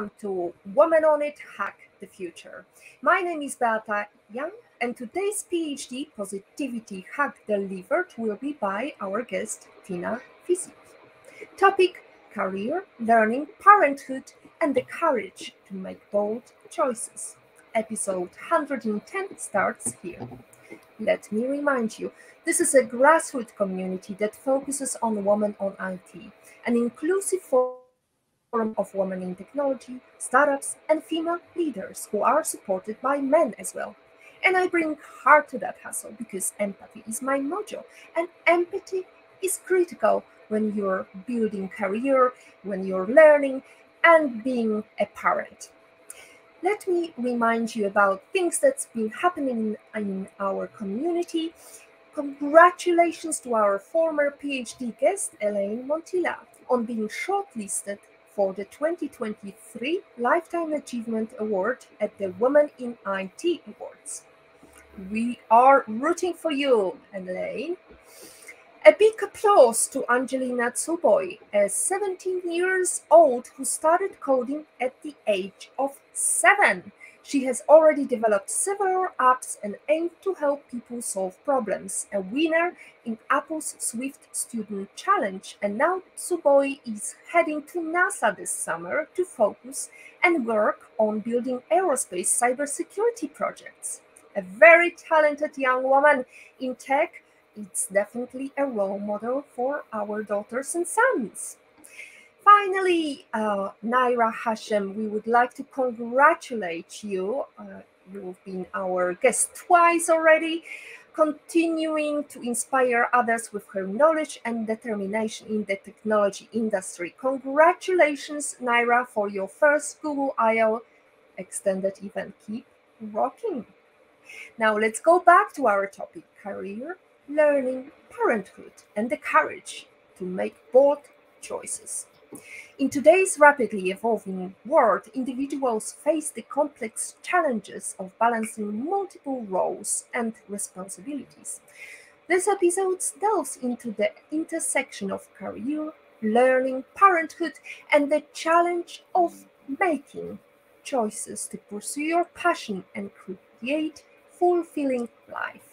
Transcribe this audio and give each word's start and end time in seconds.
Welcome 0.00 0.16
to 0.22 0.54
Woman 0.74 1.04
on 1.04 1.20
It 1.20 1.38
Hack 1.58 1.90
the 2.00 2.06
Future. 2.06 2.64
My 3.02 3.20
name 3.20 3.42
is 3.42 3.54
Beata 3.54 4.06
Young, 4.32 4.52
and 4.80 4.96
today's 4.96 5.44
PHD 5.52 6.06
Positivity 6.16 7.04
Hack 7.14 7.36
delivered 7.46 8.06
will 8.16 8.36
be 8.36 8.54
by 8.54 8.94
our 8.98 9.20
guest 9.22 9.68
Tina 9.84 10.22
Fisic. 10.48 10.72
Topic 11.58 12.02
Career, 12.32 12.84
Learning, 12.98 13.46
Parenthood, 13.62 14.32
and 14.62 14.74
the 14.74 14.80
Courage 14.80 15.52
to 15.68 15.74
Make 15.74 16.10
Bold 16.10 16.44
Choices. 16.70 17.36
Episode 17.74 18.30
110 18.48 19.36
starts 19.36 19.96
here. 20.00 20.26
Let 20.98 21.30
me 21.30 21.46
remind 21.46 21.98
you 21.98 22.10
this 22.46 22.58
is 22.58 22.74
a 22.74 22.84
grassroots 22.84 23.54
community 23.54 24.14
that 24.14 24.34
focuses 24.34 24.96
on 25.02 25.26
women 25.26 25.56
on 25.60 25.76
IT, 25.78 26.32
an 26.64 26.76
inclusive 26.76 27.42
forum 27.42 27.79
of 28.52 28.92
women 28.94 29.22
in 29.22 29.36
technology, 29.36 30.00
startups, 30.18 30.74
and 30.88 31.04
female 31.04 31.38
leaders 31.54 32.08
who 32.10 32.22
are 32.22 32.42
supported 32.42 33.00
by 33.00 33.18
men 33.18 33.54
as 33.60 33.74
well. 33.76 33.94
And 34.44 34.56
I 34.56 34.66
bring 34.66 34.96
heart 35.22 35.48
to 35.50 35.58
that 35.58 35.76
hustle 35.84 36.12
because 36.18 36.52
empathy 36.58 37.04
is 37.06 37.22
my 37.22 37.38
mojo, 37.38 37.84
and 38.16 38.26
empathy 38.48 39.06
is 39.40 39.60
critical 39.64 40.24
when 40.48 40.74
you're 40.74 41.06
building 41.28 41.68
career, 41.68 42.32
when 42.64 42.84
you're 42.84 43.06
learning, 43.06 43.62
and 44.02 44.42
being 44.42 44.82
a 44.98 45.06
parent. 45.06 45.70
Let 46.60 46.88
me 46.88 47.14
remind 47.16 47.76
you 47.76 47.86
about 47.86 48.24
things 48.32 48.58
that's 48.58 48.86
been 48.86 49.10
happening 49.10 49.76
in 49.94 50.28
our 50.40 50.66
community. 50.66 51.54
Congratulations 52.14 53.38
to 53.40 53.54
our 53.54 53.78
former 53.78 54.34
PHD 54.42 54.98
guest, 54.98 55.34
Elaine 55.40 55.86
Montilla, 55.86 56.38
on 56.68 56.84
being 56.84 57.08
shortlisted 57.08 57.98
for 58.34 58.52
the 58.52 58.64
2023 58.64 60.00
Lifetime 60.18 60.72
Achievement 60.72 61.32
Award 61.38 61.86
at 62.00 62.16
the 62.18 62.28
Women 62.38 62.70
in 62.78 62.96
IT 63.06 63.60
Awards. 63.66 64.22
We 65.10 65.40
are 65.50 65.84
rooting 65.86 66.34
for 66.34 66.50
you, 66.50 66.98
Elaine. 67.14 67.76
A 68.86 68.92
big 68.92 69.22
applause 69.22 69.86
to 69.88 70.10
Angelina 70.10 70.70
Tsuboi, 70.70 71.38
a 71.52 71.68
17 71.68 72.50
years 72.50 73.02
old 73.10 73.48
who 73.56 73.64
started 73.64 74.20
coding 74.20 74.64
at 74.80 74.94
the 75.02 75.14
age 75.26 75.70
of 75.78 75.98
seven. 76.12 76.92
She 77.22 77.44
has 77.44 77.62
already 77.68 78.04
developed 78.04 78.50
several 78.50 79.08
apps 79.18 79.58
and 79.62 79.76
aimed 79.88 80.10
to 80.22 80.34
help 80.34 80.68
people 80.70 81.02
solve 81.02 81.42
problems. 81.44 82.06
A 82.12 82.20
winner 82.20 82.76
in 83.04 83.18
Apple's 83.28 83.76
Swift 83.78 84.34
Student 84.34 84.94
Challenge, 84.96 85.56
and 85.62 85.76
now 85.76 86.02
Tsuboi 86.16 86.80
is 86.86 87.14
heading 87.32 87.62
to 87.64 87.80
NASA 87.80 88.34
this 88.36 88.50
summer 88.50 89.08
to 89.14 89.24
focus 89.24 89.90
and 90.24 90.46
work 90.46 90.90
on 90.98 91.20
building 91.20 91.62
aerospace 91.70 92.28
cybersecurity 92.28 93.32
projects. 93.32 94.00
A 94.34 94.42
very 94.42 94.90
talented 94.90 95.58
young 95.58 95.82
woman 95.82 96.24
in 96.58 96.74
tech, 96.76 97.22
it's 97.56 97.86
definitely 97.86 98.52
a 98.56 98.64
role 98.64 98.98
model 98.98 99.44
for 99.54 99.84
our 99.92 100.22
daughters 100.22 100.74
and 100.74 100.86
sons. 100.86 101.58
Finally, 102.44 103.26
uh, 103.34 103.70
Naira 103.84 104.32
Hashem, 104.32 104.96
we 104.96 105.06
would 105.06 105.26
like 105.26 105.52
to 105.54 105.62
congratulate 105.64 107.04
you. 107.04 107.44
Uh, 107.58 107.82
you've 108.12 108.42
been 108.44 108.66
our 108.74 109.14
guest 109.14 109.54
twice 109.54 110.08
already, 110.08 110.64
continuing 111.14 112.24
to 112.24 112.40
inspire 112.40 113.08
others 113.12 113.52
with 113.52 113.66
her 113.74 113.86
knowledge 113.86 114.40
and 114.44 114.66
determination 114.66 115.48
in 115.48 115.64
the 115.64 115.76
technology 115.76 116.48
industry. 116.52 117.14
Congratulations, 117.20 118.56
Naira, 118.62 119.06
for 119.06 119.28
your 119.28 119.48
first 119.48 120.00
Google 120.00 120.34
I/O 120.38 120.82
extended 121.36 122.02
event. 122.02 122.34
Keep 122.46 122.66
rocking. 123.12 123.66
Now 124.58 124.78
let's 124.78 125.00
go 125.00 125.18
back 125.18 125.52
to 125.54 125.66
our 125.66 125.86
topic 125.86 126.24
career, 126.42 126.96
learning, 127.28 127.90
parenthood, 128.10 128.72
and 128.96 129.10
the 129.10 129.16
courage 129.16 129.86
to 130.18 130.24
make 130.24 130.56
bold 130.72 131.00
choices. 131.42 132.06
In 132.78 132.88
today's 132.88 133.38
rapidly 133.38 133.90
evolving 133.90 134.54
world, 134.64 135.08
individuals 135.14 135.92
face 135.92 136.30
the 136.30 136.42
complex 136.42 137.14
challenges 137.22 137.94
of 137.98 138.18
balancing 138.18 138.84
multiple 138.84 139.42
roles 139.42 140.04
and 140.14 140.32
responsibilities. 140.48 141.60
This 142.28 142.48
episode 142.48 143.02
delves 143.20 143.56
into 143.56 143.90
the 143.90 144.12
intersection 144.30 145.10
of 145.10 145.32
career, 145.34 145.92
learning, 146.22 146.84
parenthood, 146.94 147.54
and 147.92 148.10
the 148.10 148.22
challenge 148.32 149.02
of 149.14 149.44
making 149.80 150.38
choices 150.82 151.46
to 151.48 151.58
pursue 151.58 152.02
your 152.02 152.24
passion 152.24 152.84
and 152.94 153.10
create 153.14 154.04
fulfilling 154.30 155.08
life. 155.30 155.69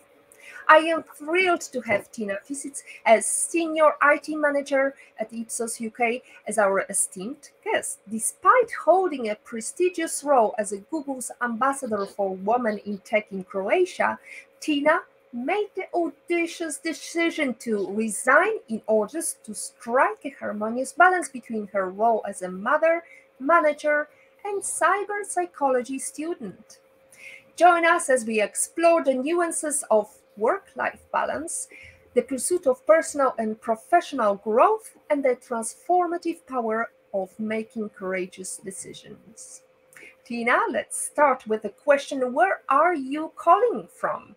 I 0.69 0.79
am 0.79 1.03
thrilled 1.03 1.61
to 1.61 1.79
have 1.81 2.11
Tina 2.11 2.39
Fisic 2.45 2.83
as 3.05 3.25
Senior 3.25 3.91
IT 4.03 4.28
Manager 4.29 4.95
at 5.17 5.31
Ipsos 5.31 5.79
UK 5.81 6.22
as 6.45 6.57
our 6.57 6.81
esteemed 6.89 7.51
guest. 7.63 8.00
Despite 8.09 8.72
holding 8.83 9.29
a 9.29 9.35
prestigious 9.35 10.25
role 10.25 10.53
as 10.57 10.73
a 10.73 10.79
Google's 10.79 11.31
ambassador 11.41 12.05
for 12.05 12.35
women 12.35 12.79
in 12.79 12.97
tech 13.00 13.31
in 13.31 13.45
Croatia, 13.45 14.19
Tina 14.59 15.00
made 15.31 15.69
the 15.75 15.85
audacious 15.94 16.78
decision 16.78 17.53
to 17.59 17.89
resign 17.91 18.57
in 18.67 18.81
order 18.88 19.22
to 19.44 19.53
strike 19.53 20.25
a 20.25 20.35
harmonious 20.38 20.91
balance 20.91 21.29
between 21.29 21.67
her 21.67 21.89
role 21.89 22.23
as 22.28 22.41
a 22.41 22.51
mother, 22.51 23.03
manager, 23.39 24.09
and 24.44 24.61
cyber 24.61 25.23
psychology 25.25 25.99
student. 25.99 26.79
Join 27.55 27.85
us 27.85 28.09
as 28.09 28.25
we 28.25 28.41
explore 28.41 29.03
the 29.03 29.13
nuances 29.13 29.84
of 29.89 30.09
work 30.38 30.68
life 30.75 31.02
balance, 31.12 31.68
the 32.14 32.22
pursuit 32.22 32.66
of 32.68 32.86
personal 32.86 33.36
and 33.38 33.59
professional 33.62 34.36
growth, 34.36 34.98
and 35.09 35.24
the 35.24 35.36
transformative 35.36 36.46
power 36.48 36.90
of 37.14 37.38
making 37.40 37.90
courageous 37.90 38.58
decisions. 38.58 39.62
Tina, 40.26 40.58
let's 40.72 41.00
start 41.00 41.47
with 41.47 41.64
a 41.66 41.70
question 41.70 42.34
Where 42.34 42.62
are 42.70 42.94
you 42.94 43.31
calling 43.36 43.88
from? 43.88 44.36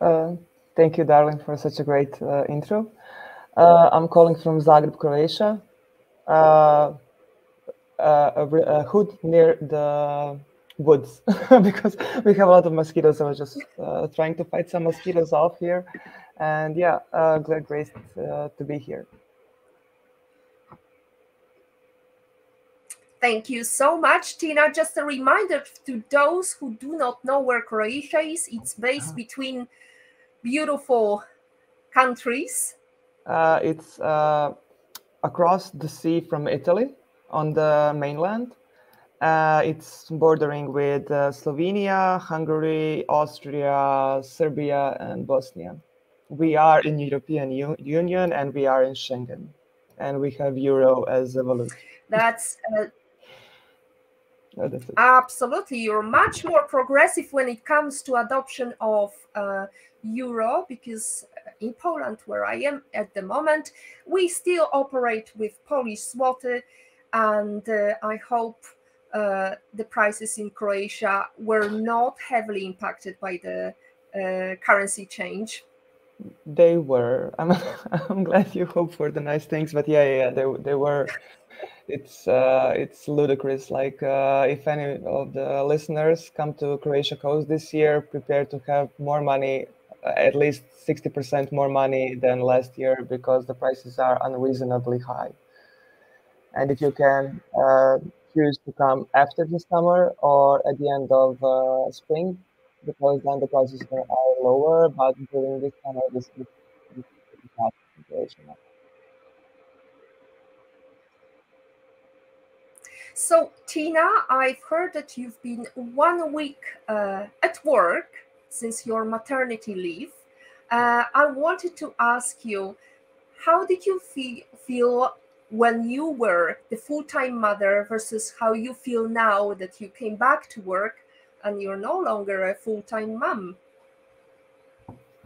Uh, 0.00 0.36
thank 0.76 0.98
you, 0.98 1.04
darling, 1.04 1.38
for 1.38 1.56
such 1.56 1.78
a 1.78 1.84
great 1.84 2.20
uh, 2.22 2.44
intro. 2.48 2.90
Uh, 3.56 3.90
I'm 3.92 4.08
calling 4.08 4.34
from 4.34 4.60
Zagreb, 4.60 4.96
Croatia, 4.98 5.60
uh, 6.26 6.92
uh, 7.98 8.30
a 8.66 8.82
hood 8.84 9.18
near 9.22 9.56
the 9.60 10.38
woods 10.80 11.20
because 11.62 11.96
we 12.24 12.34
have 12.34 12.48
a 12.48 12.50
lot 12.50 12.66
of 12.66 12.72
mosquitoes. 12.72 13.20
I 13.20 13.24
was 13.24 13.38
just 13.38 13.58
uh, 13.78 14.06
trying 14.08 14.34
to 14.36 14.44
fight 14.44 14.70
some 14.70 14.84
mosquitoes 14.84 15.32
off 15.32 15.58
here. 15.58 15.84
And 16.38 16.76
yeah, 16.76 17.00
uh, 17.12 17.38
glad 17.38 17.66
Grace 17.66 17.90
uh, 18.16 18.48
to 18.56 18.64
be 18.64 18.78
here. 18.78 19.06
Thank 23.20 23.50
you 23.50 23.64
so 23.64 23.98
much, 23.98 24.38
Tina. 24.38 24.72
Just 24.72 24.96
a 24.96 25.04
reminder 25.04 25.62
to 25.84 26.02
those 26.08 26.52
who 26.52 26.74
do 26.76 26.96
not 26.96 27.22
know 27.22 27.40
where 27.40 27.60
Croatia 27.60 28.20
is, 28.20 28.48
it's 28.50 28.72
based 28.72 29.14
between 29.14 29.68
beautiful 30.42 31.22
countries. 31.92 32.76
Uh, 33.26 33.60
it's 33.62 34.00
uh, 34.00 34.54
across 35.22 35.70
the 35.70 35.86
sea 35.86 36.20
from 36.20 36.48
Italy 36.48 36.94
on 37.28 37.52
the 37.52 37.92
mainland 37.94 38.52
uh, 39.20 39.62
it's 39.64 40.08
bordering 40.10 40.72
with 40.72 41.10
uh, 41.10 41.30
Slovenia, 41.30 42.20
Hungary, 42.20 43.04
Austria, 43.08 44.20
Serbia, 44.22 44.96
and 45.00 45.26
Bosnia. 45.26 45.76
We 46.28 46.56
are 46.56 46.80
in 46.80 46.98
European 46.98 47.50
U- 47.50 47.76
Union 47.78 48.32
and 48.32 48.54
we 48.54 48.66
are 48.66 48.84
in 48.84 48.94
Schengen, 48.94 49.48
and 49.98 50.20
we 50.20 50.30
have 50.32 50.56
euro 50.56 51.02
as 51.04 51.36
a 51.36 51.42
valuta. 51.42 51.74
That's, 52.08 52.56
uh, 52.78 52.86
absolutely. 54.96 55.78
You're 55.78 56.02
much 56.02 56.44
more 56.44 56.62
progressive 56.64 57.32
when 57.32 57.48
it 57.48 57.64
comes 57.64 58.02
to 58.02 58.16
adoption 58.16 58.74
of 58.80 59.12
uh, 59.34 59.66
euro 60.02 60.66
because 60.68 61.26
uh, 61.46 61.50
in 61.60 61.74
Poland, 61.74 62.18
where 62.26 62.44
I 62.44 62.56
am 62.56 62.82
at 62.94 63.12
the 63.14 63.22
moment, 63.22 63.72
we 64.06 64.28
still 64.28 64.68
operate 64.72 65.32
with 65.36 65.64
Polish 65.66 66.00
zloty, 66.00 66.62
and 67.12 67.68
uh, 67.68 67.94
I 68.02 68.16
hope 68.16 68.64
uh, 69.12 69.54
the 69.74 69.84
prices 69.84 70.38
in 70.38 70.50
Croatia 70.50 71.26
were 71.38 71.68
not 71.68 72.16
heavily 72.28 72.66
impacted 72.66 73.18
by 73.20 73.40
the 73.42 73.74
uh, 74.14 74.56
currency 74.64 75.06
change. 75.06 75.64
They 76.46 76.76
were. 76.76 77.32
I'm, 77.38 77.52
I'm 78.08 78.24
glad 78.24 78.54
you 78.54 78.66
hope 78.66 78.94
for 78.94 79.10
the 79.10 79.20
nice 79.20 79.46
things, 79.46 79.72
but 79.72 79.88
yeah, 79.88 80.04
yeah, 80.04 80.30
they, 80.30 80.44
they 80.60 80.74
were. 80.74 81.08
It's 81.88 82.28
uh, 82.28 82.72
it's 82.76 83.08
ludicrous. 83.08 83.70
Like 83.70 84.02
uh, 84.02 84.46
if 84.48 84.68
any 84.68 85.04
of 85.04 85.32
the 85.32 85.64
listeners 85.64 86.30
come 86.36 86.54
to 86.54 86.78
Croatia 86.78 87.16
Coast 87.16 87.48
this 87.48 87.74
year, 87.74 88.00
prepare 88.00 88.44
to 88.46 88.60
have 88.66 88.90
more 88.98 89.20
money, 89.20 89.66
uh, 90.04 90.12
at 90.16 90.34
least 90.34 90.62
sixty 90.86 91.08
percent 91.08 91.52
more 91.52 91.68
money 91.68 92.14
than 92.14 92.40
last 92.40 92.78
year, 92.78 93.04
because 93.08 93.46
the 93.46 93.54
prices 93.54 93.98
are 93.98 94.18
unreasonably 94.24 95.00
high. 95.00 95.32
And 96.54 96.70
if 96.70 96.80
you 96.80 96.90
can 96.92 97.40
uh, 97.58 97.98
choose 98.34 98.58
to 98.66 98.72
come 98.72 99.06
after 99.14 99.44
the 99.44 99.58
summer 99.58 100.14
or 100.18 100.66
at 100.68 100.78
the 100.78 100.88
end 100.90 101.10
of 101.10 101.42
uh, 101.42 101.90
spring 101.90 102.38
because 102.86 103.20
then 103.24 103.40
the 103.40 103.46
prices 103.46 103.82
are 103.92 104.04
lower. 104.42 104.88
But 104.88 105.14
during 105.32 105.60
this 105.60 105.72
summer, 105.84 106.00
this 106.12 106.30
is 106.38 106.46
the 106.96 107.04
situation. 108.08 108.44
So, 113.14 113.50
Tina, 113.66 114.08
I've 114.30 114.62
heard 114.68 114.92
that 114.94 115.18
you've 115.18 115.40
been 115.42 115.66
one 115.74 116.32
week 116.32 116.62
uh, 116.88 117.26
at 117.42 117.62
work 117.64 118.12
since 118.48 118.86
your 118.86 119.04
maternity 119.04 119.74
leave. 119.74 120.12
Uh, 120.70 121.04
I 121.14 121.26
wanted 121.26 121.76
to 121.78 121.92
ask 121.98 122.44
you, 122.44 122.76
how 123.44 123.66
did 123.66 123.84
you 123.84 124.00
feel 124.00 125.14
when 125.50 125.88
you 125.88 126.06
were 126.06 126.58
the 126.70 126.76
full-time 126.76 127.40
mother 127.40 127.86
versus 127.88 128.34
how 128.38 128.52
you 128.52 128.72
feel 128.72 129.08
now 129.08 129.54
that 129.54 129.80
you 129.80 129.88
came 129.88 130.16
back 130.16 130.48
to 130.50 130.60
work 130.60 131.04
and 131.44 131.60
you're 131.60 131.76
no 131.76 131.98
longer 131.98 132.48
a 132.48 132.54
full-time 132.54 133.18
mom? 133.18 133.56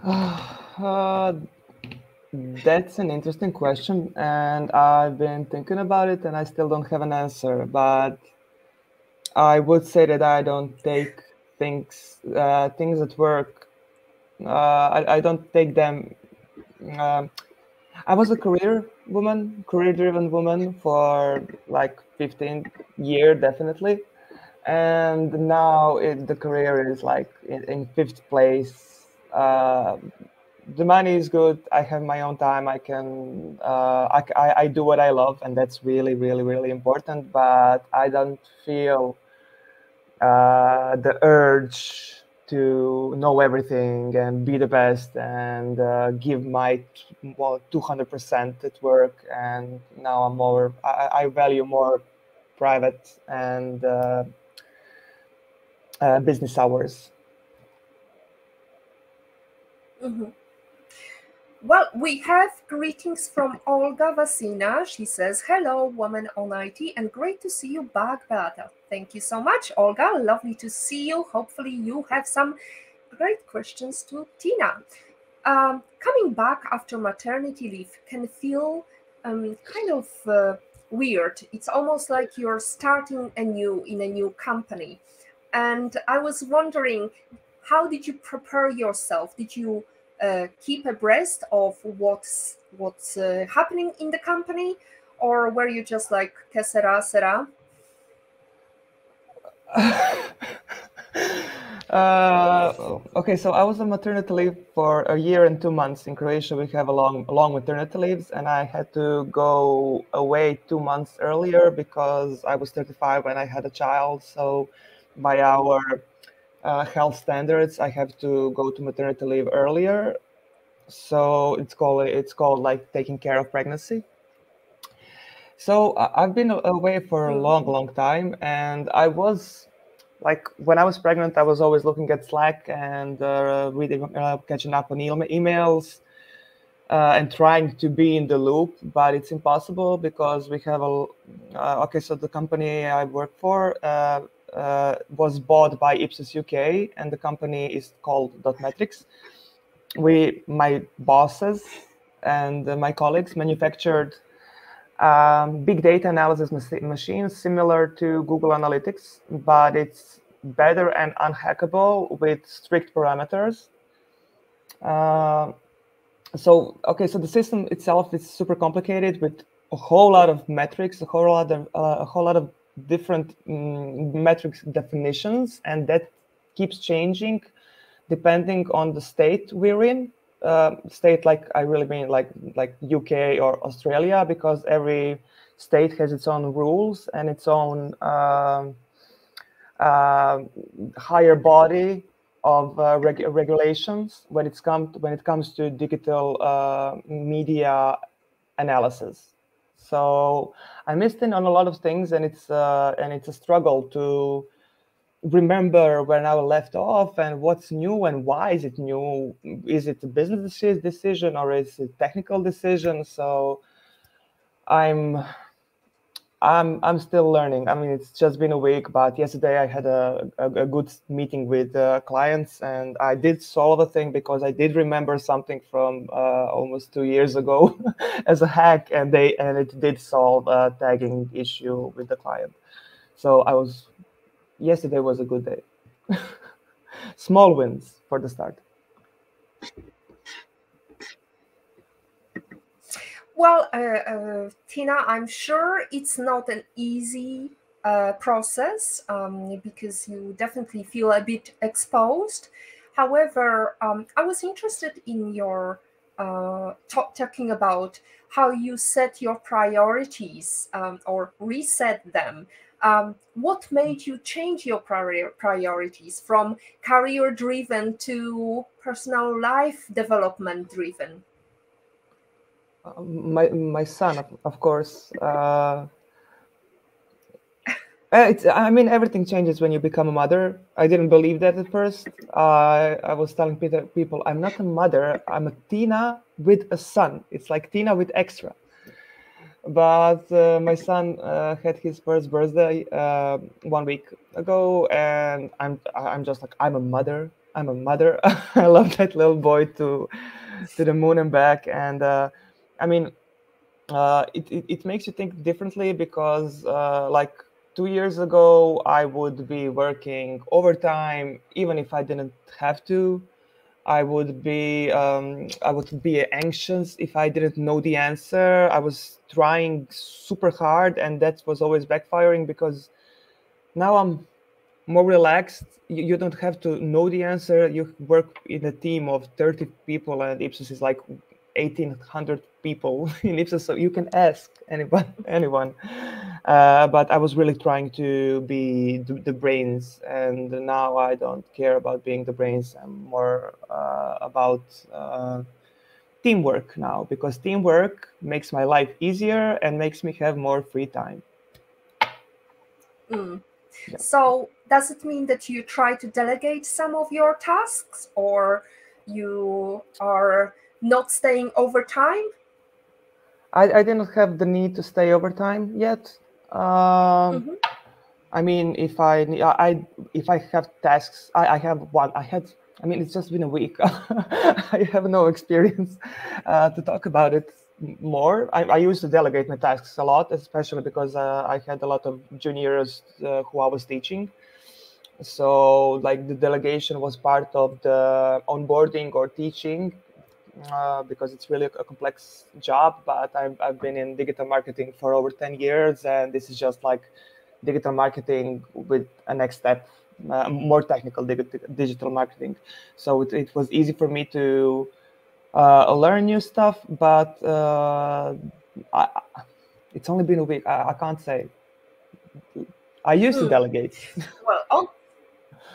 Uh, 0.76 1.32
that's 2.64 2.98
an 2.98 3.12
interesting 3.12 3.52
question, 3.52 4.12
and 4.16 4.68
I've 4.72 5.18
been 5.18 5.44
thinking 5.44 5.78
about 5.78 6.08
it, 6.08 6.24
and 6.24 6.36
I 6.36 6.42
still 6.42 6.68
don't 6.68 6.84
have 6.90 7.00
an 7.00 7.12
answer. 7.12 7.64
But 7.64 8.18
I 9.36 9.60
would 9.60 9.86
say 9.86 10.06
that 10.06 10.20
I 10.20 10.42
don't 10.42 10.76
take 10.82 11.20
things 11.60 12.16
uh, 12.34 12.70
things 12.70 13.00
at 13.00 13.16
work. 13.16 13.68
Uh, 14.44 14.48
I, 14.48 15.16
I 15.16 15.20
don't 15.20 15.52
take 15.52 15.76
them. 15.76 16.16
Um, 16.98 17.30
I 18.06 18.14
was 18.14 18.30
a 18.30 18.36
career 18.36 18.84
woman, 19.06 19.64
career-driven 19.66 20.30
woman 20.30 20.74
for 20.74 21.42
like 21.68 21.98
15 22.18 22.70
year 22.98 23.34
definitely, 23.34 24.00
and 24.66 25.32
now 25.48 25.96
it, 25.98 26.26
the 26.26 26.36
career 26.36 26.90
is 26.90 27.02
like 27.02 27.30
in, 27.48 27.64
in 27.64 27.86
fifth 27.86 28.28
place. 28.28 29.06
Uh, 29.32 29.96
the 30.76 30.84
money 30.84 31.14
is 31.16 31.28
good. 31.28 31.58
I 31.72 31.82
have 31.82 32.02
my 32.02 32.22
own 32.22 32.36
time. 32.38 32.68
I 32.68 32.78
can 32.78 33.58
uh, 33.62 34.20
I, 34.36 34.54
I 34.56 34.66
do 34.68 34.84
what 34.84 35.00
I 35.00 35.10
love, 35.10 35.38
and 35.42 35.56
that's 35.56 35.84
really 35.84 36.14
really 36.14 36.42
really 36.42 36.70
important. 36.70 37.32
But 37.32 37.84
I 37.92 38.08
don't 38.08 38.40
feel 38.64 39.16
uh, 40.20 40.96
the 40.96 41.18
urge 41.22 42.23
to 42.46 43.14
know 43.16 43.40
everything 43.40 44.14
and 44.16 44.44
be 44.44 44.58
the 44.58 44.66
best 44.66 45.16
and 45.16 45.80
uh, 45.80 46.10
give 46.12 46.44
my 46.44 46.80
well 47.36 47.60
200% 47.72 48.64
at 48.64 48.82
work. 48.82 49.16
And 49.34 49.80
now 49.96 50.22
I'm 50.24 50.36
more 50.36 50.72
I, 50.84 51.08
I 51.12 51.26
value 51.26 51.64
more 51.64 52.02
private 52.56 53.18
and 53.28 53.84
uh, 53.84 54.24
uh, 56.00 56.20
business 56.20 56.58
hours. 56.58 57.10
Mm-hmm. 60.02 60.30
Well, 61.62 61.88
we 61.94 62.18
have 62.18 62.50
greetings 62.68 63.26
from 63.26 63.58
Olga 63.66 64.14
Vasina. 64.14 64.86
She 64.86 65.06
says, 65.06 65.42
Hello, 65.46 65.86
woman 65.86 66.28
on 66.36 66.52
IT, 66.52 66.92
and 66.94 67.10
great 67.10 67.40
to 67.40 67.48
see 67.48 67.68
you 67.68 67.84
back, 67.84 68.28
Beata. 68.28 68.70
Thank 68.94 69.12
you 69.12 69.20
so 69.20 69.40
much, 69.40 69.72
Olga. 69.76 70.08
Lovely 70.20 70.54
to 70.54 70.70
see 70.70 71.08
you. 71.08 71.24
Hopefully, 71.32 71.74
you 71.88 72.06
have 72.10 72.28
some 72.28 72.54
great 73.18 73.44
questions 73.44 74.04
to 74.04 74.24
Tina. 74.38 74.84
Um, 75.44 75.82
coming 75.98 76.32
back 76.32 76.62
after 76.70 76.96
maternity 76.96 77.68
leave 77.72 77.90
can 78.08 78.28
feel 78.28 78.86
um, 79.24 79.58
kind 79.64 79.90
of 79.90 80.06
uh, 80.28 80.56
weird. 80.90 81.40
It's 81.52 81.66
almost 81.66 82.08
like 82.08 82.38
you're 82.38 82.60
starting 82.60 83.32
anew 83.36 83.82
in 83.82 84.00
a 84.00 84.06
new 84.06 84.30
company. 84.30 85.00
And 85.52 85.96
I 86.06 86.18
was 86.18 86.44
wondering, 86.44 87.10
how 87.62 87.88
did 87.88 88.06
you 88.06 88.12
prepare 88.12 88.70
yourself? 88.70 89.36
Did 89.36 89.56
you 89.56 89.82
uh, 90.22 90.46
keep 90.64 90.86
abreast 90.86 91.42
of 91.50 91.78
what's 91.82 92.58
what's 92.76 93.16
uh, 93.16 93.44
happening 93.52 93.90
in 93.98 94.12
the 94.12 94.20
company, 94.20 94.76
or 95.18 95.50
were 95.50 95.66
you 95.66 95.82
just 95.82 96.12
like 96.12 96.32
que 96.52 96.62
sera 96.62 97.02
sera? 97.02 97.48
uh, 101.90 103.00
okay, 103.16 103.36
so 103.36 103.52
I 103.52 103.62
was 103.64 103.80
on 103.80 103.88
maternity 103.88 104.32
leave 104.32 104.56
for 104.74 105.02
a 105.02 105.16
year 105.16 105.44
and 105.44 105.60
two 105.60 105.70
months. 105.70 106.06
In 106.06 106.14
Croatia, 106.16 106.56
we 106.56 106.66
have 106.68 106.88
a 106.88 106.92
long, 106.92 107.24
long 107.28 107.52
maternity 107.54 107.98
leaves, 107.98 108.30
and 108.30 108.48
I 108.48 108.64
had 108.64 108.92
to 108.94 109.24
go 109.30 110.04
away 110.12 110.60
two 110.68 110.80
months 110.80 111.18
earlier 111.20 111.70
because 111.70 112.44
I 112.44 112.56
was 112.56 112.70
35 112.70 113.24
when 113.24 113.36
I 113.36 113.44
had 113.46 113.64
a 113.66 113.70
child. 113.70 114.22
So, 114.22 114.68
by 115.16 115.40
our 115.40 115.80
uh, 116.62 116.84
health 116.84 117.16
standards, 117.16 117.78
I 117.78 117.90
have 117.90 118.16
to 118.18 118.50
go 118.52 118.70
to 118.70 118.82
maternity 118.82 119.24
leave 119.24 119.48
earlier. 119.52 120.16
So 120.88 121.54
it's 121.56 121.74
called 121.74 122.06
it's 122.08 122.32
called 122.34 122.60
like 122.60 122.92
taking 122.92 123.18
care 123.18 123.38
of 123.38 123.50
pregnancy. 123.50 124.04
So 125.56 125.96
I've 125.96 126.34
been 126.34 126.50
away 126.50 127.00
for 127.00 127.28
a 127.28 127.36
long, 127.36 127.66
long 127.66 127.88
time, 127.94 128.36
and 128.40 128.90
I 128.92 129.08
was 129.08 129.68
like 130.20 130.48
when 130.58 130.78
I 130.78 130.84
was 130.84 130.98
pregnant, 130.98 131.36
I 131.38 131.42
was 131.42 131.60
always 131.60 131.84
looking 131.84 132.10
at 132.10 132.24
Slack 132.24 132.68
and 132.68 133.20
uh, 133.22 133.70
reading, 133.72 134.14
uh, 134.16 134.38
catching 134.48 134.74
up 134.74 134.90
on 134.90 134.98
emails, 134.98 136.00
uh, 136.90 137.14
and 137.16 137.30
trying 137.30 137.76
to 137.76 137.88
be 137.88 138.16
in 138.16 138.26
the 138.26 138.38
loop. 138.38 138.76
But 138.82 139.14
it's 139.14 139.30
impossible 139.30 139.96
because 139.96 140.48
we 140.48 140.58
have 140.60 140.82
a 140.82 141.06
uh, 141.54 141.84
okay. 141.84 142.00
So 142.00 142.14
the 142.14 142.28
company 142.28 142.86
I 142.86 143.04
work 143.04 143.38
for 143.38 143.76
uh, 143.82 144.22
uh, 144.52 144.96
was 145.16 145.38
bought 145.38 145.78
by 145.78 145.96
Ipsos 145.96 146.34
UK, 146.34 146.90
and 146.96 147.12
the 147.12 147.18
company 147.18 147.66
is 147.66 147.92
called 148.02 148.42
DotMetrics. 148.42 149.04
We, 149.96 150.42
my 150.48 150.82
bosses 150.98 151.62
and 152.24 152.66
my 152.80 152.90
colleagues, 152.90 153.36
manufactured 153.36 154.16
um, 155.00 155.64
big 155.64 155.82
data 155.82 156.08
analysis 156.08 156.50
machines 156.80 157.36
similar 157.36 157.88
to 157.88 158.22
Google 158.24 158.50
Analytics, 158.50 159.20
but 159.30 159.76
it's 159.76 160.20
better 160.44 160.90
and 160.90 161.14
unhackable 161.16 162.18
with 162.20 162.46
strict 162.46 162.94
parameters. 162.94 163.68
Uh, 164.82 165.52
so, 166.36 166.78
okay, 166.86 167.06
so 167.06 167.18
the 167.18 167.28
system 167.28 167.68
itself 167.70 168.12
is 168.12 168.28
super 168.28 168.54
complicated 168.54 169.20
with 169.20 169.42
a 169.72 169.76
whole 169.76 170.12
lot 170.12 170.28
of 170.28 170.48
metrics, 170.48 171.00
a 171.00 171.06
whole 171.06 171.26
lot 171.26 171.50
of 171.50 171.68
uh, 171.74 171.96
a 172.00 172.04
whole 172.04 172.24
lot 172.24 172.36
of 172.36 172.50
different 172.86 173.36
um, 173.48 174.22
metrics 174.22 174.62
definitions, 174.62 175.60
and 175.64 175.86
that 175.86 176.10
keeps 176.54 176.78
changing 176.78 177.42
depending 178.08 178.66
on 178.72 178.92
the 178.92 179.00
state 179.00 179.50
we're 179.52 179.82
in. 179.82 180.12
Uh, 180.42 180.76
state 180.90 181.24
like 181.24 181.48
I 181.54 181.60
really 181.60 181.86
mean 181.86 182.08
like 182.08 182.28
like 182.54 182.76
UK 182.82 183.40
or 183.40 183.64
Australia 183.64 184.24
because 184.28 184.62
every 184.66 185.18
state 185.56 185.96
has 185.98 186.12
its 186.12 186.26
own 186.28 186.52
rules 186.52 187.08
and 187.14 187.30
its 187.30 187.48
own 187.48 187.94
uh, 188.02 188.66
uh, 189.80 190.40
higher 190.98 191.34
body 191.34 192.04
of 192.44 192.78
uh, 192.78 192.98
reg 192.98 193.24
regulations 193.26 194.26
when 194.28 194.46
it's 194.46 194.60
come 194.60 194.92
to, 194.92 194.98
when 194.98 195.12
it 195.12 195.24
comes 195.24 195.54
to 195.54 195.70
digital 195.70 196.36
uh, 196.40 196.96
media 197.08 197.96
analysis. 198.58 199.32
So 199.76 200.54
I 200.86 200.94
missed 200.94 201.22
in 201.22 201.32
on 201.32 201.44
a 201.44 201.50
lot 201.50 201.66
of 201.66 201.78
things, 201.78 202.12
and 202.12 202.24
it's 202.24 202.50
uh, 202.50 202.94
and 202.98 203.12
it's 203.12 203.28
a 203.28 203.32
struggle 203.32 203.82
to 203.92 204.46
remember 205.24 206.02
where 206.02 206.24
I 206.24 206.34
left 206.34 206.74
off 206.76 207.18
and 207.18 207.40
what's 207.40 207.72
new 207.72 208.04
and 208.04 208.24
why 208.24 208.52
is 208.52 208.64
it 208.64 208.78
new? 208.78 209.34
Is 209.66 209.88
it 209.88 210.02
a 210.02 210.06
business 210.06 210.58
decision 210.60 211.36
or 211.36 211.52
is 211.52 211.78
it 211.78 211.98
technical 211.98 212.42
decision? 212.42 213.04
So 213.04 213.62
I'm 214.68 215.24
I'm 216.42 216.78
I'm 216.82 216.98
still 216.98 217.32
learning. 217.32 217.68
I 217.68 217.74
mean, 217.74 217.88
it's 217.90 218.10
just 218.10 218.38
been 218.38 218.52
a 218.52 218.58
week, 218.58 218.92
but 218.92 219.18
yesterday 219.18 219.58
I 219.58 219.66
had 219.66 219.86
a, 219.86 220.30
a, 220.36 220.50
a 220.50 220.66
good 220.66 220.92
meeting 221.08 221.46
with 221.46 221.74
uh, 221.74 222.00
clients, 222.02 222.60
and 222.60 222.98
I 223.00 223.14
did 223.14 223.42
solve 223.42 223.80
a 223.80 223.86
thing 223.86 224.12
because 224.12 224.42
I 224.42 224.50
did 224.50 224.76
remember 224.76 225.16
something 225.16 225.62
from 225.70 226.06
uh, 226.12 226.52
almost 226.52 226.92
two 226.92 227.04
years 227.04 227.34
ago 227.34 227.78
as 228.26 228.42
a 228.42 228.46
hack, 228.46 228.88
and 228.92 229.10
they 229.10 229.36
and 229.36 229.56
it 229.56 229.80
did 229.80 229.98
solve 229.98 230.46
a 230.46 230.76
tagging 230.78 231.30
issue 231.32 231.92
with 231.96 232.08
the 232.08 232.16
client. 232.16 232.52
So 233.16 233.40
I 233.42 233.54
was 233.54 233.86
yesterday 234.64 234.98
was 234.98 235.20
a 235.20 235.24
good 235.24 235.44
day. 235.44 235.62
Small 237.16 237.54
wins 237.54 238.00
for 238.08 238.18
the 238.18 238.28
start. 238.28 238.58
Well, 243.36 243.68
uh, 243.74 243.76
uh, 243.76 244.50
Tina, 244.68 244.96
I'm 245.06 245.26
sure 245.26 245.84
it's 245.90 246.18
not 246.18 246.48
an 246.48 246.62
easy 246.76 247.50
uh, 247.84 248.12
process 248.12 249.02
um, 249.08 249.60
because 249.62 250.08
you 250.08 250.34
definitely 250.38 250.84
feel 250.84 251.12
a 251.12 251.20
bit 251.20 251.54
exposed. 251.60 252.48
However, 252.94 253.76
um, 253.82 254.06
I 254.16 254.22
was 254.22 254.44
interested 254.44 255.02
in 255.06 255.34
your 255.34 255.80
uh, 256.18 256.74
talk, 256.88 257.14
talking 257.16 257.50
about 257.50 257.98
how 258.28 258.50
you 258.50 258.76
set 258.76 259.20
your 259.20 259.36
priorities 259.36 260.68
um, 260.72 261.00
or 261.04 261.34
reset 261.40 262.00
them 262.12 262.46
Um, 262.82 263.14
what 263.34 263.66
made 263.70 264.06
you 264.06 264.18
change 264.18 264.66
your 264.66 264.78
priori- 264.78 265.32
priorities 265.38 266.20
from 266.20 266.56
career 266.82 267.30
driven 267.30 267.96
to 267.98 268.64
personal 268.82 269.40
life 269.40 269.86
development 269.92 270.70
driven? 270.70 271.22
Uh, 272.84 273.00
my 273.00 273.48
my 273.48 273.84
son, 273.84 274.18
of, 274.44 274.60
course. 274.60 275.10
Uh, 275.22 275.86
uh, 278.12 278.26
it's, 278.28 278.44
I 278.46 278.70
mean, 278.70 278.88
everything 278.88 279.24
changes 279.24 279.60
when 279.60 279.72
you 279.72 279.80
become 279.80 280.06
a 280.06 280.12
mother. 280.12 280.60
I 280.76 280.86
didn't 280.86 281.08
believe 281.08 281.40
that 281.40 281.56
at 281.56 281.70
first. 281.70 282.06
Uh, 282.36 282.96
I 283.02 283.14
was 283.14 283.32
telling 283.32 283.56
Peter, 283.56 283.82
people, 283.82 284.22
I'm 284.26 284.40
not 284.40 284.60
a 284.60 284.62
mother. 284.62 285.22
I'm 285.26 285.46
a 285.46 285.52
Tina 285.70 286.22
with 286.38 286.66
a 286.70 286.76
son. 286.76 287.24
It's 287.30 287.48
like 287.48 287.72
Tina 287.72 287.94
with 287.94 288.12
extra. 288.14 288.54
But 289.66 290.30
uh, 290.30 290.60
my 290.60 290.74
son 290.74 291.18
uh, 291.20 291.56
had 291.56 291.78
his 291.78 291.98
first 291.98 292.30
birthday 292.30 292.84
uh, 292.92 293.38
one 293.62 293.84
week 293.84 294.06
ago, 294.34 294.86
and 294.86 295.50
I'm 295.58 295.80
I'm 295.94 296.24
just 296.24 296.42
like 296.42 296.54
I'm 296.60 296.74
a 296.74 296.80
mother. 296.80 297.30
I'm 297.54 297.68
a 297.68 297.74
mother. 297.74 298.20
I 298.54 298.66
love 298.66 298.96
that 298.98 299.16
little 299.16 299.36
boy 299.36 299.66
to 299.80 300.08
to 300.76 300.84
the 300.84 300.92
moon 300.92 301.18
and 301.18 301.30
back. 301.30 301.66
And 301.66 302.02
uh, 302.02 302.28
I 302.78 302.86
mean, 302.86 303.12
it, 303.90 304.46
it, 304.50 304.64
it 304.68 304.84
makes 304.84 305.06
you 305.06 305.12
think 305.12 305.42
differently 305.42 305.92
because 305.92 306.64
like 306.64 307.32
two 307.74 307.86
years 307.86 308.18
ago, 308.18 308.82
I 308.84 309.04
would 309.06 309.48
be 309.48 309.68
working 309.68 310.42
overtime, 310.52 311.40
even 311.54 311.78
if 311.78 311.94
I 311.94 312.02
didn't 312.02 312.32
have 312.58 312.84
to. 312.86 313.22
I 313.86 314.02
would 314.02 314.42
be 314.42 314.90
um, 314.92 315.48
I 315.62 315.70
would 315.70 316.02
be 316.02 316.24
anxious 316.32 316.96
if 316.98 317.16
I 317.16 317.28
didn't 317.28 317.58
know 317.58 317.80
the 317.80 317.96
answer. 317.96 318.68
I 318.72 318.78
was 318.78 319.18
trying 319.30 319.86
super 319.90 320.50
hard, 320.50 320.98
and 320.98 321.20
that 321.20 321.42
was 321.46 321.60
always 321.60 321.84
backfiring 321.84 322.46
because 322.46 322.88
now 323.74 323.96
I'm 323.96 324.26
more 324.86 325.04
relaxed. 325.04 325.64
You, 325.88 326.04
you 326.04 326.16
don't 326.16 326.38
have 326.40 326.60
to 326.60 326.80
know 326.80 327.10
the 327.10 327.24
answer. 327.24 327.68
You 327.68 327.94
work 328.00 328.40
in 328.46 328.64
a 328.66 328.72
team 328.72 329.08
of 329.08 329.28
30 329.36 329.66
people, 329.86 330.22
and 330.22 330.40
Ipsos 330.42 330.70
is 330.70 330.82
like 330.82 331.00
1800 331.56 332.42
people 332.62 333.10
in 333.22 333.38
Ipsos, 333.38 333.64
so 333.64 333.74
you 333.74 333.90
can 333.90 334.08
ask 334.14 334.50
anyone. 334.68 335.06
anyone. 335.26 335.74
Uh, 336.44 336.86
but 336.88 337.10
I 337.10 337.16
was 337.16 337.36
really 337.36 337.54
trying 337.54 337.90
to 337.90 338.42
be 338.42 338.98
the, 338.98 339.14
the, 339.14 339.32
brains, 339.32 340.00
and 340.06 340.50
now 340.50 340.96
I 340.98 341.14
don't 341.14 341.44
care 341.54 341.76
about 341.76 342.04
being 342.04 342.24
the 342.24 342.32
brains. 342.32 342.76
I'm 342.82 343.04
more 343.04 343.54
uh, 343.70 344.18
about 344.20 344.62
uh, 344.92 345.42
teamwork 346.22 346.76
now 346.76 347.06
because 347.08 347.38
teamwork 347.38 348.08
makes 348.20 348.52
my 348.52 348.64
life 348.64 348.90
easier 349.00 349.58
and 349.62 349.78
makes 349.78 350.04
me 350.04 350.12
have 350.12 350.36
more 350.36 350.62
free 350.62 350.86
time. 350.86 351.22
Mm. 353.10 353.42
Yeah. 353.88 353.98
So, 353.98 354.48
does 354.68 354.90
it 354.90 355.04
mean 355.04 355.26
that 355.26 355.48
you 355.48 355.62
try 355.62 355.96
to 355.96 356.06
delegate 356.06 356.64
some 356.66 356.94
of 356.94 357.10
your 357.10 357.36
tasks, 357.40 358.08
or 358.14 358.64
you 359.06 359.82
are 360.00 360.54
not 360.84 361.10
staying 361.10 361.50
overtime? 361.56 362.26
I, 363.52 363.64
I 363.78 363.82
didn't 363.82 364.12
have 364.14 364.38
the 364.38 364.46
need 364.46 364.74
to 364.76 364.82
stay 364.82 365.12
overtime 365.12 365.72
yet. 365.76 366.16
Um, 366.52 366.60
mm-hmm. 366.60 367.54
I 368.32 368.42
mean, 368.42 368.74
if 368.76 369.00
I 369.00 369.22
I 369.42 369.84
if 370.12 370.28
I 370.28 370.38
have 370.52 370.68
tasks, 370.82 371.30
I, 371.34 371.46
I 371.46 371.58
have 371.58 371.78
one. 371.92 372.12
I 372.14 372.22
had. 372.22 372.52
I 372.82 372.86
mean, 372.86 373.00
it's 373.00 373.14
just 373.14 373.30
been 373.30 373.44
a 373.44 373.48
week. 373.48 373.76
I 373.80 374.88
have 374.92 375.04
no 375.04 375.26
experience 375.26 375.96
uh, 376.44 376.70
to 376.70 376.82
talk 376.82 377.06
about 377.06 377.32
it 377.32 377.54
more. 378.00 378.50
I, 378.52 378.64
I, 378.64 378.76
used 378.78 379.00
to 379.02 379.08
delegate 379.08 379.48
my 379.48 379.56
tasks 379.56 379.96
a 379.98 380.04
lot, 380.04 380.32
especially 380.32 380.82
because 380.82 381.14
uh, 381.14 381.46
I 381.46 381.60
had 381.66 381.80
a 381.82 381.86
lot 381.86 382.04
of 382.04 382.20
juniors 382.38 383.02
uh, 383.24 383.44
who 383.44 383.60
I 383.60 383.68
was 383.68 383.84
teaching. 383.84 384.30
So, 385.22 385.92
like 386.08 386.26
the 386.26 386.34
delegation 386.34 387.00
was 387.00 387.16
part 387.16 387.48
of 387.54 387.80
the 387.82 388.42
onboarding 388.48 389.14
or 389.14 389.28
teaching 389.28 389.92
uh, 390.70 391.02
because 391.02 391.32
it's 391.32 391.50
really 391.50 391.66
a 391.66 391.84
complex 391.84 392.44
job. 392.60 393.02
But 393.04 393.34
I've, 393.36 393.60
I've 393.60 393.80
been 393.80 393.96
in 393.96 394.16
digital 394.16 394.46
marketing 394.46 394.94
for 394.98 395.14
over 395.14 395.30
10 395.30 395.54
years, 395.60 396.04
and 396.04 396.32
this 396.32 396.50
is 396.50 396.58
just 396.58 396.84
like 396.84 397.02
digital 397.64 397.92
marketing 397.92 398.64
with 398.74 399.08
a 399.26 399.34
next 399.34 399.56
step, 399.56 399.88
uh, 400.30 400.48
more 400.48 400.82
technical 400.82 401.24
digital 401.24 402.10
marketing. 402.10 402.56
So 402.96 403.22
it, 403.22 403.32
it, 403.32 403.54
was 403.54 403.70
easy 403.72 403.92
for 403.92 404.08
me 404.08 404.24
to 404.26 404.88
uh, 405.54 405.94
learn 405.94 406.26
new 406.26 406.40
stuff, 406.40 406.78
but 406.88 407.42
uh, 407.42 408.34
I, 408.92 409.08
it's 409.94 410.08
only 410.08 410.24
been 410.24 410.40
a 410.40 410.44
week. 410.44 410.66
I, 410.66 410.90
I 410.90 410.92
can't 410.94 411.20
say. 411.20 411.48
I 413.04 413.14
used 413.14 413.38
to 413.38 413.44
hmm. 413.44 413.50
delegate. 413.50 413.96
Well, 414.46 414.63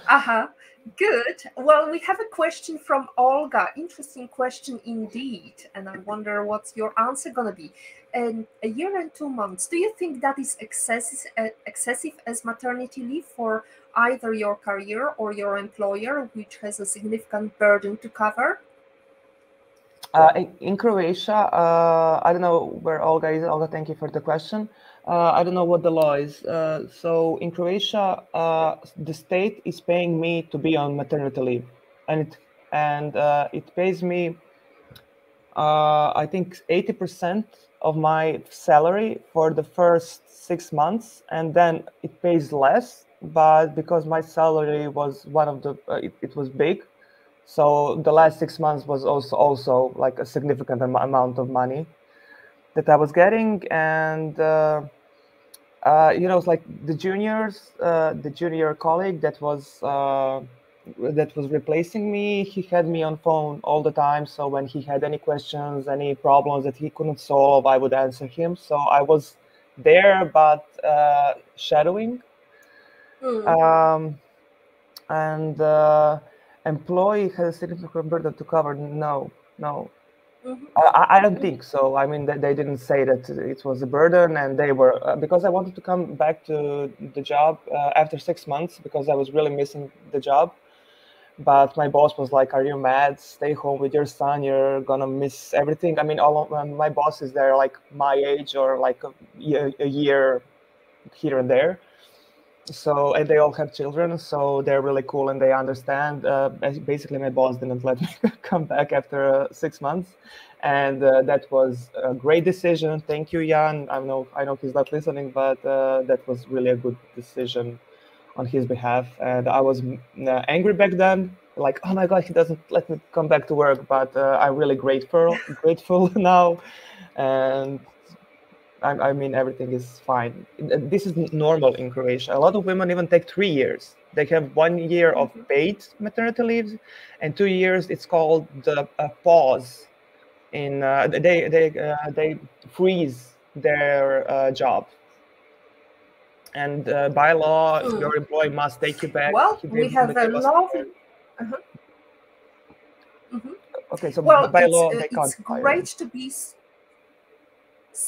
oh, 0.08 0.16
uh 0.16 0.20
huh. 0.20 0.48
Good. 0.98 1.44
Well, 1.56 1.92
we 1.92 2.00
have 2.00 2.20
a 2.20 2.26
question 2.26 2.80
from 2.80 3.10
Olga. 3.18 3.68
Interesting 3.76 4.28
question 4.28 4.80
indeed. 4.86 5.54
And 5.76 5.88
I 5.88 5.98
wonder 5.98 6.44
what's 6.44 6.76
your 6.76 6.94
answer 7.00 7.32
going 7.32 7.48
to 7.48 7.56
be. 7.56 7.72
In 8.14 8.48
a 8.64 8.68
year 8.68 9.00
and 9.00 9.14
two 9.14 9.30
months, 9.30 9.68
do 9.68 9.78
you 9.78 9.94
think 10.00 10.22
that 10.22 10.40
is 10.40 10.58
excessive, 10.60 11.32
uh, 11.38 11.48
excessive 11.68 12.14
as 12.26 12.44
maternity 12.44 13.04
leave 13.04 13.26
for 13.26 13.66
either 13.96 14.34
your 14.34 14.56
career 14.56 15.14
or 15.18 15.32
your 15.34 15.58
employer, 15.58 16.30
which 16.34 16.58
has 16.62 16.80
a 16.80 16.86
significant 16.86 17.58
burden 17.60 17.98
to 17.98 18.10
cover? 18.10 18.62
Uh, 20.14 20.30
in, 20.36 20.56
in, 20.60 20.78
Croatia, 20.78 21.36
uh, 21.36 22.20
I 22.24 22.32
don't 22.34 22.42
know 22.42 22.80
where 22.82 23.04
Olga 23.04 23.30
is. 23.30 23.44
Olga, 23.44 23.68
thank 23.68 23.90
you 23.90 23.96
for 23.96 24.10
the 24.10 24.20
question. 24.20 24.68
Uh, 25.10 25.32
I 25.34 25.44
don't 25.44 25.56
know 25.56 25.66
what 25.66 25.84
the 25.84 25.92
law 25.92 26.14
is. 26.14 26.44
Uh, 26.46 26.88
so 26.90 27.38
in 27.42 27.52
Croatia, 27.52 28.24
uh, 28.36 28.76
the 28.98 29.14
state 29.16 29.62
is 29.66 29.82
paying 29.82 30.22
me 30.22 30.44
to 30.52 30.60
be 30.60 30.78
on 30.78 30.96
maternity 30.98 31.42
leave, 31.42 31.66
and 32.10 32.22
it 32.22 32.38
and 32.74 33.16
uh, 33.18 33.50
it 33.54 33.76
pays 33.76 34.04
me, 34.04 34.38
uh, 35.58 36.14
I 36.16 36.28
think, 36.32 36.58
eighty 36.70 36.94
percent 36.94 37.48
of 37.82 37.98
my 37.98 38.44
salary 38.52 39.22
for 39.34 39.54
the 39.54 39.64
first 39.64 40.22
six 40.48 40.72
months, 40.74 41.24
and 41.32 41.56
then 41.56 41.86
it 42.04 42.22
pays 42.22 42.54
less. 42.54 43.06
But 43.22 43.76
because 43.76 44.06
my 44.06 44.22
salary 44.22 44.88
was 44.90 45.26
one 45.28 45.50
of 45.50 45.64
the, 45.64 45.72
uh, 45.90 45.96
it, 45.96 46.14
it, 46.22 46.36
was 46.38 46.50
big, 46.50 46.84
so 47.46 48.02
the 48.06 48.14
last 48.14 48.40
six 48.40 48.60
months 48.60 48.86
was 48.88 49.06
also 49.06 49.36
also 49.36 49.94
like 49.98 50.20
a 50.20 50.26
significant 50.26 50.84
am- 50.84 50.96
amount 50.96 51.40
of 51.40 51.50
money 51.50 51.88
that 52.76 52.90
I 52.90 52.98
was 52.98 53.12
getting, 53.12 53.64
and 53.72 54.40
uh, 55.84 56.14
you 56.14 56.28
know, 56.28 56.38
it's 56.38 56.48
like 56.48 56.64
the 56.86 56.94
juniors, 56.94 57.72
uh, 57.82 58.14
the 58.14 58.30
junior 58.30 58.74
colleague 58.74 59.22
that 59.22 59.40
was 59.42 59.82
uh, 59.82 60.42
that 61.00 61.36
was 61.36 61.48
replacing 61.48 62.12
me. 62.12 62.44
He 62.44 62.62
had 62.64 62.88
me 62.88 63.04
on 63.04 63.18
phone 63.18 63.60
all 63.64 63.82
the 63.82 63.92
time. 63.92 64.26
So 64.26 64.48
when 64.48 64.68
he 64.68 64.82
had 64.82 65.04
any 65.04 65.18
questions, 65.18 65.88
any 65.88 66.16
problems 66.16 66.66
that 66.66 66.76
he 66.76 66.90
couldn't 66.90 67.20
solve, 67.20 67.66
I 67.66 67.78
would 67.78 67.94
answer 67.94 68.28
him. 68.28 68.56
So 68.56 68.76
I 68.76 69.02
was 69.02 69.38
there, 69.78 70.26
but 70.26 70.66
uh, 70.84 71.36
shadowing. 71.56 72.22
Mm. 73.22 73.48
Um, 73.48 74.20
and 75.10 75.60
uh, 75.62 76.20
employee 76.66 77.30
has 77.38 77.56
a 77.56 77.58
significant 77.58 78.10
burden 78.10 78.34
to 78.34 78.44
cover. 78.44 78.74
No, 78.76 79.32
no. 79.58 79.90
I, 80.78 81.06
I, 81.10 81.20
don't 81.22 81.40
think 81.40 81.64
so. 81.64 81.96
I 81.96 82.06
mean, 82.06 82.26
they, 82.26 82.38
they 82.38 82.54
didn't 82.54 82.78
say 82.78 83.04
that 83.04 83.30
it 83.30 83.64
was 83.66 83.82
a 83.82 83.88
burden, 83.88 84.38
and 84.38 84.58
they 84.58 84.72
were 84.72 84.94
uh, 85.08 85.16
because 85.16 85.46
I 85.46 85.50
wanted 85.50 85.76
to 85.76 85.82
come 85.82 86.16
back 86.16 86.46
to 86.46 86.92
the 87.16 87.22
job 87.22 87.60
uh, 87.72 87.92
after 87.96 88.18
six 88.18 88.48
months 88.48 88.80
because 88.82 89.10
I 89.10 89.16
was 89.16 89.32
really 89.32 89.56
missing 89.56 89.92
the 90.12 90.20
job. 90.20 90.54
But 91.40 91.78
my 91.78 91.88
boss 91.88 92.18
was 92.18 92.32
like, 92.32 92.54
"Are 92.54 92.64
you 92.64 92.78
mad? 92.78 93.20
Stay 93.20 93.54
home 93.54 93.80
with 93.80 93.94
your 93.94 94.06
son. 94.06 94.44
You're 94.44 94.82
gonna 94.82 95.08
miss 95.08 95.54
everything." 95.54 96.00
I 96.00 96.04
mean, 96.04 96.20
all 96.20 96.44
of, 96.44 96.54
um, 96.54 96.76
my 96.76 96.90
bosses 96.90 97.32
they're 97.34 97.56
like 97.56 97.78
my 97.92 98.16
age 98.16 98.56
or 98.56 98.78
like 98.78 99.04
a, 99.04 99.12
a 99.80 99.88
year 99.88 100.42
here 101.14 101.40
and 101.40 101.50
there 101.50 101.80
so 102.76 103.14
and 103.14 103.28
they 103.28 103.38
all 103.38 103.52
have 103.52 103.74
children 103.74 104.18
so 104.18 104.62
they're 104.62 104.82
really 104.82 105.04
cool 105.08 105.30
and 105.30 105.42
they 105.42 105.52
understand 105.54 106.26
uh, 106.26 106.50
basically 106.86 107.18
my 107.18 107.30
boss 107.30 107.58
didn't 107.58 107.84
let 107.84 108.00
me 108.24 108.32
come 108.42 108.64
back 108.66 108.92
after 108.92 109.34
uh, 109.34 109.48
six 109.52 109.82
months. 109.82 110.18
And 110.62 111.02
uh, 111.02 111.22
that 111.22 111.50
was 111.52 111.90
a 112.04 112.14
great 112.14 112.44
decision. 112.44 113.00
Thank 113.02 113.32
you 113.32 113.46
jan. 113.48 113.88
I 113.90 114.00
know 114.00 114.28
i 114.36 114.44
know 114.46 114.56
he's 114.56 114.74
not 114.74 114.92
listening 114.92 115.32
but 115.32 115.64
uh, 115.66 116.02
that 116.04 116.28
was 116.28 116.48
really 116.48 116.70
a 116.70 116.76
good 116.76 116.98
decision 117.16 117.80
on 118.36 118.46
his 118.46 118.66
behalf. 118.66 119.08
And 119.20 119.48
i 119.48 119.62
was 119.62 119.82
uh, 119.82 120.44
angry 120.48 120.74
back 120.74 120.92
then 120.92 121.36
like 121.56 121.80
oh 121.84 121.94
my 121.94 122.08
god 122.08 122.24
he 122.24 122.34
doesn't 122.34 122.60
let 122.70 122.90
me 122.90 123.00
come 123.12 123.28
back 123.28 123.46
to 123.46 123.54
work 123.54 123.86
but 123.88 124.16
uh, 124.16 124.38
i'm 124.40 124.56
really 124.56 124.76
grateful 124.76 125.38
grateful 125.62 126.12
now. 126.16 126.60
And 127.16 127.80
I, 128.82 128.92
I, 129.10 129.14
mean, 129.14 129.36
everything 129.36 129.72
is 129.72 130.00
fine. 130.06 130.46
This 130.58 131.06
is 131.06 131.16
normal 131.34 131.76
in 131.76 131.90
Croatia. 131.92 132.36
A 132.36 132.40
lot 132.40 132.56
of 132.56 132.66
women 132.66 132.92
even 132.92 133.08
take 133.08 133.30
three 133.30 133.50
years. 133.50 133.96
They 134.14 134.26
have 134.26 134.56
one 134.56 134.78
year 134.78 135.12
of 135.12 135.30
mm-hmm. 135.30 135.42
paid 135.44 135.86
maternity 136.00 136.44
leave, 136.44 136.80
and 137.22 137.36
two 137.36 137.48
years. 137.48 137.90
It's 137.90 138.06
called 138.06 138.48
the 138.64 138.88
pause. 139.24 139.88
In 140.52 140.82
uh, 140.82 141.08
they 141.08 141.48
they 141.48 141.70
uh, 141.78 142.10
they 142.12 142.40
freeze 142.72 143.36
their 143.56 144.30
uh, 144.30 144.52
job. 144.52 144.88
and 146.56 146.90
uh, 146.90 147.10
by 147.10 147.34
law, 147.34 147.82
mm. 147.82 148.00
your 148.00 148.16
employee 148.16 148.50
must 148.50 148.82
take 148.82 149.02
you 149.02 149.08
back. 149.10 149.34
Well, 149.34 149.60
we 149.64 149.90
have 149.90 150.16
a 150.16 150.28
law 150.28 150.68
Uh-huh. 150.74 151.56
Mm-hmm. 153.34 153.50
Okay, 153.94 154.12
so 154.12 154.22
well, 154.22 154.48
by 154.48 154.66
law, 154.66 154.90
they 154.90 155.08
can't. 155.08 155.26
It's 155.28 155.36
great 155.36 155.86
to 155.86 156.06
be 156.06 156.32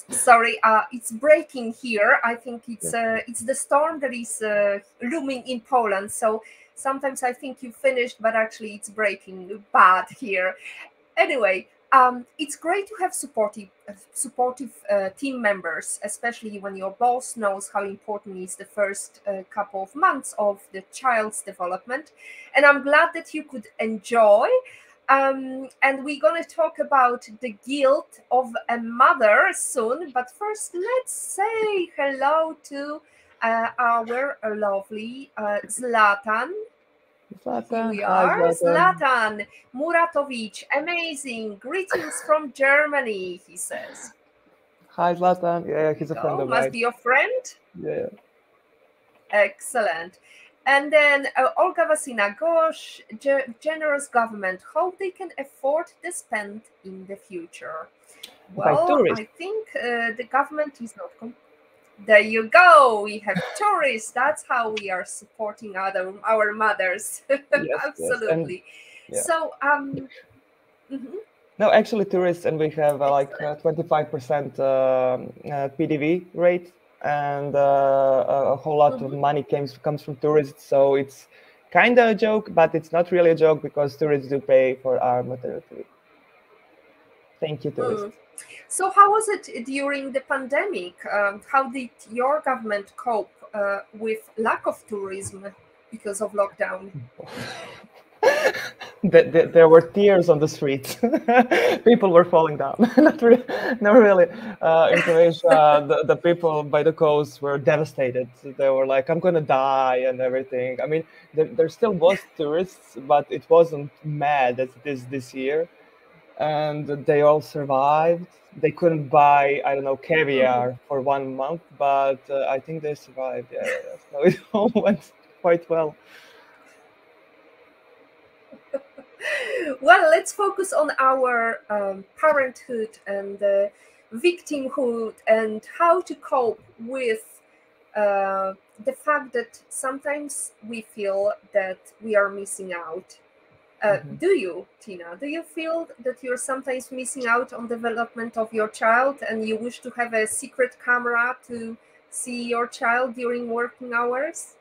sorry 0.10 0.60
uh, 0.63 0.83
it's 0.91 1.12
breaking 1.12 1.74
here. 1.74 2.19
I 2.24 2.36
think 2.36 2.63
it's 2.67 2.93
uh, 2.93 3.19
it's 3.27 3.41
the 3.41 3.55
storm 3.55 4.00
that 4.00 4.13
is 4.13 4.41
uh, 4.41 4.79
looming 5.01 5.43
in 5.48 5.62
poland. 5.62 6.12
So 6.12 6.43
sometimes 6.75 7.21
i 7.21 7.33
think 7.33 7.62
you 7.62 7.71
finished 7.71 8.17
but 8.19 8.36
actually 8.36 8.75
it's 8.75 8.89
breaking 8.89 9.63
bad 9.74 10.05
here. 10.19 10.55
Anyway 11.17 11.67
um, 11.93 12.25
it's 12.39 12.55
great 12.55 12.88
to 12.88 12.95
have 13.01 13.13
supportive 13.13 13.69
uh, 13.89 13.93
supportive 14.13 14.71
uh, 14.89 15.10
team 15.10 15.41
members 15.41 16.00
especially 16.03 16.57
when 16.60 16.75
your 16.75 16.91
boss 16.91 17.36
knows 17.36 17.69
how 17.74 17.83
important 17.83 18.38
is 18.38 18.55
the 18.55 18.65
first 18.65 19.19
uh, 19.27 19.43
couple 19.50 19.83
of 19.83 19.93
months 19.93 20.33
of 20.39 20.62
the 20.71 20.83
child's 20.93 21.41
development. 21.41 22.12
And 22.55 22.65
i'm 22.65 22.81
glad 22.83 23.10
that 23.13 23.33
you 23.33 23.43
could 23.43 23.67
enjoy 23.79 24.48
um, 25.10 25.67
and 25.81 26.03
we're 26.03 26.20
going 26.20 26.41
to 26.41 26.50
talk 26.50 26.79
about 26.79 27.27
the 27.41 27.55
guilt 27.65 28.20
of 28.31 28.53
a 28.70 28.77
mother 28.77 29.48
soon. 29.53 30.12
But 30.12 30.31
first, 30.31 30.74
let's 30.74 31.13
say 31.13 31.89
hello 31.98 32.55
to 32.63 33.01
uh, 33.41 33.67
our 33.77 34.38
lovely 34.55 35.31
uh, 35.38 35.58
Zlatan. 35.65 36.51
Zlatan. 37.43 37.70
Here 37.70 37.89
we 37.89 38.03
are. 38.03 38.39
Hi, 38.39 38.51
Zlatan. 38.51 38.98
Zlatan 39.00 39.48
Muratovic. 39.75 40.63
Amazing. 40.77 41.55
Greetings 41.58 42.22
from 42.25 42.51
Germany, 42.53 43.41
he 43.48 43.58
says. 43.58 44.13
Hi, 44.89 45.15
Zlatan. 45.15 45.67
Yeah, 45.67 45.93
he's 45.93 46.12
a 46.12 46.15
friend 46.15 46.39
oh, 46.39 46.43
of 46.43 46.50
mine. 46.50 46.62
Must 46.62 46.72
be 46.72 46.79
your 46.79 46.93
friend? 46.93 47.43
Yeah. 47.81 48.08
Excellent. 49.31 50.20
And 50.65 50.94
then 50.94 51.27
uh, 51.38 51.50
Olga 51.58 51.88
Vasina, 51.89 52.38
gosh, 52.38 53.01
ge- 53.20 53.50
generous 53.60 54.08
government, 54.08 54.62
how 54.74 54.94
they 55.00 55.10
can 55.10 55.30
afford 55.38 55.88
to 56.03 56.12
spend 56.12 56.62
in 56.86 57.06
the 57.08 57.15
future? 57.15 57.88
Well, 58.53 59.03
I 59.13 59.27
think 59.38 59.70
uh, 59.75 60.12
the 60.18 60.27
government 60.30 60.82
is 60.82 60.94
not. 60.96 61.32
There 62.06 62.20
you 62.20 62.50
go. 62.50 63.01
We 63.03 63.20
have 63.20 63.41
tourists. 63.58 64.12
That's 64.12 64.44
how 64.48 64.75
we 64.80 64.91
are 64.91 65.06
supporting 65.06 65.75
other 65.75 66.13
our 66.24 66.53
mothers. 66.53 67.24
Yes, 67.30 67.80
Absolutely. 67.86 68.63
Yes. 69.10 69.18
Yeah. 69.18 69.22
So, 69.22 69.53
um, 69.62 70.08
mm-hmm. 70.91 71.15
no, 71.60 71.72
actually, 71.72 72.06
tourists, 72.06 72.46
and 72.46 72.58
we 72.58 72.70
have 72.70 73.01
uh, 73.01 73.10
like 73.12 73.32
twenty 73.62 73.84
five 73.84 74.12
percent 74.12 74.60
um, 74.60 75.34
uh, 75.46 75.70
PDV 75.77 76.25
rate 76.34 76.74
and 77.03 77.55
uh, 77.55 78.25
a 78.27 78.55
whole 78.55 78.77
lot 78.77 78.93
mm-hmm. 78.93 79.05
of 79.05 79.13
money 79.13 79.43
comes 79.43 79.77
comes 79.77 80.01
from 80.01 80.15
tourists. 80.17 80.63
So 80.63 80.96
it's 80.96 81.27
kind 81.72 81.98
of 81.98 82.10
a 82.10 82.15
joke, 82.15 82.53
but 82.53 82.75
it's 82.75 82.91
not 82.91 83.12
really 83.12 83.31
a 83.31 83.36
joke 83.36 83.62
because 83.62 83.96
tourists 83.96 84.29
do 84.29 84.39
pay 84.39 84.75
for 84.81 85.00
our 85.01 85.24
maternity. 85.24 85.86
Thank 87.39 87.65
you, 87.65 87.72
tourists. 87.72 88.05
Mm. 88.05 88.13
So, 88.67 88.89
how 88.89 89.12
was 89.12 89.27
it 89.27 89.65
during 89.65 90.12
the 90.12 90.22
pandemic? 90.22 90.96
Um, 91.12 91.41
how 91.51 91.70
did 91.70 91.89
your 92.10 92.41
government 92.41 92.93
cope 92.96 93.31
uh, 93.53 93.79
with 93.93 94.29
lack 94.38 94.65
of 94.65 94.84
tourism 94.88 95.45
because 95.89 96.21
of 96.21 96.34
lockdown? 96.34 96.91
there 99.03 99.67
were 99.67 99.81
tears 99.81 100.29
on 100.29 100.39
the 100.39 100.47
streets. 100.47 100.95
people 101.83 102.11
were 102.11 102.23
falling 102.23 102.57
down. 102.57 102.75
not, 102.97 103.21
really, 103.21 103.43
not 103.79 103.93
really. 103.95 104.27
Uh, 104.61 104.89
in 104.93 105.01
Croatia, 105.01 105.41
the, 105.87 106.03
the 106.05 106.15
people 106.15 106.63
by 106.63 106.83
the 106.83 106.93
coast 106.93 107.41
were 107.41 107.57
devastated. 107.57 108.29
They 108.43 108.69
were 108.69 108.85
like, 108.85 109.09
"I'm 109.09 109.19
gonna 109.19 109.41
die" 109.41 110.05
and 110.07 110.21
everything. 110.21 110.79
I 110.81 110.85
mean, 110.85 111.03
there, 111.33 111.45
there 111.45 111.69
still 111.69 111.93
was 111.93 112.19
tourists, 112.37 112.97
but 113.07 113.25
it 113.29 113.49
wasn't 113.49 113.91
mad 114.03 114.59
as 114.59 114.69
it 114.69 114.89
is 114.89 115.05
this 115.07 115.33
year. 115.33 115.67
And 116.39 116.87
they 117.05 117.21
all 117.21 117.41
survived. 117.41 118.27
They 118.57 118.71
couldn't 118.71 119.07
buy, 119.09 119.61
I 119.65 119.75
don't 119.75 119.83
know, 119.83 119.95
caviar 119.97 120.77
for 120.87 121.01
one 121.01 121.35
month, 121.35 121.61
but 121.77 122.19
uh, 122.29 122.47
I 122.49 122.59
think 122.59 122.81
they 122.83 122.95
survived. 122.95 123.47
Yeah, 123.51 123.61
yeah. 123.63 123.95
So 124.11 124.23
it 124.23 124.39
all 124.51 124.71
went 124.75 125.11
quite 125.41 125.69
well. 125.69 125.95
well, 129.81 130.10
let's 130.10 130.31
focus 130.31 130.73
on 130.73 130.91
our 130.99 131.60
um, 131.69 132.05
parenthood 132.19 132.99
and 133.07 133.41
uh, 133.41 133.67
victimhood 134.13 135.13
and 135.27 135.62
how 135.77 136.01
to 136.01 136.15
cope 136.15 136.62
with 136.79 137.41
uh, 137.95 138.53
the 138.84 138.93
fact 138.93 139.34
that 139.34 139.60
sometimes 139.69 140.51
we 140.67 140.81
feel 140.81 141.34
that 141.53 141.79
we 142.01 142.15
are 142.15 142.29
missing 142.29 142.73
out. 142.73 143.17
Uh, 143.81 143.88
mm-hmm. 143.88 144.15
Do 144.15 144.27
you, 144.27 144.67
Tina? 144.79 145.17
Do 145.19 145.27
you 145.27 145.43
feel 145.43 145.88
that 146.03 146.21
you're 146.21 146.38
sometimes 146.38 146.91
missing 146.91 147.25
out 147.25 147.51
on 147.51 147.67
development 147.67 148.38
of 148.38 148.53
your 148.53 148.67
child, 148.67 149.17
and 149.27 149.47
you 149.47 149.57
wish 149.57 149.79
to 149.79 149.89
have 149.91 150.13
a 150.13 150.27
secret 150.27 150.77
camera 150.84 151.36
to 151.47 151.77
see 152.10 152.43
your 152.43 152.67
child 152.67 153.15
during 153.15 153.49
working 153.49 153.91
hours? 153.93 154.55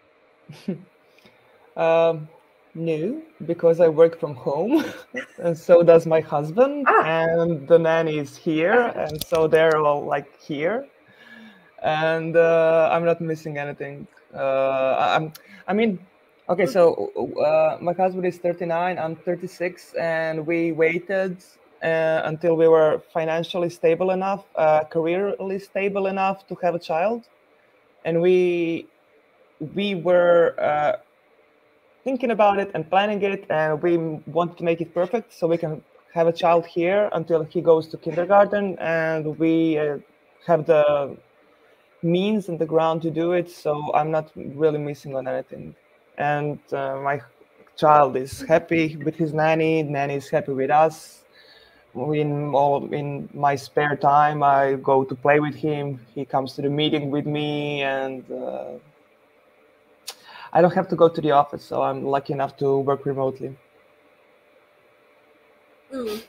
um, 1.77 2.29
no, 2.75 3.21
because 3.47 3.81
I 3.81 3.89
work 3.89 4.19
from 4.21 4.35
home, 4.35 4.85
and 5.39 5.57
so 5.57 5.83
does 5.83 6.07
my 6.07 6.21
husband, 6.21 6.87
ah. 6.89 7.05
and 7.05 7.67
the 7.67 7.79
nanny 7.79 8.19
is 8.19 8.37
here, 8.37 8.93
and 8.95 9.23
so 9.25 9.49
they're 9.49 9.77
all 9.79 10.05
like 10.05 10.41
here, 10.41 10.87
and 11.83 12.37
uh, 12.37 12.89
I'm 12.93 13.05
not 13.05 13.21
missing 13.21 13.59
anything. 13.59 14.07
Uh, 14.35 15.17
I'm, 15.17 15.33
I 15.67 15.73
mean, 15.73 15.99
okay, 16.49 16.67
so 16.67 17.11
uh, 17.45 17.79
my 17.81 17.93
husband 17.93 18.27
is 18.27 18.39
39, 18.39 18.99
I'm 18.99 19.17
36, 19.17 19.95
and 19.95 20.47
we 20.47 20.73
waited 20.73 21.39
uh, 21.83 22.23
until 22.25 22.57
we 22.57 22.69
were 22.69 23.03
financially 23.13 23.71
stable 23.71 24.13
enough, 24.13 24.45
uh, 24.55 24.85
careerly 24.85 25.59
stable 25.59 26.07
enough 26.07 26.47
to 26.47 26.55
have 26.63 26.75
a 26.75 26.79
child, 26.79 27.25
and 28.05 28.21
we 28.21 28.87
we 29.75 29.95
were 29.95 30.55
uh, 30.59 30.97
thinking 32.05 32.31
about 32.31 32.59
it 32.59 32.71
and 32.75 32.89
planning 32.89 33.23
it, 33.23 33.45
and 33.51 33.83
we 33.83 33.97
want 34.27 34.57
to 34.59 34.65
make 34.65 34.81
it 34.81 34.95
perfect 34.95 35.33
so 35.33 35.47
we 35.47 35.59
can 35.59 35.83
have 36.15 36.27
a 36.27 36.33
child 36.33 36.67
here 36.67 37.09
until 37.13 37.43
he 37.45 37.61
goes 37.61 37.87
to 37.89 37.97
kindergarten, 37.97 38.79
and 38.79 39.39
we 39.39 39.79
uh, 39.79 39.99
have 40.47 40.67
the 40.67 41.17
means 42.03 42.49
and 42.49 42.59
the 42.59 42.67
ground 42.67 43.03
to 43.03 43.11
do 43.11 43.33
it. 43.33 43.51
So 43.51 43.93
I'm 43.95 44.11
not 44.11 44.31
really 44.35 44.79
missing 44.79 45.15
on 45.17 45.29
anything, 45.29 45.75
and 46.19 46.59
uh, 46.73 46.97
my 47.03 47.21
child 47.77 48.17
is 48.17 48.43
happy 48.43 48.97
with 48.97 49.17
his 49.17 49.33
nanny. 49.33 49.83
Nanny 49.83 50.15
is 50.15 50.29
happy 50.29 50.53
with 50.53 50.71
us. 50.71 51.25
In 51.95 52.55
all 52.55 52.93
in 52.93 53.29
my 53.35 53.57
spare 53.57 53.97
time, 53.97 54.45
I 54.45 54.75
go 54.75 55.03
to 55.03 55.15
play 55.15 55.41
with 55.41 55.57
him. 55.57 55.99
He 56.15 56.25
comes 56.25 56.55
to 56.55 56.63
the 56.63 56.71
meeting 56.71 57.11
with 57.11 57.27
me, 57.27 57.83
and 57.83 58.23
uh, 58.31 58.75
I 60.53 60.61
don't 60.61 60.75
have 60.75 60.89
to 60.89 60.97
go 60.97 61.09
to 61.09 61.21
the 61.21 61.31
office, 61.31 61.65
so 61.65 61.83
I'm 61.83 62.05
lucky 62.05 62.33
enough 62.33 62.57
to 62.59 62.79
work 62.79 63.07
remotely. 63.07 63.57
Mm. 65.93 66.23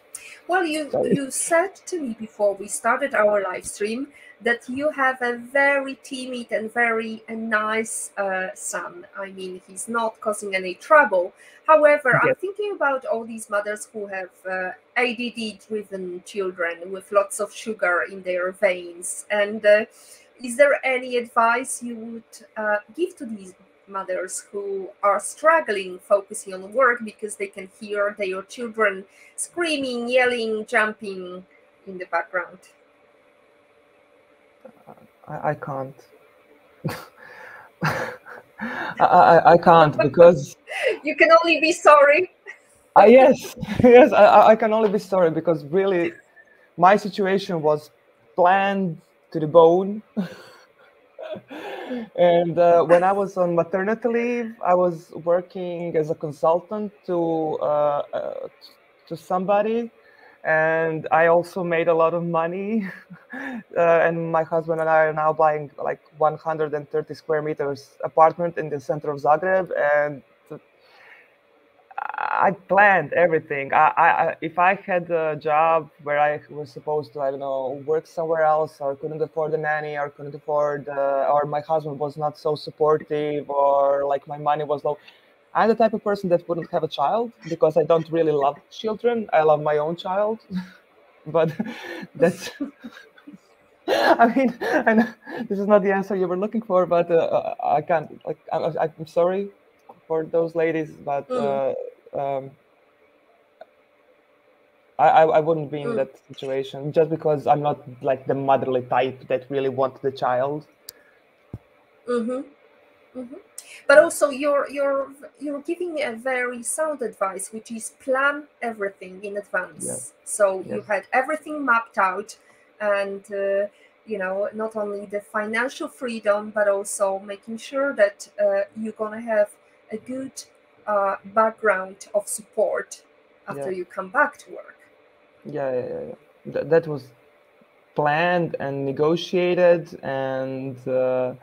Well, 0.48 0.66
you 0.66 0.90
Sorry. 0.90 1.16
you 1.16 1.32
said 1.32 1.76
to 1.88 2.02
me 2.02 2.16
before 2.20 2.56
we 2.56 2.68
started 2.68 3.14
our 3.14 3.42
live 3.44 3.66
stream 3.66 4.08
that 4.42 4.68
you 4.68 4.90
have 4.90 5.22
a 5.22 5.38
very 5.38 6.00
timid 6.04 6.52
and 6.52 6.74
very 6.74 7.24
nice 7.30 8.12
uh, 8.18 8.48
son. 8.56 9.06
I 9.18 9.30
mean, 9.30 9.62
he's 9.68 9.88
not 9.88 10.20
causing 10.20 10.56
any 10.56 10.74
trouble. 10.74 11.34
However, 11.68 12.12
yes. 12.14 12.24
I'm 12.24 12.36
thinking 12.36 12.72
about 12.76 13.06
all 13.06 13.24
these 13.24 13.50
mothers 13.50 13.88
who 13.94 14.08
have 14.08 14.32
uh, 14.50 14.72
ADD-driven 14.98 16.24
children 16.26 16.92
with 16.92 17.12
lots 17.12 17.40
of 17.40 17.54
sugar 17.54 18.06
in 18.12 18.24
their 18.24 18.52
veins. 18.52 19.26
And 19.30 19.64
uh, 19.64 19.86
is 20.44 20.58
there 20.58 20.84
any 20.84 21.18
advice 21.18 21.84
you 21.84 21.96
would 21.96 22.48
uh, 22.58 22.78
give 22.96 23.16
to 23.18 23.26
these 23.26 23.54
mothers 23.92 24.46
who 24.52 24.90
are 25.04 25.20
struggling 25.20 26.00
focusing 26.00 26.54
on 26.54 26.74
work 26.74 27.00
because 27.04 27.36
they 27.36 27.48
can 27.48 27.70
hear 27.80 28.16
their 28.18 28.42
children 28.44 29.06
screaming, 29.36 30.08
yelling, 30.08 30.66
jumping 30.66 31.46
in 31.88 31.98
the 31.98 32.06
background? 32.06 32.60
I, 35.28 35.50
I 35.50 35.54
can't. 35.56 35.96
I, 39.00 39.42
I, 39.46 39.58
can't 39.58 39.98
because 39.98 40.56
you 41.04 41.16
can 41.16 41.30
only 41.32 41.60
be 41.60 41.72
sorry. 41.72 42.32
uh, 42.96 43.06
yes, 43.06 43.56
yes, 43.84 44.12
I, 44.12 44.48
I 44.48 44.56
can 44.56 44.74
only 44.74 44.90
be 44.90 45.00
sorry 45.00 45.32
because 45.32 45.66
really 45.66 46.14
my 46.78 46.96
situation 46.96 47.62
was 47.62 47.92
planned 48.36 49.02
to 49.32 49.40
the 49.40 49.48
bone. 49.48 50.04
And 52.16 52.58
uh, 52.58 52.84
when 52.84 53.04
I 53.04 53.12
was 53.12 53.38
on 53.38 53.56
maternity 53.56 54.08
leave, 54.08 54.56
I 54.66 54.74
was 54.74 55.12
working 55.24 55.96
as 55.96 56.10
a 56.10 56.16
consultant 56.16 56.92
to 57.08 57.58
uh, 57.62 58.04
uh, 58.14 58.48
to 59.08 59.18
somebody, 59.18 59.92
and 60.44 61.08
I 61.12 61.28
also 61.28 61.64
made 61.64 61.88
a 61.88 61.94
lot 61.94 62.14
of 62.14 62.24
money. 62.26 62.88
Uh, 63.78 64.04
and 64.04 64.30
my 64.30 64.44
husband 64.44 64.82
and 64.82 64.90
I 64.90 65.06
are 65.06 65.14
now 65.14 65.32
buying 65.32 65.72
like 65.82 66.02
130 66.18 67.14
square 67.14 67.42
meters 67.42 67.98
apartment 68.04 68.58
in 68.58 68.70
the 68.70 68.78
center 68.78 69.10
of 69.10 69.22
Zagreb, 69.22 69.72
and 69.96 70.22
I 72.42 72.52
planned 72.52 73.14
everything. 73.14 73.72
I, 73.72 73.88
I, 74.06 74.36
if 74.42 74.58
I 74.58 74.74
had 74.74 75.12
a 75.12 75.36
job 75.36 75.92
where 76.02 76.20
I 76.20 76.42
was 76.50 76.72
supposed 76.72 77.14
to, 77.14 77.22
I 77.22 77.30
don't 77.30 77.40
know, 77.40 77.84
work 77.86 78.08
somewhere 78.08 78.44
else, 78.44 78.78
or 78.80 78.96
couldn't 78.96 79.22
afford 79.22 79.54
a 79.54 79.58
nanny, 79.58 79.96
or 79.96 80.10
couldn't 80.10 80.34
afford, 80.34 80.90
uh, 80.90 81.30
or 81.34 81.46
my 81.46 81.62
husband 81.62 82.00
was 82.00 82.18
not 82.18 82.40
so 82.40 82.56
supportive, 82.56 83.48
or 83.50 84.06
like 84.06 84.28
my 84.28 84.40
money 84.40 84.64
was 84.64 84.84
low, 84.84 84.98
I'm 85.54 85.70
the 85.70 85.76
type 85.76 85.94
of 85.94 86.04
person 86.04 86.30
that 86.30 86.48
wouldn't 86.50 86.72
have 86.72 86.84
a 86.84 86.88
child 86.88 87.32
because 87.48 87.78
I 87.78 87.84
don't 87.84 88.10
really 88.12 88.32
love 88.32 88.58
children. 88.72 89.30
I 89.34 89.44
love 89.44 89.62
my 89.62 89.78
own 89.78 89.96
child, 89.96 90.40
but 91.28 91.52
that's. 92.16 92.50
I 93.88 94.28
mean, 94.36 94.58
and 94.62 95.14
this 95.50 95.60
is 95.60 95.68
not 95.68 95.84
the 95.84 95.92
answer 95.92 96.16
you 96.16 96.28
were 96.28 96.38
looking 96.38 96.62
for, 96.62 96.86
but 96.86 97.12
uh, 97.12 97.56
I 97.64 97.82
can't. 97.82 98.10
Like, 98.26 98.40
I'm, 98.54 98.76
I'm 98.78 99.08
sorry 99.08 99.50
for 100.08 100.24
those 100.24 100.56
ladies, 100.56 100.92
but 100.92 101.28
mm. 101.30 101.72
uh, 101.72 101.74
um, 102.14 102.52
I, 105.00 105.24
I 105.24 105.40
wouldn't 105.40 105.72
be 105.72 105.82
in 105.82 105.90
mm. 105.90 105.96
that 105.96 106.16
situation 106.28 106.92
just 106.92 107.10
because 107.10 107.48
I'm 107.48 107.62
not 107.62 107.80
like 108.04 108.28
the 108.28 108.36
motherly 108.36 108.84
type 108.84 109.28
that 109.28 109.50
really 109.50 109.70
want 109.70 110.02
the 110.02 110.12
child. 110.12 110.68
Mm-hmm. 112.08 112.42
Mm-hmm. 113.20 113.36
But 113.88 113.98
also, 113.98 114.30
you're 114.30 114.70
you're 114.70 115.08
you're 115.40 115.62
giving 115.62 116.02
a 116.02 116.14
very 116.14 116.64
sound 116.64 117.02
advice, 117.02 117.52
which 117.52 117.72
is 117.72 117.94
plan 118.04 118.48
everything 118.62 119.24
in 119.24 119.38
advance. 119.38 120.14
So 120.24 120.60
yes. 120.60 120.68
you 120.68 120.82
had 120.82 121.04
everything 121.12 121.66
mapped 121.66 121.98
out, 121.98 122.38
and 122.80 123.24
uh, 123.32 123.68
you 124.06 124.18
know 124.18 124.50
not 124.54 124.76
only 124.76 125.06
the 125.06 125.22
financial 125.22 125.88
freedom, 125.88 126.52
but 126.52 126.68
also 126.68 127.20
making 127.20 127.58
sure 127.58 127.94
that 127.94 128.30
uh, 128.40 128.62
you're 128.78 128.94
gonna 128.94 129.22
have 129.22 129.50
a 129.92 129.98
good 129.98 130.32
uh, 130.88 131.16
background 131.26 132.08
of 132.14 132.28
support 132.28 133.04
after 133.48 133.72
yeah. 133.72 133.78
you 133.78 133.86
come 133.86 134.10
back 134.10 134.38
to 134.38 134.52
work. 134.52 134.78
Yeah, 135.46 135.72
yeah, 135.72 135.88
yeah. 135.88 136.54
Th- 136.54 136.66
that 136.68 136.88
was 136.88 137.04
planned 137.96 138.56
and 138.60 138.86
negotiated 138.86 140.00
and. 140.04 140.76
Uh, 140.88 141.34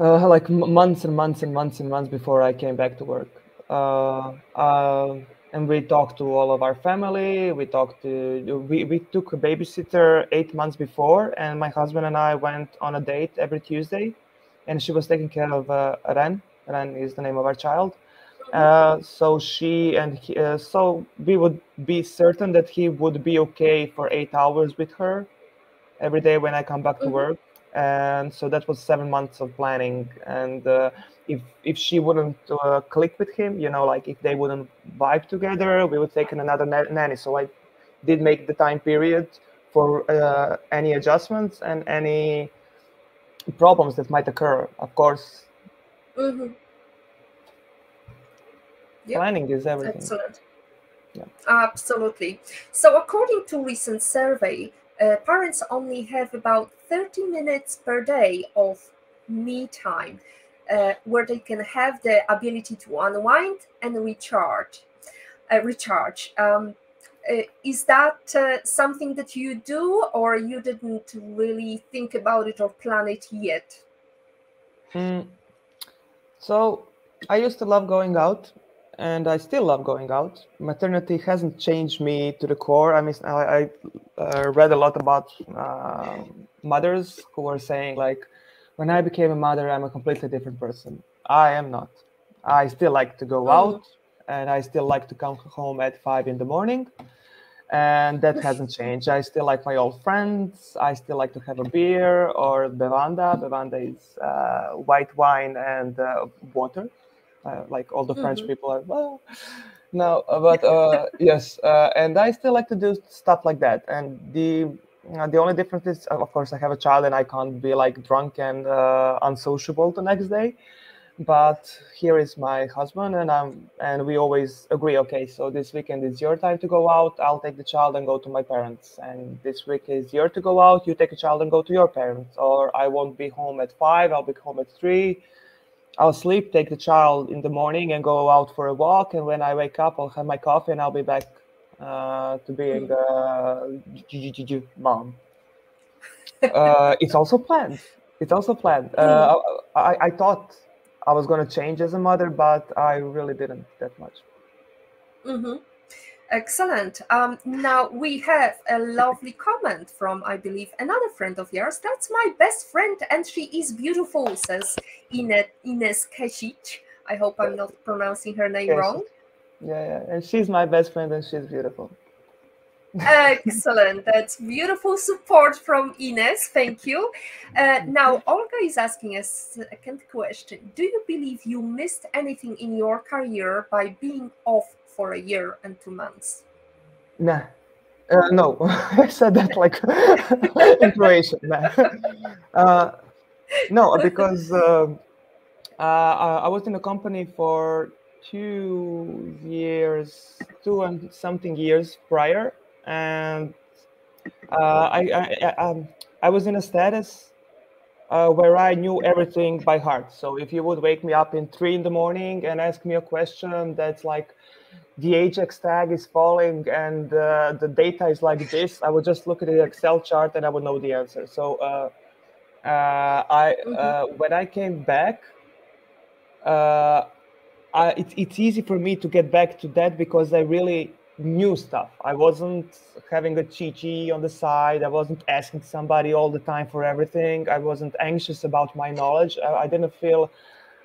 uh, 0.00 0.28
like 0.28 0.48
months 0.48 1.04
and 1.04 1.16
months 1.16 1.42
and 1.42 1.52
months 1.52 1.80
and 1.80 1.90
months 1.90 2.08
before 2.08 2.42
I 2.42 2.52
came 2.52 2.76
back 2.76 2.98
to 2.98 3.04
work. 3.04 3.28
Uh, 3.68 4.32
uh, 4.54 5.16
and 5.52 5.66
we 5.66 5.80
talked 5.80 6.18
to 6.18 6.24
all 6.24 6.52
of 6.52 6.62
our 6.62 6.74
family. 6.74 7.52
We 7.52 7.66
talked 7.66 8.02
to 8.02 8.64
we, 8.68 8.84
we 8.84 9.00
took 9.00 9.32
a 9.32 9.36
babysitter 9.36 10.26
eight 10.32 10.54
months 10.54 10.76
before, 10.76 11.34
and 11.38 11.58
my 11.58 11.68
husband 11.68 12.06
and 12.06 12.16
I 12.16 12.34
went 12.34 12.70
on 12.80 12.94
a 12.96 13.00
date 13.00 13.32
every 13.38 13.60
Tuesday, 13.60 14.14
and 14.66 14.82
she 14.82 14.92
was 14.92 15.06
taking 15.06 15.28
care 15.28 15.52
of 15.52 15.70
uh, 15.70 15.96
Ren. 16.14 16.42
Ren 16.68 16.96
is 16.96 17.14
the 17.14 17.22
name 17.22 17.36
of 17.36 17.46
our 17.46 17.54
child. 17.54 17.94
Uh, 18.52 19.00
so 19.02 19.38
she 19.38 19.96
and 19.96 20.18
he, 20.18 20.34
uh, 20.36 20.56
so 20.56 21.04
we 21.26 21.36
would 21.36 21.60
be 21.84 22.02
certain 22.02 22.52
that 22.52 22.68
he 22.68 22.88
would 22.88 23.22
be 23.22 23.38
okay 23.38 23.86
for 23.86 24.08
eight 24.10 24.32
hours 24.34 24.78
with 24.78 24.90
her 24.92 25.26
every 26.00 26.20
day 26.20 26.38
when 26.38 26.54
I 26.54 26.62
come 26.62 26.80
back 26.80 26.98
to 27.00 27.06
mm-hmm. 27.06 27.14
work 27.14 27.38
and 27.74 28.32
so 28.32 28.48
that 28.48 28.66
was 28.66 28.78
seven 28.78 29.10
months 29.10 29.40
of 29.40 29.54
planning 29.56 30.08
and 30.26 30.66
uh, 30.66 30.90
if 31.26 31.40
if 31.64 31.76
she 31.76 31.98
wouldn't 31.98 32.36
uh, 32.50 32.80
click 32.80 33.18
with 33.18 33.32
him 33.34 33.58
you 33.58 33.68
know 33.68 33.84
like 33.84 34.08
if 34.08 34.18
they 34.22 34.34
wouldn't 34.34 34.68
vibe 34.98 35.28
together 35.28 35.86
we 35.86 35.98
would 35.98 36.12
take 36.12 36.32
in 36.32 36.40
another 36.40 36.64
nanny 36.66 37.16
so 37.16 37.36
i 37.36 37.46
did 38.04 38.22
make 38.22 38.46
the 38.46 38.54
time 38.54 38.80
period 38.80 39.28
for 39.70 40.10
uh, 40.10 40.56
any 40.72 40.94
adjustments 40.94 41.60
and 41.60 41.86
any 41.86 42.50
problems 43.58 43.96
that 43.96 44.08
might 44.08 44.26
occur 44.26 44.66
of 44.78 44.94
course 44.94 45.44
mm-hmm. 46.18 46.52
yep. 49.06 49.18
planning 49.18 49.48
is 49.50 49.66
everything 49.66 49.96
excellent 49.96 50.40
yeah. 51.14 51.24
absolutely 51.48 52.40
so 52.72 52.96
according 52.96 53.42
to 53.46 53.62
recent 53.62 54.02
survey 54.02 54.70
uh, 55.00 55.16
parents 55.24 55.62
only 55.70 56.02
have 56.02 56.34
about 56.34 56.70
30 56.88 57.22
minutes 57.24 57.76
per 57.76 58.02
day 58.02 58.44
of 58.56 58.90
me 59.28 59.66
time 59.68 60.20
uh, 60.70 60.94
where 61.04 61.26
they 61.26 61.38
can 61.38 61.60
have 61.60 62.02
the 62.02 62.20
ability 62.32 62.76
to 62.76 62.98
unwind 63.00 63.60
and 63.82 64.04
recharge. 64.04 64.82
Uh, 65.50 65.60
recharge. 65.62 66.34
Um, 66.38 66.74
uh, 67.30 67.42
is 67.64 67.84
that 67.84 68.34
uh, 68.34 68.58
something 68.64 69.14
that 69.14 69.36
you 69.36 69.54
do, 69.54 70.04
or 70.14 70.36
you 70.36 70.60
didn't 70.60 71.14
really 71.14 71.82
think 71.90 72.14
about 72.14 72.48
it 72.48 72.60
or 72.60 72.70
plan 72.70 73.08
it 73.08 73.26
yet? 73.30 73.80
Mm. 74.94 75.26
So 76.38 76.86
I 77.28 77.36
used 77.36 77.58
to 77.58 77.64
love 77.64 77.86
going 77.86 78.16
out 78.16 78.52
and 78.98 79.28
I 79.28 79.36
still 79.36 79.64
love 79.64 79.84
going 79.84 80.10
out. 80.10 80.44
Maternity 80.58 81.18
hasn't 81.18 81.58
changed 81.58 82.00
me 82.00 82.36
to 82.40 82.46
the 82.46 82.54
core. 82.54 82.94
I 82.94 83.00
mean, 83.00 83.14
I, 83.24 83.30
I 83.30 83.70
uh, 84.18 84.52
read 84.52 84.72
a 84.72 84.76
lot 84.76 84.96
about 84.96 85.32
uh, 85.54 86.24
mothers 86.62 87.20
who 87.32 87.42
were 87.42 87.58
saying 87.58 87.96
like, 87.96 88.26
when 88.76 88.90
I 88.90 89.00
became 89.00 89.30
a 89.30 89.36
mother, 89.36 89.70
I'm 89.70 89.84
a 89.84 89.90
completely 89.90 90.28
different 90.28 90.60
person. 90.60 91.02
I 91.26 91.52
am 91.52 91.70
not. 91.70 91.90
I 92.44 92.68
still 92.68 92.92
like 92.92 93.18
to 93.18 93.24
go 93.24 93.44
mm. 93.44 93.52
out, 93.52 93.82
and 94.28 94.48
I 94.48 94.60
still 94.60 94.86
like 94.86 95.08
to 95.08 95.14
come 95.14 95.36
home 95.36 95.80
at 95.80 96.00
five 96.02 96.28
in 96.28 96.38
the 96.38 96.44
morning, 96.44 96.88
and 97.70 98.20
that 98.20 98.42
hasn't 98.42 98.70
changed. 98.70 99.08
I 99.08 99.20
still 99.20 99.44
like 99.44 99.64
my 99.66 99.76
old 99.76 100.02
friends. 100.02 100.76
I 100.80 100.94
still 100.94 101.16
like 101.16 101.32
to 101.34 101.40
have 101.40 101.58
a 101.58 101.64
beer 101.64 102.28
or 102.28 102.68
bevanda. 102.68 103.40
Bevanda 103.40 103.78
is 103.92 104.18
uh, 104.18 104.70
white 104.88 105.14
wine 105.16 105.56
and 105.56 105.98
uh, 105.98 106.26
water 106.54 106.88
uh, 107.44 107.64
like 107.68 107.92
all 107.92 108.04
the 108.04 108.14
mm-hmm. 108.14 108.22
French 108.22 108.46
people 108.46 108.70
are 108.70 108.80
well. 108.80 109.20
No, 109.92 110.24
uh, 110.28 110.40
but 110.40 110.64
uh, 110.64 111.06
yes, 111.18 111.58
uh, 111.64 111.90
and 111.96 112.18
I 112.18 112.30
still 112.32 112.52
like 112.52 112.68
to 112.68 112.76
do 112.76 112.96
stuff 113.08 113.44
like 113.44 113.60
that. 113.60 113.84
And 113.88 114.20
the 114.32 114.70
uh, 115.16 115.26
the 115.26 115.38
only 115.38 115.54
difference 115.54 115.86
is, 115.86 116.06
of 116.06 116.30
course, 116.32 116.52
I 116.52 116.58
have 116.58 116.70
a 116.70 116.76
child 116.76 117.06
and 117.06 117.14
I 117.14 117.24
can't 117.24 117.62
be 117.62 117.74
like 117.74 118.04
drunk 118.06 118.38
and 118.38 118.66
uh, 118.66 119.18
unsociable 119.22 119.92
the 119.92 120.02
next 120.02 120.26
day. 120.26 120.56
But 121.20 121.76
here 121.96 122.16
is 122.16 122.38
my 122.38 122.66
husband, 122.66 123.16
and 123.16 123.28
I'm 123.28 123.68
and 123.80 124.06
we 124.06 124.16
always 124.16 124.68
agree. 124.70 124.96
Okay, 124.98 125.26
so 125.26 125.50
this 125.50 125.72
weekend 125.72 126.04
is 126.04 126.20
your 126.20 126.36
time 126.36 126.58
to 126.58 126.68
go 126.68 126.88
out. 126.88 127.18
I'll 127.18 127.40
take 127.40 127.56
the 127.56 127.64
child 127.64 127.96
and 127.96 128.06
go 128.06 128.18
to 128.18 128.28
my 128.28 128.42
parents. 128.42 129.00
And 129.02 129.38
this 129.42 129.66
week 129.66 129.84
is 129.88 130.12
your 130.12 130.28
to 130.28 130.40
go 130.40 130.60
out. 130.60 130.86
You 130.86 130.94
take 130.94 131.10
a 131.10 131.16
child 131.16 131.42
and 131.42 131.50
go 131.50 131.62
to 131.62 131.72
your 131.72 131.88
parents. 131.88 132.36
Or 132.36 132.74
I 132.76 132.86
won't 132.86 133.18
be 133.18 133.28
home 133.30 133.58
at 133.60 133.72
five. 133.78 134.12
I'll 134.12 134.22
be 134.22 134.32
home 134.32 134.60
at 134.60 134.70
three 134.70 135.22
I'll 135.98 136.12
sleep, 136.12 136.52
take 136.52 136.70
the 136.70 136.76
child 136.76 137.30
in 137.30 137.42
the 137.42 137.48
morning, 137.48 137.92
and 137.92 138.04
go 138.04 138.30
out 138.30 138.54
for 138.54 138.68
a 138.68 138.74
walk. 138.74 139.14
And 139.14 139.26
when 139.26 139.42
I 139.42 139.54
wake 139.54 139.80
up, 139.80 139.96
I'll 139.98 140.08
have 140.10 140.26
my 140.26 140.36
coffee, 140.36 140.72
and 140.72 140.80
I'll 140.80 140.92
be 140.92 141.02
back 141.02 141.24
uh, 141.80 142.38
to 142.38 142.52
being 142.52 142.88
a 142.90 143.80
mom. 144.76 145.16
uh, 146.42 146.94
it's 147.00 147.14
also 147.16 147.36
planned. 147.36 147.80
It's 148.20 148.30
also 148.30 148.54
planned. 148.54 148.94
Uh, 148.94 149.34
hmm. 149.34 149.78
I, 149.78 149.96
I 150.02 150.10
thought 150.10 150.54
I 151.06 151.12
was 151.12 151.26
going 151.26 151.46
to 151.46 151.52
change 151.52 151.80
as 151.80 151.94
a 151.94 151.98
mother, 151.98 152.30
but 152.30 152.70
I 152.76 152.94
really 152.96 153.34
didn't 153.34 153.64
that 153.80 153.98
much. 153.98 154.14
Mm-hmm. 155.24 155.56
Excellent. 156.30 157.00
Um, 157.08 157.38
now 157.44 157.88
we 157.88 158.18
have 158.20 158.56
a 158.68 158.78
lovely 158.78 159.32
comment 159.32 159.90
from, 159.90 160.22
I 160.26 160.36
believe, 160.36 160.70
another 160.78 161.08
friend 161.16 161.38
of 161.38 161.50
yours. 161.52 161.80
That's 161.82 162.10
my 162.10 162.32
best 162.38 162.70
friend, 162.70 162.98
and 163.10 163.26
she 163.26 163.44
is 163.44 163.72
beautiful, 163.72 164.36
says 164.36 164.76
Ines, 165.10 165.46
Ines 165.64 166.06
Kesic. 166.14 166.80
I 167.08 167.16
hope 167.16 167.36
I'm 167.38 167.56
not 167.56 167.72
pronouncing 167.84 168.34
her 168.34 168.48
name 168.48 168.70
wrong. 168.70 169.04
Yeah, 169.60 169.84
yeah, 169.84 170.14
and 170.14 170.22
she's 170.22 170.50
my 170.50 170.66
best 170.66 170.92
friend, 170.92 171.10
and 171.12 171.24
she's 171.24 171.46
beautiful. 171.46 171.90
Excellent. 173.00 174.04
That's 174.04 174.36
beautiful 174.36 174.96
support 174.96 175.56
from 175.56 175.94
Ines. 175.98 176.48
Thank 176.52 176.86
you. 176.86 177.10
Uh, 177.56 177.80
now, 177.86 178.22
Olga 178.26 178.56
is 178.62 178.76
asking 178.76 179.16
a 179.16 179.22
second 179.22 180.02
question. 180.10 180.72
Do 180.74 180.82
you 180.82 181.02
believe 181.06 181.44
you 181.44 181.62
missed 181.62 182.06
anything 182.14 182.56
in 182.56 182.76
your 182.76 183.00
career 183.00 183.66
by 183.70 183.96
being 184.00 184.30
off 184.44 184.74
for 184.86 185.12
a 185.12 185.20
year 185.20 185.58
and 185.64 185.80
two 185.80 185.90
months? 185.90 186.44
Nah. 187.18 187.42
Uh, 188.10 188.28
no, 188.30 188.56
I 188.62 189.06
said 189.08 189.34
that 189.34 189.56
like 189.56 189.80
in 190.82 190.92
Croatian. 190.92 191.40
Nah. 191.42 191.70
Uh, 192.54 192.92
no, 193.70 193.96
because 194.02 194.50
uh, 194.50 194.86
uh, 195.78 195.82
I 196.42 196.48
was 196.48 196.66
in 196.66 196.74
a 196.74 196.80
company 196.80 197.24
for 197.24 197.90
two 198.30 199.36
years, 199.44 200.38
two 200.64 200.82
and 200.82 201.12
something 201.12 201.56
years 201.56 201.98
prior, 202.08 202.52
and 202.88 203.54
uh, 204.50 204.88
I 204.98 205.00
I, 205.42 205.54
um, 205.58 205.88
I 206.22 206.30
was 206.30 206.46
in 206.46 206.56
a 206.56 206.62
status 206.62 207.30
uh, 208.10 208.28
where 208.30 208.56
I 208.56 208.74
knew 208.74 209.02
everything 209.02 209.58
by 209.58 209.78
heart. 209.78 210.12
So 210.12 210.36
if 210.36 210.52
you 210.52 210.62
would 210.64 210.80
wake 210.80 211.04
me 211.04 211.12
up 211.12 211.34
in 211.34 211.46
three 211.48 211.74
in 211.74 211.82
the 211.82 211.90
morning 211.90 212.46
and 212.46 212.60
ask 212.60 212.84
me 212.84 212.94
a 212.94 213.00
question 213.00 213.74
that's 213.74 214.04
like, 214.04 214.34
the 214.98 215.14
ajax 215.14 215.58
tag 215.58 215.92
is 215.92 216.06
falling 216.06 216.66
and 216.68 217.12
uh, 217.12 217.52
the 217.60 217.68
data 217.68 218.08
is 218.08 218.22
like 218.22 218.50
this 218.50 218.82
i 218.82 218.90
would 218.90 219.04
just 219.04 219.26
look 219.26 219.42
at 219.42 219.48
the 219.48 219.62
excel 219.62 220.00
chart 220.00 220.32
and 220.34 220.44
i 220.44 220.48
would 220.48 220.64
know 220.64 220.78
the 220.78 220.92
answer 220.92 221.26
so 221.26 221.54
uh, 221.56 221.88
uh, 222.66 223.22
i 223.30 223.54
uh, 223.76 224.04
when 224.20 224.32
i 224.32 224.44
came 224.44 224.82
back 224.82 225.22
uh, 226.44 227.04
I, 227.72 227.90
it, 227.90 228.14
it's 228.16 228.38
easy 228.38 228.62
for 228.62 228.78
me 228.78 228.96
to 228.96 229.08
get 229.08 229.30
back 229.30 229.58
to 229.60 229.68
that 229.68 229.96
because 229.96 230.32
i 230.32 230.40
really 230.40 230.97
knew 231.18 231.56
stuff. 231.56 231.90
I 232.04 232.14
wasn't 232.14 232.78
having 233.10 233.38
a 233.38 233.50
sheet 233.50 234.10
on 234.12 234.22
the 234.22 234.28
side. 234.28 234.82
I 234.82 234.88
wasn't 234.88 235.22
asking 235.28 235.62
somebody 235.62 236.14
all 236.14 236.30
the 236.30 236.38
time 236.38 236.66
for 236.66 236.84
everything. 236.84 237.48
I 237.48 237.58
wasn't 237.58 237.94
anxious 238.00 238.44
about 238.44 238.74
my 238.76 238.90
knowledge. 238.90 239.38
I, 239.44 239.54
I 239.54 239.66
didn't 239.66 239.94
feel 239.94 240.30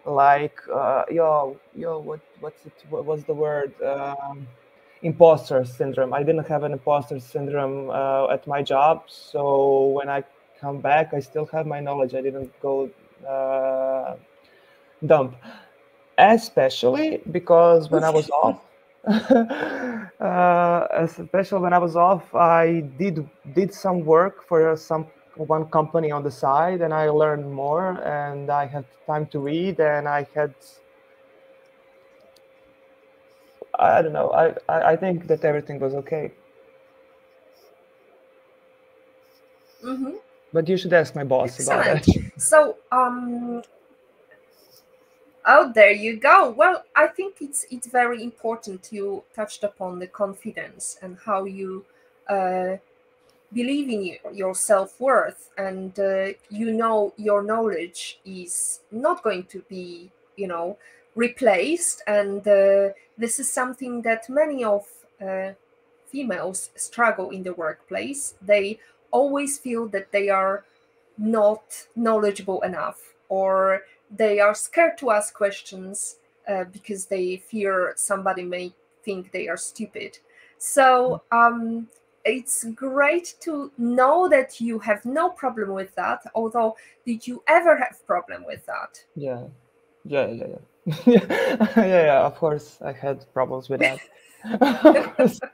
like 0.06 0.58
uh, 0.74 1.04
yo 1.10 1.58
yo 1.76 2.00
what 2.00 2.20
what's 2.42 2.66
it 2.66 2.74
what 2.90 3.06
was 3.06 3.24
the 3.24 3.34
word? 3.34 3.72
Um, 3.82 4.48
imposter 5.02 5.64
syndrome. 5.66 6.14
I 6.14 6.24
didn't 6.24 6.48
have 6.48 6.64
an 6.64 6.74
imposter 6.74 7.20
syndrome 7.20 7.90
uh, 7.90 8.28
at 8.28 8.46
my 8.48 8.62
job. 8.62 9.04
So 9.08 9.88
when 9.88 10.10
i 10.10 10.24
come 10.60 10.80
back 10.80 11.14
i 11.14 11.20
still 11.20 11.46
have 11.48 11.66
my 11.68 11.80
knowledge. 11.80 12.16
I 12.16 12.22
didn't 12.22 12.52
go 12.62 12.90
uh, 13.28 14.16
dump. 15.06 15.36
Especially 16.18 17.22
because 17.32 17.90
when 17.90 18.04
i 18.04 18.10
was 18.10 18.30
off 18.30 18.62
uh, 20.20 20.88
especially 20.94 21.60
when 21.60 21.74
i 21.74 21.78
was 21.78 21.96
off 21.96 22.34
i 22.34 22.80
did 22.98 23.28
did 23.54 23.74
some 23.74 24.06
work 24.06 24.48
for 24.48 24.76
some 24.78 25.06
one 25.36 25.66
company 25.66 26.12
on 26.12 26.24
the 26.24 26.32
side 26.32 26.82
and 26.82 26.94
I 26.94 27.10
learned 27.10 27.52
more 27.52 28.02
and 28.04 28.50
I 28.50 28.66
had 28.68 28.86
time 29.08 29.26
to 29.28 29.40
read 29.40 29.80
and 29.80 30.08
I 30.08 30.28
had 30.36 30.54
I 33.80 34.02
don't 34.02 34.14
know 34.14 34.32
I, 34.32 34.54
I, 34.70 34.92
I 34.92 34.96
think 34.96 35.28
that 35.28 35.44
everything 35.44 35.80
was 35.80 35.94
okay. 35.96 36.32
Mhm. 39.84 40.16
but 40.54 40.70
you 40.70 40.78
should 40.78 40.94
ask 40.94 41.14
my 41.16 41.24
boss 41.26 41.60
about 41.60 41.84
that 41.86 42.08
So, 42.38 42.78
um, 42.92 43.62
oh, 45.46 45.72
there 45.74 45.92
you 45.92 46.18
go. 46.18 46.50
Well, 46.52 46.84
I 46.96 47.08
think 47.08 47.36
it's 47.42 47.66
it's 47.72 47.88
very 47.88 48.24
important 48.24 48.90
you 48.92 49.24
touched 49.36 49.64
upon 49.64 50.00
the 50.00 50.08
confidence 50.08 50.98
and 51.02 51.18
how 51.26 51.46
you 51.46 51.86
uh, 52.30 52.78
believe 53.54 53.90
in 53.90 54.18
your, 54.36 54.56
self 54.56 55.00
worth, 55.00 55.52
and 55.58 55.98
uh, 56.00 56.28
you 56.50 56.72
know 56.72 57.14
your 57.18 57.44
knowledge 57.44 58.20
is 58.26 58.82
not 58.92 59.24
going 59.24 59.44
to 59.44 59.60
be, 59.70 60.12
you 60.36 60.48
know, 60.48 60.78
replaced. 61.16 62.02
And 62.08 62.48
uh, 62.48 62.90
this 63.18 63.40
is 63.40 63.52
something 63.52 64.02
that 64.04 64.30
many 64.30 64.64
of 64.64 64.86
uh, 65.22 65.52
females 66.08 66.72
struggle 66.76 67.30
in 67.30 67.44
the 67.44 67.54
workplace. 67.54 68.36
They 68.42 68.80
always 69.12 69.60
feel 69.60 69.88
that 69.90 70.12
they 70.12 70.30
are 70.30 70.64
not 71.18 71.88
knowledgeable 71.96 72.62
enough 72.62 73.14
or 73.30 73.84
they 74.16 74.40
are 74.40 74.54
scared 74.54 74.98
to 75.00 75.12
ask 75.12 75.34
questions 75.34 76.18
uh, 76.48 76.66
because 76.66 77.06
they 77.06 77.38
fear 77.38 77.94
somebody 77.96 78.44
may 78.44 78.74
think 79.04 79.32
they 79.32 79.48
are 79.48 79.58
stupid. 79.58 80.18
So 80.58 81.22
um, 81.32 81.88
it's 82.26 82.64
great 82.76 83.36
to 83.42 83.72
know 83.78 84.30
that 84.30 84.62
you 84.62 84.80
have 84.80 85.04
no 85.06 85.30
problem 85.30 85.74
with 85.74 85.94
that 85.96 86.22
although 86.36 86.76
did 87.06 87.28
you 87.28 87.44
ever 87.48 87.76
have 87.76 88.06
problem 88.08 88.46
with 88.46 88.66
that? 88.66 89.04
Yeah. 89.16 89.44
Yeah 90.06 90.28
yeah 90.28 90.48
yeah. 90.48 91.04
Yeah 91.78 92.06
yeah 92.06 92.22
of 92.22 92.36
course 92.36 92.78
I 92.82 92.92
had 92.92 93.26
problems 93.34 93.70
with 93.70 93.82
that. 93.82 94.00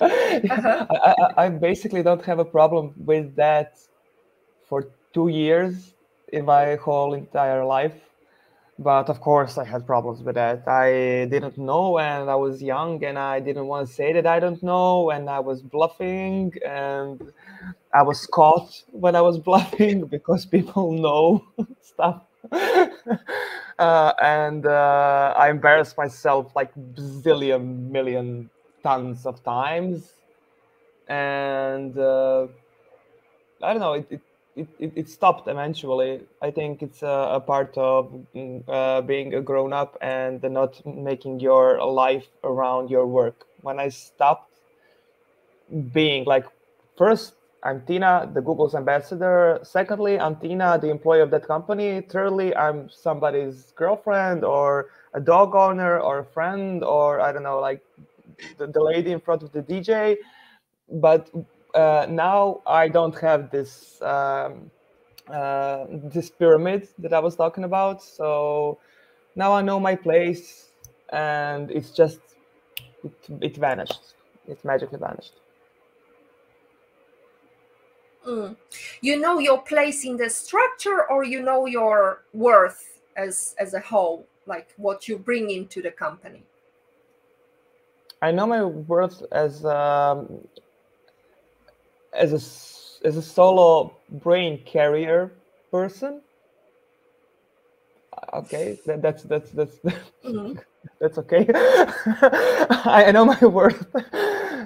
Uh-huh. 0.00 0.86
I, 0.90 1.14
I, 1.36 1.44
I 1.44 1.48
basically 1.48 2.02
don't 2.02 2.24
have 2.24 2.40
a 2.40 2.44
problem 2.44 2.94
with 2.96 3.36
that 3.36 3.78
for 4.64 4.88
two 5.12 5.28
years 5.28 5.93
in 6.34 6.44
my 6.44 6.76
whole 6.76 7.14
entire 7.14 7.64
life. 7.64 7.94
But 8.78 9.08
of 9.08 9.20
course, 9.20 9.56
I 9.56 9.64
had 9.64 9.86
problems 9.86 10.20
with 10.22 10.34
that. 10.34 10.66
I 10.66 11.26
didn't 11.30 11.56
know, 11.58 11.98
and 11.98 12.28
I 12.28 12.34
was 12.34 12.60
young, 12.60 13.04
and 13.04 13.16
I 13.18 13.38
didn't 13.38 13.66
want 13.66 13.86
to 13.86 13.94
say 13.94 14.12
that 14.12 14.26
I 14.26 14.40
don't 14.40 14.62
know, 14.62 15.10
and 15.10 15.30
I 15.30 15.38
was 15.38 15.62
bluffing, 15.62 16.52
and 16.66 17.20
I 17.92 18.02
was 18.02 18.26
caught 18.26 18.70
when 18.90 19.14
I 19.14 19.20
was 19.20 19.38
bluffing 19.48 20.06
because 20.06 20.44
people 20.44 20.92
know 20.92 21.44
stuff. 21.80 22.22
uh, 23.78 24.12
and 24.20 24.66
uh, 24.66 25.34
I 25.36 25.50
embarrassed 25.50 25.96
myself 25.96 26.52
like 26.56 26.72
zillion 26.96 27.90
million 27.90 28.50
tons 28.82 29.24
of 29.24 29.42
times 29.44 30.12
and 31.08 31.96
uh, 31.98 32.46
i 33.62 33.72
don't 33.72 33.80
know 33.80 33.94
it, 33.94 34.06
it 34.10 34.20
it, 34.56 34.68
it, 34.78 34.92
it 34.94 35.08
stopped 35.08 35.48
eventually. 35.48 36.20
I 36.40 36.50
think 36.50 36.82
it's 36.82 37.02
a, 37.02 37.28
a 37.32 37.40
part 37.40 37.76
of 37.76 38.12
mm, 38.34 38.62
uh, 38.68 39.00
being 39.02 39.34
a 39.34 39.40
grown 39.40 39.72
up 39.72 39.96
and 40.00 40.42
not 40.42 40.84
making 40.86 41.40
your 41.40 41.84
life 41.84 42.26
around 42.44 42.90
your 42.90 43.06
work. 43.06 43.46
When 43.62 43.78
i 43.80 43.88
stopped 43.88 44.50
being 45.92 46.24
like 46.26 46.44
first 46.98 47.32
i'm 47.62 47.80
tina 47.86 48.30
the 48.32 48.42
google's 48.42 48.74
ambassador. 48.74 49.58
Secondly 49.62 50.18
i'm 50.18 50.36
tina 50.36 50.78
the 50.80 50.90
employee 50.90 51.20
of 51.20 51.30
that 51.30 51.46
company. 51.46 52.00
Thirdly 52.02 52.54
i'm 52.54 52.90
somebody's 52.90 53.72
girlfriend 53.74 54.44
or 54.44 54.90
a 55.14 55.20
dog 55.20 55.54
owner 55.54 55.98
or 55.98 56.18
a 56.20 56.24
friend 56.24 56.84
or 56.84 57.20
i 57.20 57.32
don't 57.32 57.42
know 57.42 57.58
like 57.58 57.80
the, 58.58 58.66
the 58.66 58.82
lady 58.82 59.12
in 59.12 59.20
front 59.20 59.42
of 59.42 59.52
the 59.52 59.62
DJ, 59.62 60.16
but 60.90 61.30
uh, 61.74 62.06
now 62.08 62.62
I 62.66 62.88
don't 62.88 63.18
have 63.18 63.50
this 63.50 64.00
um, 64.02 64.70
uh, 65.28 65.86
this 65.90 66.30
pyramid 66.30 66.88
that 66.98 67.12
I 67.12 67.20
was 67.20 67.36
talking 67.36 67.64
about. 67.64 68.02
So 68.02 68.78
now 69.36 69.52
I 69.52 69.62
know 69.62 69.80
my 69.80 69.94
place, 69.94 70.70
and 71.10 71.70
it's 71.70 71.90
just 71.90 72.20
it, 73.02 73.12
it 73.40 73.56
vanished. 73.56 74.14
It 74.46 74.64
magically 74.64 74.98
vanished. 74.98 75.34
Mm. 78.26 78.56
you 79.02 79.20
know 79.20 79.38
your 79.38 79.60
place 79.60 80.06
in 80.06 80.16
the 80.16 80.30
structure 80.30 81.04
or 81.10 81.24
you 81.24 81.42
know 81.42 81.66
your 81.66 82.22
worth 82.32 82.98
as 83.18 83.54
as 83.58 83.74
a 83.74 83.80
whole 83.80 84.26
like 84.46 84.72
what 84.78 85.06
you 85.08 85.18
bring 85.18 85.50
into 85.50 85.82
the 85.82 85.90
company 85.90 86.42
I 88.22 88.30
know 88.30 88.46
my 88.46 88.64
worth 88.64 89.22
as 89.32 89.62
um, 89.66 90.40
as 92.14 92.32
a 92.32 93.08
as 93.08 93.16
a 93.16 93.22
solo 93.22 93.96
brain 94.10 94.62
carrier 94.64 95.32
person. 95.70 96.22
Okay, 98.34 98.78
that, 98.86 99.02
that's 99.02 99.22
that's 99.24 99.50
that's 99.52 99.78
Mhm. 100.24 100.58
that's 101.00 101.18
okay. 101.18 101.46
I, 101.54 103.06
I 103.08 103.12
know 103.12 103.24
my 103.26 103.38
worth, 103.46 103.86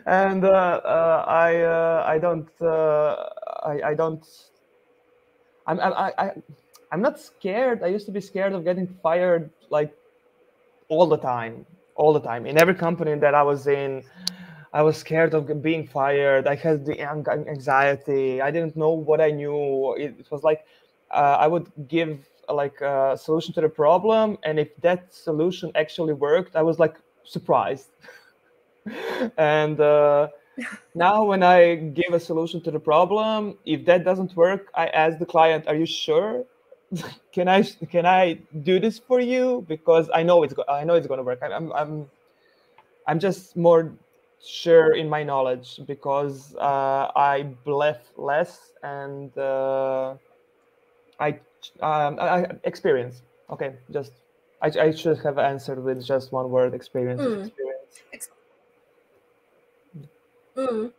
and 0.07 0.45
uh, 0.45 0.49
uh, 0.85 1.25
I 1.29 1.57
uh, 1.63 2.05
I 2.07 2.19
don't 2.19 2.51
uh, 2.63 3.17
I 3.65 3.81
I 3.91 3.95
don't. 3.95 4.25
I'm 5.67 5.81
I'm 5.81 5.93
I, 5.95 6.13
I 6.19 6.31
I'm 6.93 7.03
not 7.03 7.21
scared. 7.21 7.83
I 7.83 7.89
used 7.89 8.07
to 8.07 8.13
be 8.13 8.21
scared 8.21 8.53
of 8.55 8.65
getting 8.65 8.89
fired 9.03 9.51
like 9.71 9.95
all 10.89 11.07
the 11.09 11.19
time, 11.19 11.67
all 11.97 12.13
the 12.13 12.21
time. 12.21 12.47
In 12.47 12.59
every 12.61 12.75
company 12.75 13.15
that 13.17 13.35
I 13.35 13.43
was 13.43 13.67
in, 13.67 14.05
I 14.79 14.83
was 14.83 14.97
scared 14.97 15.35
of 15.35 15.61
being 15.61 15.88
fired. 15.88 16.47
I 16.47 16.55
had 16.55 16.87
the 16.87 16.97
anxiety. 17.01 18.41
I 18.41 18.53
didn't 18.53 18.77
know 18.77 18.93
what 18.93 19.21
I 19.21 19.31
knew. 19.33 19.95
It, 19.95 20.31
was 20.31 20.45
like 20.45 20.64
uh, 21.11 21.37
I 21.45 21.49
would 21.49 21.67
give 21.88 22.12
like 22.49 22.81
a 22.81 23.19
solution 23.21 23.53
to 23.55 23.61
the 23.61 23.69
problem, 23.69 24.38
and 24.45 24.57
if 24.61 24.69
that 24.87 25.12
solution 25.12 25.73
actually 25.75 26.12
worked, 26.12 26.55
I 26.55 26.62
was 26.62 26.79
like 26.79 26.95
surprised. 27.25 27.88
and 29.37 29.81
uh, 29.81 30.29
now, 30.95 31.25
when 31.25 31.43
I 31.43 31.75
give 32.01 32.12
a 32.12 32.21
solution 32.21 32.62
to 32.62 32.71
the 32.71 32.79
problem, 32.79 33.59
if 33.67 33.85
that 33.87 34.05
doesn't 34.05 34.37
work, 34.37 34.71
I 34.77 34.87
ask 35.03 35.19
the 35.19 35.27
client, 35.27 35.67
"Are 35.67 35.75
you 35.75 35.87
sure? 35.87 36.45
can 37.33 37.49
I 37.49 37.64
can 37.95 38.07
I 38.07 38.38
do 38.62 38.79
this 38.79 39.01
for 39.01 39.19
you? 39.19 39.64
Because 39.67 40.09
I 40.14 40.23
know 40.23 40.45
it's 40.45 40.55
go- 40.55 40.71
I 40.81 40.85
know 40.85 40.95
it's 40.95 41.09
going 41.09 41.19
to 41.19 41.25
work. 41.25 41.41
I'm 41.43 41.73
I'm, 41.73 42.07
I'm 43.09 43.19
just 43.19 43.57
more 43.57 43.93
sure 44.40 44.94
in 44.94 45.09
my 45.09 45.22
knowledge 45.22 45.81
because 45.87 46.55
uh, 46.57 47.11
I 47.16 47.42
bluff 47.64 47.98
less 48.16 48.72
and 48.83 49.37
uh, 49.38 50.16
I 51.20 51.31
um, 51.81 52.18
I 52.20 52.44
I- 52.44 52.61
experience. 52.64 53.22
Okay, 53.51 53.77
just 53.90 54.12
I, 54.62 54.66
I 54.68 54.90
should 54.90 55.18
have 55.18 55.38
answered 55.38 55.83
with 55.83 56.05
just 56.05 56.33
one 56.33 56.51
word: 56.51 56.74
experience. 56.74 57.22
Mm. 57.22 57.46
Experience. 57.46 58.03
Mm. 60.57 60.92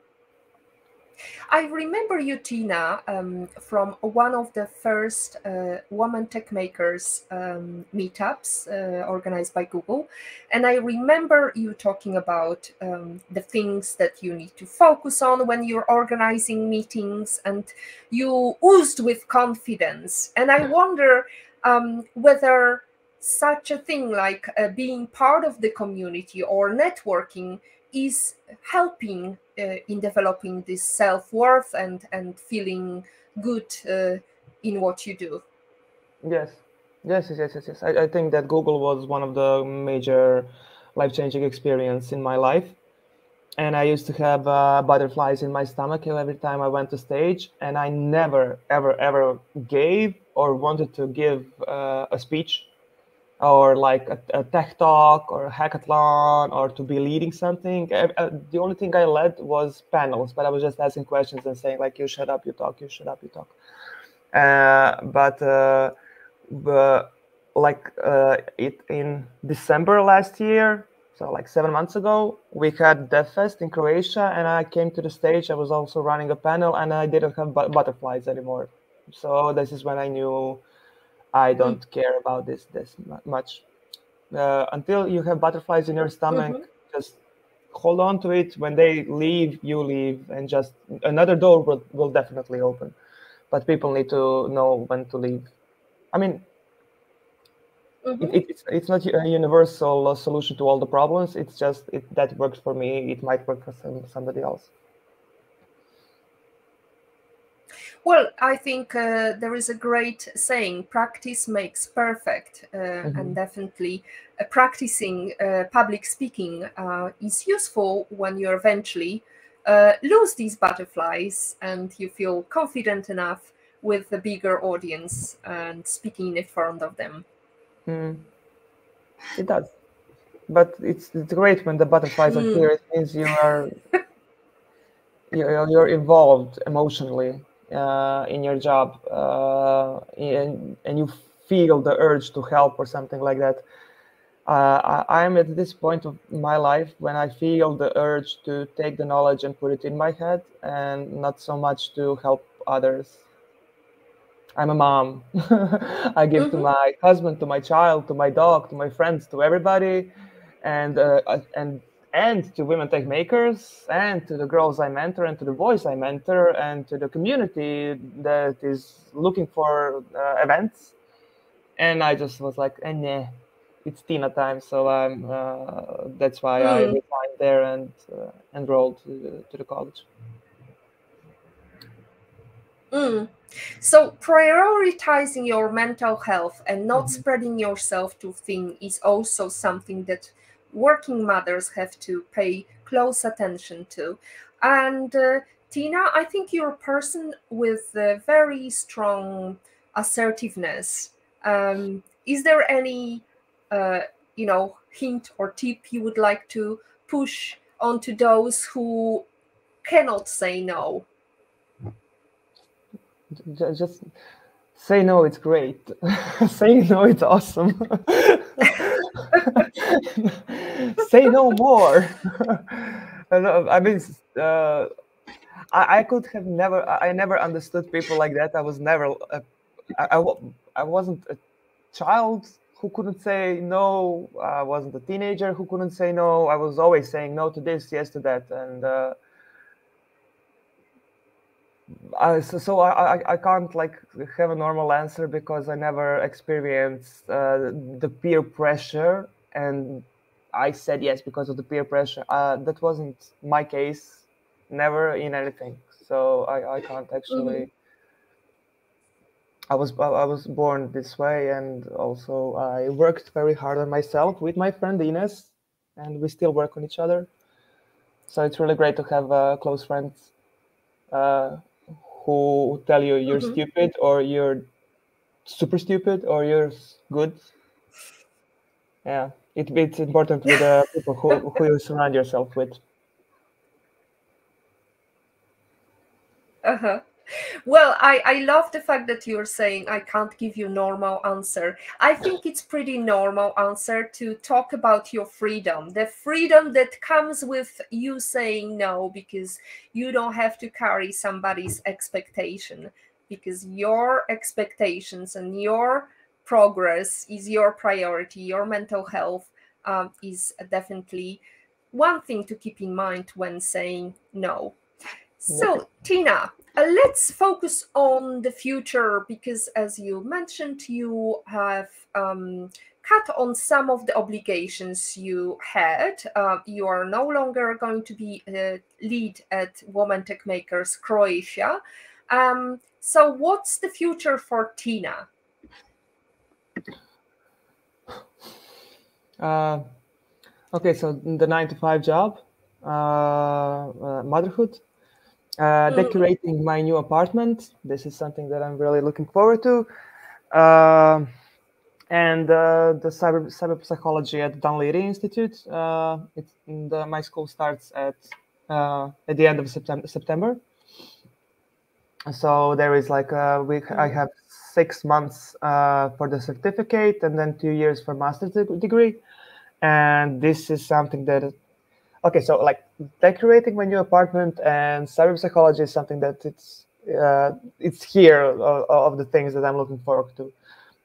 I 1.50 1.66
remember 1.68 2.20
you, 2.20 2.38
Tina, 2.38 3.02
um, 3.08 3.48
from 3.60 3.96
one 4.02 4.36
of 4.36 4.54
the 4.54 4.68
first 4.68 5.38
uh, 5.46 5.78
Women 5.90 6.28
Techmakers 6.28 7.24
um, 7.32 7.86
meetups 7.94 8.68
uh, 8.68 9.06
organized 9.08 9.54
by 9.54 9.66
Google. 9.66 10.08
And 10.52 10.66
I 10.66 10.76
remember 10.76 11.52
you 11.56 11.74
talking 11.74 12.18
about 12.18 12.72
um, 12.82 13.22
the 13.32 13.42
things 13.42 13.96
that 13.96 14.22
you 14.22 14.34
need 14.34 14.56
to 14.58 14.66
focus 14.66 15.22
on 15.22 15.48
when 15.48 15.64
you're 15.64 15.86
organizing 15.90 16.70
meetings, 16.70 17.42
and 17.46 17.64
you 18.10 18.56
oozed 18.64 19.00
with 19.00 19.28
confidence. 19.28 20.32
And 20.36 20.52
I 20.52 20.68
wonder 20.68 21.26
um, 21.64 22.06
whether 22.14 22.84
such 23.20 23.72
a 23.72 23.78
thing 23.78 24.12
like 24.12 24.48
uh, 24.58 24.70
being 24.70 25.08
part 25.08 25.44
of 25.44 25.60
the 25.62 25.70
community 25.72 26.42
or 26.42 26.70
networking 26.70 27.60
is 27.94 28.36
helping 28.72 29.38
uh, 29.58 29.76
in 29.88 30.00
developing 30.00 30.62
this 30.64 30.84
self-worth 30.84 31.74
and 31.74 32.06
and 32.12 32.40
feeling 32.40 33.04
good 33.42 33.66
uh, 33.90 34.18
in 34.64 34.82
what 34.82 35.06
you 35.08 35.16
do. 35.16 35.42
Yes. 36.28 36.52
Yes 37.04 37.30
yes 37.30 37.52
yes 37.56 37.66
yes 37.68 37.84
I, 37.84 38.04
I 38.04 38.08
think 38.08 38.32
that 38.32 38.48
google 38.48 38.80
was 38.82 39.06
one 39.06 39.24
of 39.24 39.34
the 39.34 39.64
major 39.64 40.46
life-changing 40.96 41.44
experience 41.44 42.12
in 42.12 42.22
my 42.22 42.36
life. 42.36 42.68
And 43.58 43.76
i 43.76 43.84
used 43.84 44.06
to 44.08 44.14
have 44.14 44.48
uh, 44.48 44.82
butterflies 44.82 45.42
in 45.44 45.52
my 45.52 45.64
stomach 45.64 46.08
every 46.08 46.36
time 46.36 46.62
i 46.62 46.68
went 46.68 46.90
to 46.90 46.98
stage. 46.98 47.52
And 47.62 47.78
i 47.78 47.90
never 47.90 48.60
ever 48.70 49.00
ever 49.00 49.40
gave 49.68 50.16
or 50.36 50.56
wanted 50.56 50.94
to 50.96 51.08
give 51.08 51.46
uh, 51.68 52.06
a 52.12 52.20
speech 52.20 52.69
or 53.40 53.76
like 53.76 54.10
a, 54.10 54.20
a, 54.34 54.44
tech 54.44 54.78
talk 54.78 55.32
or 55.32 55.46
a 55.46 55.52
hackathon 55.52 56.52
or 56.52 56.70
to 56.70 56.84
be 56.84 57.00
leading 57.00 57.32
something. 57.32 57.92
Uh, 57.94 58.30
the 58.52 58.58
only 58.60 58.76
thing 58.76 58.94
I 58.96 59.06
led 59.06 59.36
was 59.40 59.84
panels, 59.92 60.34
but 60.34 60.46
I 60.46 60.50
was 60.50 60.62
just 60.62 60.80
asking 60.80 61.06
questions 61.06 61.46
and 61.46 61.58
saying 61.58 61.80
like, 61.80 61.98
"You 62.00 62.08
shut 62.08 62.30
up, 62.30 62.46
you 62.46 62.52
talk. 62.52 62.82
You 62.82 62.90
shut 62.90 63.08
up, 63.08 63.20
you 63.24 63.30
talk." 63.30 63.50
Uh, 64.34 65.02
but 65.06 65.42
uh, 65.42 65.92
but 66.52 67.14
like 67.56 67.92
uh, 68.04 68.38
it 68.58 68.82
in 68.90 69.26
December 69.46 70.02
last 70.02 70.40
year, 70.40 70.86
so 71.16 71.32
like 71.32 71.48
seven 71.48 71.72
months 71.72 71.96
ago, 71.96 72.40
we 72.52 72.72
had 72.72 73.10
DevFest 73.10 73.62
in 73.62 73.70
Croatia, 73.70 74.34
and 74.36 74.48
I 74.48 74.64
came 74.66 74.92
to 74.92 75.02
the 75.02 75.10
stage. 75.10 75.50
I 75.50 75.56
was 75.56 75.72
also 75.72 76.02
running 76.02 76.30
a 76.32 76.36
panel, 76.36 76.76
and 76.76 76.94
I 76.94 77.06
didn't 77.06 77.36
have 77.38 77.54
butterflies 77.54 78.28
anymore. 78.28 78.70
So 79.12 79.54
this 79.54 79.72
is 79.72 79.84
when 79.84 79.98
I 79.98 80.08
knew 80.08 80.60
I 81.34 81.54
hmm. 81.54 81.60
don't 81.60 81.82
mm. 81.82 81.92
care 81.92 82.18
about 82.20 82.46
this 82.46 82.66
this 82.74 82.96
much. 83.26 83.64
Uh, 84.36 84.66
until 84.74 85.08
you 85.08 85.24
have 85.24 85.40
butterflies 85.40 85.90
in 85.90 85.96
your 85.96 86.10
stomach, 86.10 86.54
mm-hmm. 86.54 86.64
just 86.94 87.16
hold 87.74 88.00
on 88.00 88.22
to 88.22 88.30
it. 88.30 88.56
When 88.58 88.76
they 88.76 89.04
leave, 89.06 89.60
you 89.64 89.82
leave, 89.82 90.30
and 90.30 90.48
just 90.48 90.74
another 91.04 91.36
door 91.36 91.64
will, 91.64 91.84
will 91.92 92.12
definitely 92.12 92.62
open. 92.62 92.94
But 93.50 93.66
people 93.66 93.92
need 93.92 94.10
to 94.10 94.48
know 94.50 94.86
when 94.88 95.06
to 95.06 95.18
leave. 95.18 95.48
I 96.14 96.20
mean, 96.20 96.42
mm-hmm. 98.06 98.36
it, 98.36 98.46
it's 98.50 98.64
it's 98.68 98.90
not 98.90 99.06
a 99.06 99.28
universal 99.28 100.16
solution 100.16 100.58
to 100.58 100.64
all 100.68 100.80
the 100.80 100.86
problems. 100.86 101.36
It's 101.36 101.58
just 101.58 101.90
it, 101.92 102.04
that 102.14 102.38
works 102.38 102.60
for 102.60 102.76
me. 102.76 103.12
It 103.12 103.24
might 103.24 103.48
work 103.48 103.66
for 103.66 103.74
some, 103.82 104.06
somebody 104.08 104.42
else. 104.42 104.70
Well, 108.04 108.30
I 108.40 108.56
think 108.56 108.96
uh, 108.96 109.34
there 109.40 109.56
is 109.56 109.70
a 109.70 109.74
great 109.74 110.30
saying 110.36 110.84
practice 110.84 111.48
makes 111.48 111.86
perfect. 111.86 112.66
Uh, 112.74 112.78
mm-hmm. 112.78 113.20
And 113.20 113.36
definitely 113.36 114.04
uh, 114.40 114.46
practicing 114.46 115.34
uh, 115.40 115.66
public 115.72 116.06
speaking 116.06 116.70
uh, 116.78 117.12
is 117.22 117.46
useful 117.46 118.08
when 118.10 118.38
you 118.38 118.52
eventually 118.52 119.24
uh, 119.66 119.94
lose 120.02 120.34
these 120.34 120.56
butterflies 120.56 121.56
and 121.62 121.94
you 121.98 122.10
feel 122.10 122.44
confident 122.44 123.10
enough 123.10 123.52
with 123.82 124.12
a 124.12 124.18
bigger 124.18 124.62
audience 124.64 125.38
and 125.44 125.86
speaking 125.86 126.38
in 126.38 126.46
front 126.46 126.82
of 126.82 126.96
them. 126.96 127.26
Mm. 127.88 128.18
It 129.38 129.46
does. 129.46 129.66
But 130.48 130.76
it's, 130.82 131.14
it's 131.14 131.34
great 131.34 131.66
when 131.66 131.78
the 131.78 131.86
butterflies 131.86 132.36
mm. 132.36 132.52
appear. 132.52 132.70
It 132.72 132.82
means 132.94 133.16
you 133.16 133.26
are 133.26 133.70
you're, 135.32 135.70
you're 135.70 135.88
involved 135.88 136.60
emotionally 136.66 137.40
uh, 137.72 138.26
in 138.30 138.44
your 138.44 138.58
job 138.58 139.00
uh, 139.12 140.00
and, 140.18 140.78
and 140.86 140.98
you 140.98 141.08
feel 141.48 141.82
the 141.82 141.96
urge 141.98 142.32
to 142.34 142.42
help 142.42 142.80
or 142.80 142.86
something 142.86 143.20
like 143.20 143.40
that. 143.40 143.64
Uh, 144.48 145.04
I, 145.08 145.26
am 145.26 145.38
at 145.38 145.56
this 145.56 145.74
point 145.74 146.06
of 146.06 146.18
my 146.32 146.58
life 146.58 146.92
when 146.98 147.16
I 147.16 147.30
feel 147.30 147.76
the 147.76 147.96
urge 147.96 148.42
to 148.46 148.68
take 148.76 148.98
the 148.98 149.06
knowledge 149.06 149.44
and 149.44 149.60
put 149.60 149.72
it 149.72 149.86
in 149.86 149.96
my 149.96 150.12
head 150.12 150.42
and 150.64 151.14
not 151.22 151.40
so 151.40 151.56
much 151.56 151.94
to 151.94 152.16
help 152.16 152.44
others. 152.66 153.18
I'm 154.58 154.72
a 154.72 154.74
mom. 154.74 155.24
I 156.16 156.26
give 156.26 156.44
mm-hmm. 156.44 156.52
to 156.52 156.58
my 156.58 156.94
husband, 157.04 157.40
to 157.42 157.46
my 157.46 157.60
child, 157.60 158.08
to 158.08 158.16
my 158.16 158.32
dog, 158.32 158.70
to 158.70 158.76
my 158.76 158.90
friends, 158.90 159.28
to 159.28 159.44
everybody. 159.44 160.12
And 160.64 160.98
uh, 160.98 161.22
and 161.56 161.82
and 162.14 162.56
to 162.56 162.66
Women 162.66 162.88
Techmakers 162.88 163.88
and 163.90 164.28
to 164.28 164.38
the 164.38 164.46
girls 164.46 164.80
I 164.80 164.90
mentor 164.90 165.26
and 165.26 165.38
to 165.40 165.46
the 165.46 165.52
boys 165.52 165.86
I 165.86 165.96
mentor 165.96 166.56
and 166.58 166.88
to 166.88 166.98
the 166.98 167.08
community 167.08 168.00
that 168.18 168.58
is 168.64 168.96
looking 169.14 169.48
for 169.48 170.04
uh, 170.16 170.36
events. 170.44 170.94
And 171.78 172.04
I 172.04 172.16
just 172.16 172.42
was 172.42 172.58
like, 172.58 172.78
eh, 172.82 172.92
nah, 172.94 173.28
it's 173.86 174.02
Tina 174.02 174.30
time. 174.30 174.60
So 174.60 174.88
I'm, 174.88 175.30
uh, 175.30 176.10
that's 176.18 176.42
why. 176.42 176.64
I 176.64 176.86
hmm. 176.86 176.88
resigned 176.88 177.38
there 177.38 177.64
and 177.64 177.92
uh, 178.12 178.32
enrolled 178.56 179.04
to, 179.04 179.46
to, 179.50 179.58
the 179.58 179.64
college. 179.64 180.04
Mm. 182.92 183.30
So 183.80 184.18
prioritizing 184.20 185.46
your 185.46 185.72
mental 185.72 186.16
health 186.16 186.62
and 186.66 186.88
not 186.88 187.06
mm-hmm. 187.06 187.20
spreading 187.20 187.60
yourself 187.60 188.18
too 188.20 188.34
thin 188.34 188.78
is 188.82 189.00
also 189.00 189.48
something 189.48 190.06
that 190.06 190.32
working 190.74 191.26
mothers 191.26 191.70
have 191.70 192.00
to 192.00 192.24
pay 192.32 192.66
close 192.86 193.26
attention 193.26 193.86
to. 193.92 194.18
And 194.62 195.16
uh, 195.16 195.40
Tina, 195.70 196.06
I 196.14 196.24
think 196.24 196.52
you're 196.52 196.72
a 196.72 196.78
person 196.78 197.34
with 197.50 197.96
a 197.96 198.22
very 198.26 198.70
strong 198.70 199.58
assertiveness. 199.96 201.12
Um, 201.46 202.04
is 202.26 202.44
there 202.44 202.70
any, 202.70 203.22
uh, 203.72 204.02
you 204.36 204.46
know, 204.46 204.78
hint 204.90 205.32
or 205.38 205.52
tip 205.52 205.92
you 205.92 206.02
would 206.04 206.18
like 206.18 206.48
to 206.50 206.80
push 207.08 207.56
onto 207.80 208.16
those 208.16 208.64
who 208.66 209.24
cannot 209.86 210.28
say 210.28 210.62
no? 210.62 211.06
Just 213.56 214.04
say 214.76 215.04
no, 215.04 215.24
it's 215.24 215.38
great. 215.38 215.90
Saying 216.48 216.88
no, 216.88 217.04
it's 217.04 217.24
awesome. 217.24 217.80
say 221.10 221.26
no 221.26 221.52
more. 221.52 222.08
I 223.32 223.80
mean, 223.80 224.02
uh, 224.40 224.88
I, 225.72 226.00
I, 226.00 226.04
could 226.04 226.26
have 226.34 226.46
never, 226.46 226.88
I 226.90 227.12
never 227.12 227.40
understood 227.40 227.92
people 227.92 228.18
like 228.18 228.34
that. 228.34 228.56
I 228.56 228.62
was 228.62 228.80
never, 228.80 229.14
a, 229.32 229.42
I, 230.00 230.18
I, 230.18 230.24
I 230.76 230.84
wasn't 230.84 231.24
a 231.30 231.38
child 231.94 232.48
who 232.80 232.90
couldn't 232.90 233.22
say 233.22 233.60
no. 233.62 234.30
I 234.42 234.64
wasn't 234.64 234.96
a 234.96 235.00
teenager 235.00 235.54
who 235.54 235.66
couldn't 235.66 235.92
say 235.92 236.12
no. 236.12 236.48
I 236.48 236.56
was 236.56 236.80
always 236.80 237.10
saying 237.10 237.36
no 237.36 237.50
to 237.52 237.60
this, 237.60 237.92
yes 237.92 238.10
to 238.12 238.20
that. 238.22 238.50
And, 238.50 238.84
uh, 238.84 239.14
I, 242.20 242.40
so, 242.40 242.58
so 242.58 242.80
I, 242.80 243.34
I 243.34 243.38
can't 243.38 243.74
like 243.74 243.96
have 244.38 244.52
a 244.52 244.56
normal 244.56 244.92
answer 244.92 245.28
because 245.28 245.70
I 245.70 245.76
never 245.76 246.20
experienced 246.20 247.30
uh, 247.30 247.72
the 248.00 248.12
peer 248.22 248.42
pressure 248.42 249.30
and 249.54 250.04
I 250.54 250.72
said 250.72 251.04
yes 251.04 251.22
because 251.22 251.50
of 251.50 251.58
the 251.58 251.64
peer 251.64 251.84
pressure. 251.84 252.26
Uh, 252.30 252.58
that 252.58 252.82
wasn't 252.82 253.32
my 253.44 253.64
case, 253.64 254.26
never 254.70 255.16
in 255.16 255.36
anything. 255.36 255.78
So 256.08 256.46
I, 256.46 256.78
I 256.78 256.82
can't 256.82 257.12
actually. 257.14 257.56
Mm-hmm. 257.56 257.76
I 259.72 259.76
was 259.76 259.92
I 260.00 260.26
was 260.26 260.48
born 260.48 260.92
this 260.92 261.20
way, 261.20 261.52
and 261.52 261.86
also 261.90 262.56
I 262.56 262.90
worked 262.90 263.30
very 263.36 263.54
hard 263.54 263.78
on 263.78 263.88
myself 263.88 264.42
with 264.42 264.58
my 264.58 264.72
friend 264.72 265.00
Ines, 265.00 265.46
and 265.96 266.20
we 266.20 266.28
still 266.28 266.52
work 266.54 266.76
on 266.76 266.84
each 266.84 266.98
other. 266.98 267.28
So 268.26 268.44
it's 268.44 268.60
really 268.60 268.74
great 268.74 268.96
to 268.96 269.04
have 269.04 269.32
uh, 269.32 269.58
close 269.58 269.86
friends 269.86 270.32
uh, 271.12 271.58
who 272.30 272.84
tell 272.86 273.04
you 273.04 273.16
you're 273.16 273.40
mm-hmm. 273.40 273.54
stupid 273.54 273.92
or 274.00 274.22
you're 274.22 274.62
super 275.46 275.78
stupid 275.78 276.26
or 276.26 276.44
you're 276.44 276.72
good. 277.12 277.34
Yeah 279.06 279.30
it, 279.60 279.70
it's 279.76 280.00
important 280.00 280.46
with 280.46 280.60
the 280.60 280.86
people 280.94 281.16
who, 281.16 281.50
who 281.50 281.66
you 281.66 281.80
surround 281.80 282.16
yourself 282.16 282.56
with. 282.56 282.78
Uh-huh. 286.64 287.00
Well, 287.66 287.96
I, 288.00 288.22
I 288.26 288.34
love 288.42 288.72
the 288.72 288.82
fact 288.82 289.08
that 289.08 289.28
you're 289.28 289.46
saying 289.46 289.88
I 289.90 290.00
can't 290.00 290.36
give 290.38 290.58
you 290.58 290.70
normal 290.70 291.22
answer. 291.26 291.78
I 292.00 292.14
think 292.14 292.46
it's 292.46 292.62
pretty 292.62 292.98
normal 292.98 293.54
answer 293.58 294.10
to 294.14 294.36
talk 294.36 294.74
about 294.74 295.14
your 295.14 295.26
freedom, 295.26 295.90
the 295.90 296.06
freedom 296.06 296.74
that 296.74 297.00
comes 297.02 297.44
with 297.44 297.82
you 297.92 298.20
saying 298.20 298.78
no 298.78 299.12
because 299.14 299.60
you 299.94 300.12
don't 300.12 300.34
have 300.34 300.58
to 300.60 300.70
carry 300.70 301.12
somebody's 301.12 301.82
expectation 301.86 302.92
because 303.30 303.66
your 303.66 304.24
expectations 304.30 305.36
and 305.36 305.62
your 305.62 306.10
progress 306.46 307.26
is 307.30 307.48
your 307.48 307.72
priority. 307.72 308.42
Your 308.42 308.66
mental 308.66 309.06
health 309.06 309.50
um, 309.86 310.12
is 310.24 310.54
definitely 310.72 311.42
one 311.92 312.22
thing 312.22 312.44
to 312.46 312.56
keep 312.56 312.82
in 312.82 312.94
mind 312.94 313.32
when 313.36 313.60
saying 313.60 314.16
no. 314.34 314.74
So, 315.38 315.88
Tina, 316.04 316.52
uh, 316.80 316.86
let's 317.04 317.32
focus 317.32 317.88
on 317.94 318.42
the 318.42 318.52
future 318.52 319.26
because, 319.28 319.68
as 319.76 320.00
you 320.00 320.24
mentioned, 320.24 320.88
you 320.88 321.42
have 321.46 321.90
um, 322.16 322.70
cut 323.04 323.30
on 323.38 323.54
some 323.54 323.90
of 323.90 324.06
the 324.06 324.16
obligations 324.16 325.18
you 325.18 325.58
had. 325.62 326.24
Uh, 326.36 326.60
you 326.66 326.88
are 326.88 327.06
no 327.06 327.28
longer 327.28 327.76
going 327.80 328.04
to 328.04 328.14
be 328.14 328.42
a 328.48 328.80
lead 329.02 329.42
at 329.52 329.84
Women 329.88 330.24
Techmakers 330.24 331.00
Croatia. 331.00 331.80
Um, 332.30 332.80
so, 333.00 333.34
what's 333.34 333.80
the 333.80 333.90
future 333.90 334.38
for 334.38 334.74
Tina? 334.78 335.28
Uh, 339.40 339.80
okay, 340.74 340.94
so 340.94 341.14
the 341.14 341.48
nine 341.48 341.68
to 341.68 341.76
five 341.76 342.04
job, 342.04 342.40
uh, 342.86 342.90
uh 342.90 344.24
motherhood, 344.24 344.80
uh, 345.60 345.92
mm. 345.92 345.96
decorating 345.96 346.64
my 346.64 346.82
new 346.82 346.98
apartment. 346.98 347.76
This 347.84 348.06
is 348.06 348.16
something 348.16 348.50
that 348.50 348.64
I'm 348.64 348.78
really 348.78 349.02
looking 349.02 349.26
forward 349.28 349.62
to. 349.64 349.86
Uh, 350.58 351.26
and 352.10 352.50
uh, 352.50 352.94
the 352.94 353.10
cyber 353.10 353.46
cyber 353.46 353.86
psychology 353.86 354.42
at 354.42 354.60
Dún 354.62 354.80
Laoghaire 354.80 355.04
Institute. 355.04 355.68
Uh, 355.68 356.18
it's 356.36 356.54
the, 356.66 357.06
my 357.06 357.22
school 357.22 357.46
starts 357.46 357.92
at 357.96 358.16
uh, 358.70 359.10
at 359.28 359.38
the 359.38 359.46
end 359.46 359.60
of 359.60 359.70
September. 359.70 360.08
September. 360.08 360.58
So 362.32 362.76
there 362.76 362.96
is 362.96 363.10
like 363.10 363.32
a 363.32 363.64
week. 363.64 363.92
I 363.92 364.10
mm. 364.10 364.14
have 364.14 364.30
six 364.74 365.06
months 365.06 365.56
uh, 365.62 366.10
for 366.18 366.28
the 366.28 366.42
certificate, 366.42 367.20
and 367.22 367.38
then 367.38 367.58
two 367.58 367.72
years 367.72 368.02
for 368.02 368.14
master's 368.14 368.52
degree. 368.80 369.16
And 369.82 370.42
this 370.42 370.70
is 370.70 370.86
something 370.86 371.26
that 371.26 371.54
okay 372.24 372.42
so 372.42 372.62
like 372.62 372.84
decorating 373.22 373.76
my 373.76 373.86
new 373.86 374.00
apartment 374.00 374.60
and 374.64 375.08
cyber 375.08 375.38
psychology 375.38 375.84
is 375.84 375.92
something 375.92 376.20
that 376.20 376.44
it's 376.46 376.86
uh, 377.10 377.52
it's 377.80 378.04
here 378.04 378.42
of, 378.42 378.86
of, 378.90 379.18
the 379.18 379.26
things 379.26 379.54
that 379.54 379.64
i'm 379.64 379.78
looking 379.78 380.00
forward 380.00 380.36
to 380.36 380.52